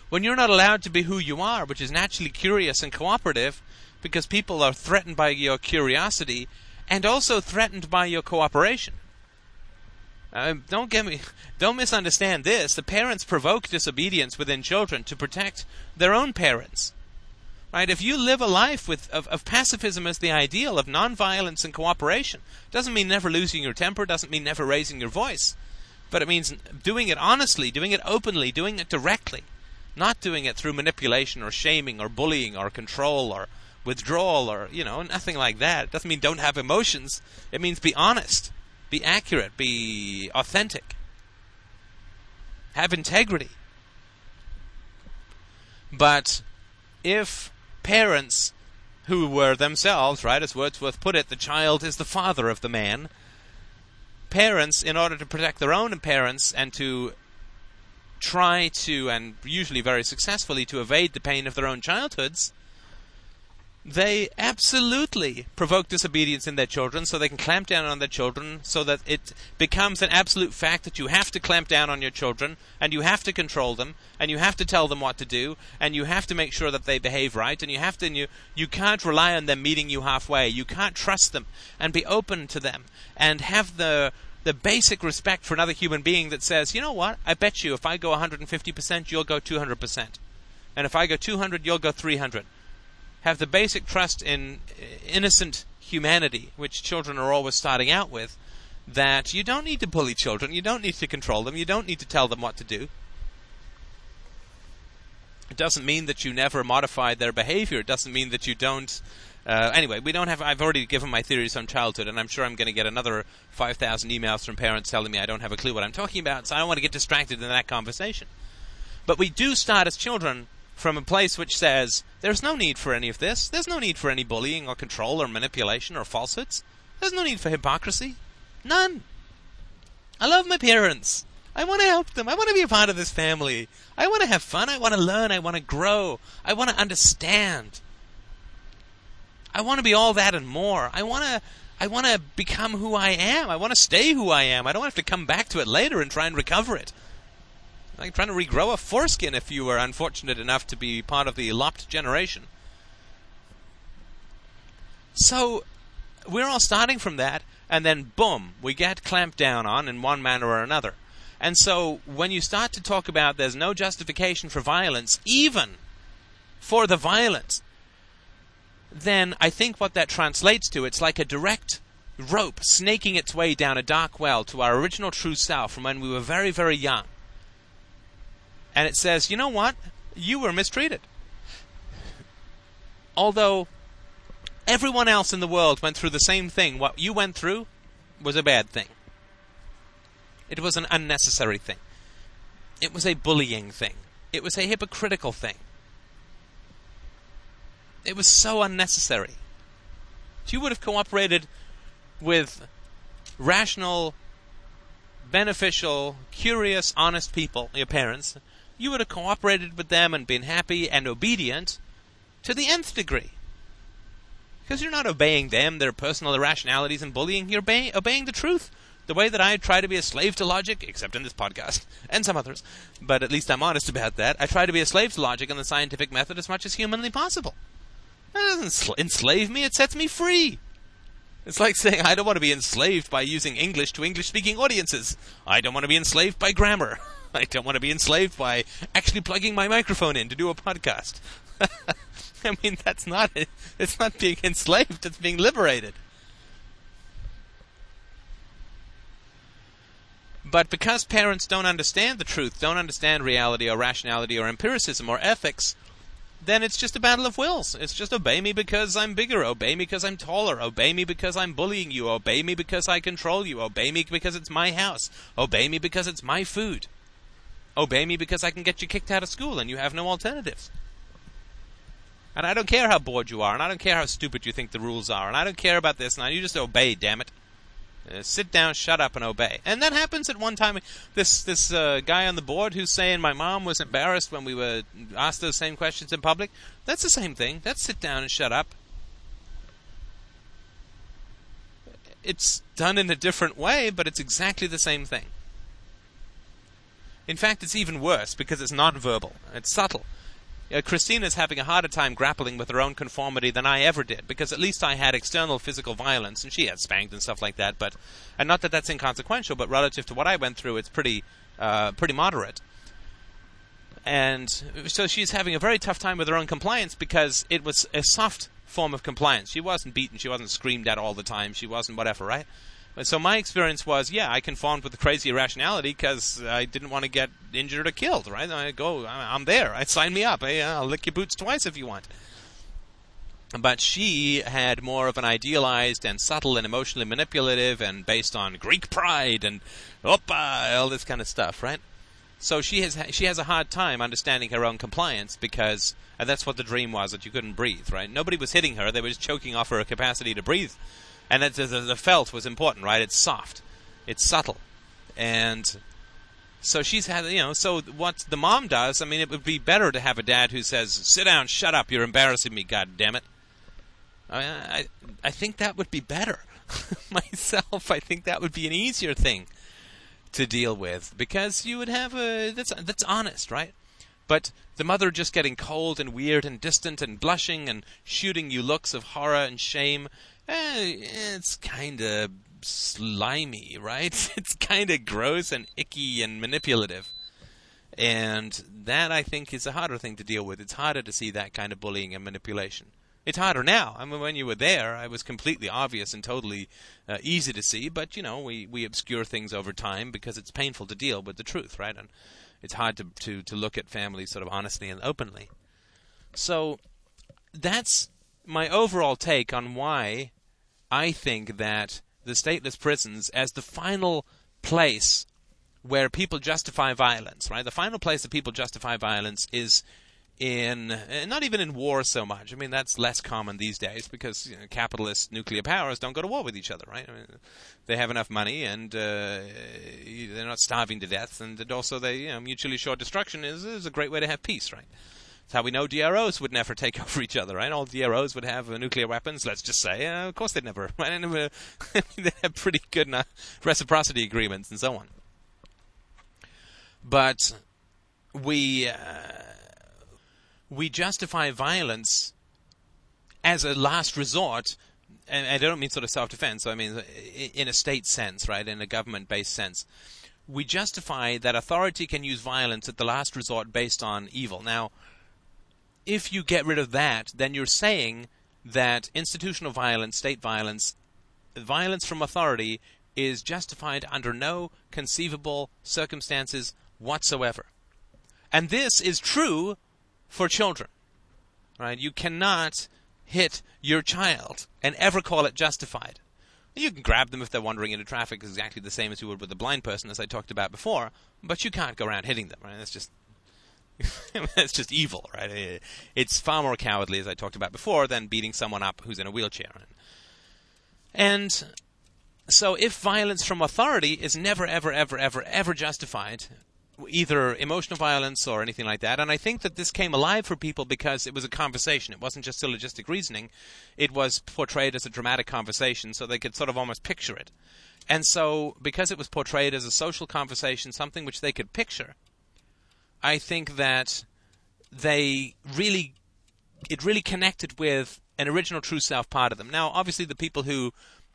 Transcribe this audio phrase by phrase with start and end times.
[0.09, 3.61] When you're not allowed to be who you are, which is naturally curious and cooperative,
[4.01, 6.49] because people are threatened by your curiosity
[6.89, 8.95] and also threatened by your cooperation.
[10.35, 11.21] Uh, don't get me,
[11.61, 12.75] don't misunderstand this.
[12.75, 15.65] The parents provoke disobedience within children to protect
[15.97, 16.93] their own parents.
[17.73, 17.89] Right?
[17.89, 21.73] If you live a life with of, of pacifism as the ideal of nonviolence and
[21.73, 22.41] cooperation,
[22.73, 25.57] doesn't mean never losing your temper, doesn't mean never raising your voice,
[26.11, 29.45] but it means doing it honestly, doing it openly, doing it directly,
[29.95, 33.47] not doing it through manipulation or shaming or bullying or control or
[33.85, 35.85] withdrawal or you know nothing like that.
[35.85, 37.23] It doesn't mean don't have emotions.
[37.53, 38.51] It means be honest
[38.91, 40.95] be accurate, be authentic,
[42.75, 43.51] have integrity.
[45.93, 46.43] But
[47.03, 48.53] if parents
[49.07, 52.69] who were themselves, right, as Wordsworth put it, the child is the father of the
[52.69, 53.09] man,
[54.31, 57.13] parents, in order to protect their own parents and to
[58.19, 62.53] try to, and usually very successfully, to evade the pain of their own childhoods,
[63.85, 68.61] they absolutely provoke disobedience in their children so they can clamp down on their children
[68.63, 72.11] so that it becomes an absolute fact that you have to clamp down on your
[72.11, 75.27] children and you have to control them and you have to tell them what to
[75.27, 78.11] do and you have to make sure that they behave right and you have to
[78.11, 80.49] you you can't rely on them meeting you halfway.
[80.49, 81.45] You can't trust them
[81.79, 82.85] and be open to them
[83.19, 84.13] and have the
[84.45, 87.19] the basic respect for another human being that says you know what?
[87.27, 90.07] I bet you if I go 150% you'll go 200%
[90.75, 92.47] and if I go 200 you'll go 300
[93.25, 94.61] have the basic trust in
[95.09, 98.37] innocent humanity, which children are always starting out with,
[98.87, 101.87] that you don't need to bully children, you don't need to control them, you don't
[101.87, 102.89] need to tell them what to do.
[105.51, 107.81] It doesn't mean that you never modify their behavior.
[107.81, 109.01] It doesn't mean that you don't.
[109.47, 110.43] Uh, anyway, we don't have.
[110.43, 113.25] I've already given my theories on childhood, and I'm sure I'm going to get another
[113.51, 116.47] 5,000 emails from parents telling me I don't have a clue what I'm talking about,
[116.47, 118.27] so I don't want to get distracted in that conversation.
[119.07, 122.95] But we do start as children from a place which says there's no need for
[122.95, 123.49] any of this.
[123.49, 126.63] There's no need for any bullying or control or manipulation or falsehoods.
[127.01, 128.17] There's no need for hypocrisy.
[128.65, 129.03] None.
[130.21, 131.25] I love my parents.
[131.57, 132.29] I want to help them.
[132.29, 133.69] I want to be a part of this family.
[133.97, 134.69] I want to have fun.
[134.69, 135.31] I want to learn.
[135.31, 136.19] I want to grow.
[136.45, 137.81] I want to understand.
[139.55, 140.91] I want to be all that and more.
[140.93, 141.43] I want to
[141.81, 143.51] I want to become who I am.
[143.51, 144.67] I want to stay who I am.
[144.67, 146.93] I don't have to come back to it later and try and recover it.
[147.99, 151.37] Like trying to regrow a foreskin if you were unfortunate enough to be part of
[151.37, 152.45] the lopped generation.
[155.15, 155.63] So,
[156.29, 160.23] we're all starting from that, and then boom, we get clamped down on in one
[160.23, 160.95] manner or another.
[161.41, 165.77] And so, when you start to talk about there's no justification for violence, even
[166.59, 167.63] for the violence,
[168.91, 171.81] then I think what that translates to, it's like a direct
[172.19, 176.01] rope snaking its way down a dark well to our original true self from when
[176.01, 177.05] we were very, very young
[178.75, 179.77] and it says, you know what?
[180.15, 181.01] You were mistreated.
[183.17, 183.69] Although
[184.67, 187.67] everyone else in the world went through the same thing, what you went through
[188.23, 188.87] was a bad thing.
[190.49, 191.77] It was an unnecessary thing.
[192.81, 193.95] It was a bullying thing.
[194.33, 195.55] It was a hypocritical thing.
[198.05, 199.35] It was so unnecessary.
[200.49, 201.47] You would have cooperated
[202.21, 202.67] with
[203.39, 204.15] rational,
[205.31, 208.37] beneficial, curious, honest people, your parents,
[208.79, 211.79] you would have cooperated with them and been happy and obedient
[212.43, 213.31] to the nth degree.
[214.63, 217.49] Because you're not obeying them, their personal irrationalities and bullying.
[217.49, 218.71] You're obeying, the truth.
[219.07, 221.85] The way that I try to be a slave to logic, except in this podcast,
[222.11, 222.63] and some others,
[223.03, 224.37] but at least I'm honest about that.
[224.41, 226.75] I try to be a slave to logic and the scientific method as much as
[226.75, 227.55] humanly possible.
[228.33, 230.59] That doesn't enslave me, it sets me free.
[231.45, 234.57] It's like saying I don't want to be enslaved by using English to English speaking
[234.57, 235.19] audiences.
[235.47, 236.99] I don't want to be enslaved by grammar.
[237.37, 238.65] I don't want to be enslaved by
[238.95, 241.21] actually plugging my microphone in to do a podcast.
[242.45, 243.31] I mean, that's not
[243.79, 245.95] it's not being enslaved, it's being liberated.
[250.45, 255.19] But because parents don't understand the truth, don't understand reality or rationality or empiricism or
[255.21, 255.75] ethics,
[256.45, 257.75] then it's just a battle of wills.
[257.75, 261.37] It's just obey me because I'm bigger, obey me because I'm taller, obey me because
[261.37, 265.11] I'm bullying you, obey me because I control you, obey me because it's my house,
[265.37, 266.87] obey me because it's my food.
[267.77, 270.09] Obey me because I can get you kicked out of school and you have no
[270.09, 270.71] alternatives.
[272.37, 274.53] And I don't care how bored you are, and I don't care how stupid you
[274.53, 277.21] think the rules are, and I don't care about this, and you just obey, damn
[277.21, 277.31] it.
[278.11, 279.61] Uh, sit down, shut up, and obey.
[279.65, 280.79] And that happens at one time.
[281.15, 284.55] This this uh, guy on the board who's saying my mom was embarrassed when we
[284.55, 284.83] were
[285.17, 286.51] asked those same questions in public.
[286.85, 287.61] That's the same thing.
[287.65, 288.75] That's sit down and shut up.
[292.23, 295.27] It's done in a different way, but it's exactly the same thing.
[297.27, 299.33] In fact, it's even worse because it's not verbal.
[299.55, 300.05] It's subtle.
[300.73, 304.27] Uh, Christina's having a harder time grappling with her own conformity than I ever did,
[304.27, 307.57] because at least I had external physical violence, and she had spanked and stuff like
[307.57, 307.79] that.
[307.79, 307.95] But,
[308.39, 311.23] and not that that's inconsequential, but relative to what I went through, it's pretty,
[311.59, 312.61] uh, pretty moderate.
[314.07, 314.51] And
[314.87, 318.03] so she's having a very tough time with her own compliance because it was a
[318.03, 319.51] soft form of compliance.
[319.51, 322.47] She wasn't beaten, she wasn't screamed at all the time, she wasn't whatever, right?
[323.03, 327.05] So my experience was, yeah, I conformed with the crazy irrationality because I didn't want
[327.05, 328.29] to get injured or killed.
[328.29, 328.49] Right?
[328.49, 329.75] I go, I'm there.
[329.75, 330.43] I sign me up.
[330.43, 332.07] Hey, I'll lick your boots twice if you want.
[333.59, 338.55] But she had more of an idealized and subtle and emotionally manipulative and based on
[338.55, 339.61] Greek pride and
[340.05, 341.81] oppa, all this kind of stuff, right?
[342.39, 346.47] So she has she has a hard time understanding her own compliance because and that's
[346.47, 348.11] what the dream was that you couldn't breathe, right?
[348.11, 350.73] Nobody was hitting her; they were just choking off her capacity to breathe
[351.31, 353.03] and the, the felt was important, right?
[353.03, 353.63] It's soft,
[354.07, 354.59] it's subtle,
[355.17, 355.77] and
[356.61, 357.53] so she's had you know.
[357.53, 360.51] So what the mom does, I mean, it would be better to have a dad
[360.51, 363.25] who says, "Sit down, shut up, you're embarrassing me, God damn it."
[364.31, 364.87] I mean, I
[365.23, 366.41] I think that would be better
[367.11, 367.91] myself.
[367.91, 369.47] I think that would be an easier thing
[370.33, 373.73] to deal with because you would have a that's that's honest, right?
[374.27, 378.63] But the mother just getting cold and weird and distant and blushing and shooting you
[378.63, 380.09] looks of horror and shame
[380.49, 380.97] eh,
[381.35, 382.31] it's kind of
[382.63, 384.31] slimy, right?
[384.37, 387.13] It's kind of gross and icky and manipulative.
[387.97, 390.61] And that, I think, is a harder thing to deal with.
[390.61, 392.89] It's harder to see that kind of bullying and manipulation.
[393.25, 393.97] It's harder now.
[393.99, 396.69] I mean, when you were there, it was completely obvious and totally
[397.09, 397.89] uh, easy to see.
[397.89, 401.37] But you know, we we obscure things over time because it's painful to deal with
[401.37, 401.97] the truth, right?
[401.97, 402.09] And
[402.61, 405.49] it's hard to to to look at families sort of honestly and openly.
[406.35, 406.79] So
[407.55, 408.11] that's
[408.47, 410.33] my overall take on why
[410.91, 414.25] I think that the stateless prisons, as the final
[414.63, 415.27] place
[415.83, 417.65] where people justify violence, right?
[417.65, 419.83] The final place that people justify violence is
[420.41, 422.53] in uh, not even in war so much.
[422.53, 426.23] I mean, that's less common these days because you know, capitalist nuclear powers don't go
[426.23, 427.09] to war with each other, right?
[427.09, 427.27] I mean,
[427.87, 429.41] they have enough money and uh,
[430.05, 433.87] they're not starving to death, and also they you know mutually assured destruction is is
[433.87, 434.87] a great way to have peace, right?
[435.55, 437.71] How we know DROs would never take over each other, right?
[437.71, 440.05] All DROs would have uh, nuclear weapons, let's just say.
[440.05, 440.91] Uh, of course they'd never.
[440.99, 441.17] Right?
[441.21, 441.49] never
[442.17, 443.23] they have pretty good uh,
[443.63, 445.09] reciprocity agreements and so on.
[447.03, 447.53] But
[448.33, 448.97] we uh,
[450.71, 452.33] we justify violence
[453.45, 454.77] as a last resort
[455.29, 456.67] and I don't mean sort of self-defense.
[456.67, 457.01] I mean
[457.55, 458.67] in a state sense, right?
[458.67, 459.87] In a government-based sense,
[460.49, 464.63] we justify that authority can use violence at the last resort based on evil.
[464.63, 464.91] Now,
[466.07, 468.29] if you get rid of that, then you're saying
[468.65, 470.97] that institutional violence, state violence,
[471.57, 472.81] violence from authority
[473.17, 477.67] is justified under no conceivable circumstances whatsoever.
[478.53, 479.77] And this is true
[480.29, 480.89] for children.
[481.79, 481.99] Right?
[481.99, 482.89] You cannot
[483.25, 486.21] hit your child and ever call it justified.
[486.77, 489.41] You can grab them if they're wandering into traffic exactly the same as you would
[489.41, 491.11] with a blind person, as I talked about before,
[491.43, 492.59] but you can't go around hitting them.
[492.63, 492.77] Right?
[492.79, 493.11] That's just
[494.57, 495.81] it's just evil, right?
[496.15, 499.27] It's far more cowardly, as I talked about before, than beating someone up who's in
[499.27, 499.71] a wheelchair.
[501.15, 501.65] And
[502.49, 506.47] so, if violence from authority is never, ever, ever, ever, ever justified,
[507.09, 509.19] either emotional violence or anything like that.
[509.19, 512.15] And I think that this came alive for people because it was a conversation.
[512.15, 513.51] It wasn't just syllogistic reasoning.
[513.97, 517.51] It was portrayed as a dramatic conversation, so they could sort of almost picture it.
[518.09, 522.15] And so, because it was portrayed as a social conversation, something which they could picture,
[523.25, 524.25] I think that
[524.93, 526.15] they really,
[526.91, 529.71] it really connected with an original true self part of them.
[529.71, 530.93] Now, obviously, the people who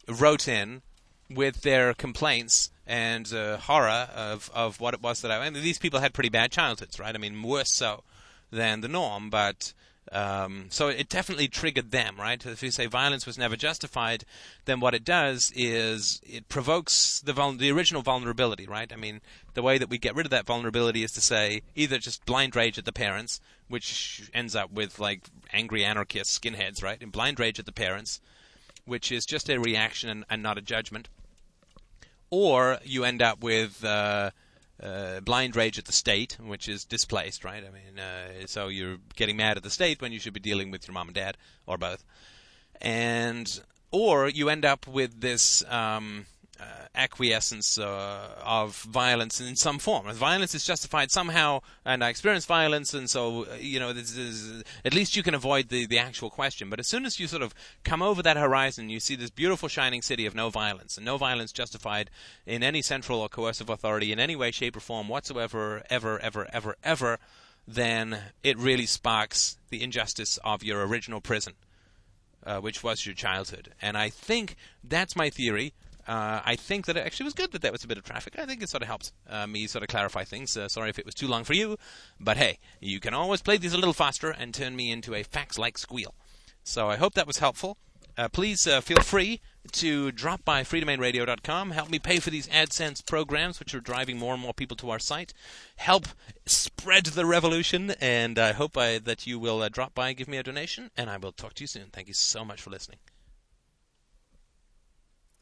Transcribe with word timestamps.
wrote 0.07 0.47
in 0.47 0.83
with 1.29 1.63
their 1.63 1.95
complaints 1.95 2.69
and 2.85 3.33
uh, 3.33 3.57
horror 3.57 4.07
of, 4.15 4.51
of 4.53 4.79
what 4.79 4.93
it 4.93 5.01
was 5.01 5.21
that 5.21 5.31
I, 5.31 5.37
I 5.37 5.49
mean, 5.49 5.63
these 5.63 5.79
people 5.79 5.99
had 5.99 6.13
pretty 6.13 6.29
bad 6.29 6.51
childhoods, 6.51 6.99
right? 6.99 7.13
I 7.13 7.17
mean, 7.17 7.41
worse 7.41 7.71
so 7.71 8.03
than 8.51 8.81
the 8.81 8.87
norm, 8.87 9.31
but 9.31 9.73
um, 10.11 10.67
so 10.69 10.87
it 10.87 11.09
definitely 11.09 11.47
triggered 11.47 11.91
them, 11.91 12.15
right? 12.17 12.43
If 12.45 12.63
you 12.63 12.71
say 12.71 12.85
violence 12.85 13.25
was 13.25 13.37
never 13.37 13.55
justified, 13.55 14.25
then 14.65 14.79
what 14.79 14.93
it 14.93 15.03
does 15.03 15.51
is 15.55 16.21
it 16.23 16.49
provokes 16.49 17.21
the 17.21 17.33
vul- 17.33 17.53
the 17.53 17.71
original 17.71 18.01
vulnerability, 18.01 18.65
right? 18.65 18.91
I 18.91 18.95
mean, 18.95 19.21
the 19.53 19.61
way 19.61 19.77
that 19.77 19.89
we 19.89 19.97
get 19.97 20.15
rid 20.15 20.25
of 20.25 20.31
that 20.31 20.45
vulnerability 20.45 21.03
is 21.03 21.11
to 21.13 21.21
say 21.21 21.61
either 21.75 21.97
just 21.97 22.25
blind 22.25 22.55
rage 22.55 22.77
at 22.77 22.85
the 22.85 22.91
parents, 22.91 23.41
which 23.67 24.29
ends 24.33 24.55
up 24.55 24.71
with 24.71 24.99
like 24.99 25.29
angry 25.53 25.83
anarchist 25.83 26.41
skinheads, 26.41 26.83
right? 26.83 27.01
And 27.01 27.11
blind 27.11 27.39
rage 27.39 27.59
at 27.59 27.65
the 27.65 27.71
parents, 27.71 28.21
which 28.85 29.11
is 29.11 29.25
just 29.25 29.49
a 29.49 29.59
reaction 29.59 30.09
and, 30.09 30.25
and 30.29 30.41
not 30.41 30.57
a 30.57 30.61
judgment 30.61 31.09
or 32.29 32.79
you 32.83 33.03
end 33.03 33.21
up 33.21 33.41
with 33.41 33.83
uh, 33.83 34.31
uh, 34.81 35.19
blind 35.21 35.55
rage 35.55 35.77
at 35.77 35.85
the 35.85 35.91
state, 35.91 36.37
which 36.39 36.69
is 36.69 36.85
displaced, 36.85 37.43
right? 37.43 37.63
I 37.63 37.71
mean, 37.71 37.99
uh, 37.99 38.47
so 38.47 38.67
you're 38.67 38.97
getting 39.15 39.37
mad 39.37 39.57
at 39.57 39.63
the 39.63 39.69
state 39.69 40.01
when 40.01 40.11
you 40.11 40.19
should 40.19 40.33
be 40.33 40.39
dealing 40.39 40.71
with 40.71 40.87
your 40.87 40.93
mom 40.93 41.07
and 41.07 41.15
dad, 41.15 41.37
or 41.65 41.77
both, 41.77 42.03
and 42.81 43.61
or 43.91 44.29
you 44.29 44.49
end 44.49 44.65
up 44.65 44.87
with 44.87 45.21
this 45.21 45.63
um, 45.69 46.25
uh, 46.59 46.63
acquiescence 46.93 47.77
uh, 47.77 48.35
of 48.43 48.75
violence 48.81 49.39
in 49.39 49.55
some 49.55 49.79
form. 49.79 50.11
Violence 50.13 50.53
is 50.53 50.65
justified 50.65 51.11
somehow, 51.11 51.61
and 51.85 52.03
I 52.03 52.09
experience 52.09 52.45
violence, 52.45 52.93
and 52.93 53.09
so 53.09 53.45
uh, 53.45 53.55
you 53.59 53.79
know, 53.79 53.93
this 53.93 54.15
is, 54.15 54.63
at 54.83 54.93
least 54.93 55.15
you 55.15 55.23
can 55.23 55.33
avoid 55.33 55.69
the, 55.69 55.85
the 55.85 55.99
actual 55.99 56.29
question. 56.29 56.69
But 56.69 56.79
as 56.79 56.87
soon 56.87 57.05
as 57.05 57.19
you 57.19 57.27
sort 57.27 57.43
of 57.43 57.53
come 57.83 58.01
over 58.01 58.21
that 58.23 58.37
horizon, 58.37 58.89
you 58.89 58.99
see 58.99 59.15
this 59.15 59.29
beautiful 59.29 59.69
shining 59.69 60.01
city 60.01 60.25
of 60.25 60.35
no 60.35 60.49
violence, 60.49 60.97
and 60.97 61.05
no 61.05 61.17
violence 61.17 61.51
justified 61.51 62.09
in 62.45 62.63
any 62.63 62.81
central 62.81 63.21
or 63.21 63.29
coercive 63.29 63.69
authority 63.69 64.11
in 64.11 64.19
any 64.19 64.35
way, 64.35 64.51
shape, 64.51 64.75
or 64.75 64.81
form 64.81 65.07
whatsoever, 65.07 65.83
ever, 65.89 66.19
ever, 66.19 66.47
ever, 66.51 66.75
ever. 66.83 67.19
Then 67.67 68.19
it 68.43 68.57
really 68.57 68.85
sparks 68.85 69.57
the 69.69 69.83
injustice 69.83 70.39
of 70.43 70.63
your 70.63 70.85
original 70.85 71.21
prison. 71.21 71.53
Uh, 72.41 72.57
which 72.57 72.81
was 72.81 73.05
your 73.05 73.13
childhood. 73.13 73.73
And 73.81 73.97
I 73.97 74.07
think 74.07 74.55
that's 74.81 75.13
my 75.13 75.29
theory. 75.29 75.73
Uh, 76.09 76.41
I 76.43 76.55
think 76.55 76.87
that 76.87 76.97
it 76.97 77.05
actually 77.05 77.25
was 77.25 77.35
good 77.35 77.51
that 77.51 77.61
there 77.61 77.71
was 77.71 77.83
a 77.83 77.87
bit 77.87 77.99
of 77.99 78.03
traffic. 78.03 78.33
I 78.39 78.47
think 78.47 78.63
it 78.63 78.69
sort 78.69 78.81
of 78.81 78.87
helped 78.87 79.11
uh, 79.29 79.45
me 79.45 79.67
sort 79.67 79.83
of 79.83 79.89
clarify 79.89 80.23
things. 80.23 80.57
Uh, 80.57 80.67
sorry 80.67 80.89
if 80.89 80.97
it 80.97 81.05
was 81.05 81.13
too 81.13 81.27
long 81.27 81.43
for 81.43 81.53
you, 81.53 81.77
but 82.19 82.35
hey, 82.35 82.57
you 82.79 82.99
can 82.99 83.13
always 83.13 83.43
play 83.43 83.57
these 83.57 83.73
a 83.73 83.77
little 83.77 83.93
faster 83.93 84.31
and 84.31 84.51
turn 84.51 84.75
me 84.75 84.91
into 84.91 85.13
a 85.13 85.21
fax-like 85.21 85.77
squeal. 85.77 86.15
So 86.63 86.89
I 86.89 86.95
hope 86.95 87.13
that 87.13 87.27
was 87.27 87.37
helpful. 87.37 87.77
Uh, 88.17 88.27
please 88.27 88.65
uh, 88.65 88.81
feel 88.81 89.01
free 89.01 89.39
to 89.71 90.11
drop 90.11 90.43
by 90.43 90.63
freedomainradio.com. 90.63 91.69
Help 91.69 91.91
me 91.91 91.99
pay 91.99 92.17
for 92.17 92.31
these 92.31 92.47
AdSense 92.47 93.05
programs, 93.05 93.59
which 93.59 93.75
are 93.75 93.79
driving 93.79 94.17
more 94.17 94.33
and 94.33 94.41
more 94.41 94.53
people 94.55 94.75
to 94.77 94.89
our 94.89 94.97
site. 94.97 95.31
Help 95.75 96.07
spread 96.47 97.05
the 97.05 97.27
revolution, 97.27 97.91
and 98.01 98.39
I 98.39 98.53
hope 98.53 98.75
I, 98.75 98.97
that 98.97 99.27
you 99.27 99.37
will 99.37 99.61
uh, 99.61 99.69
drop 99.69 99.93
by 99.93 100.13
give 100.13 100.27
me 100.27 100.37
a 100.37 100.43
donation, 100.43 100.89
and 100.97 101.07
I 101.07 101.17
will 101.17 101.31
talk 101.31 101.53
to 101.53 101.63
you 101.63 101.67
soon. 101.67 101.89
Thank 101.93 102.07
you 102.07 102.15
so 102.15 102.43
much 102.43 102.63
for 102.63 102.71
listening. 102.71 102.97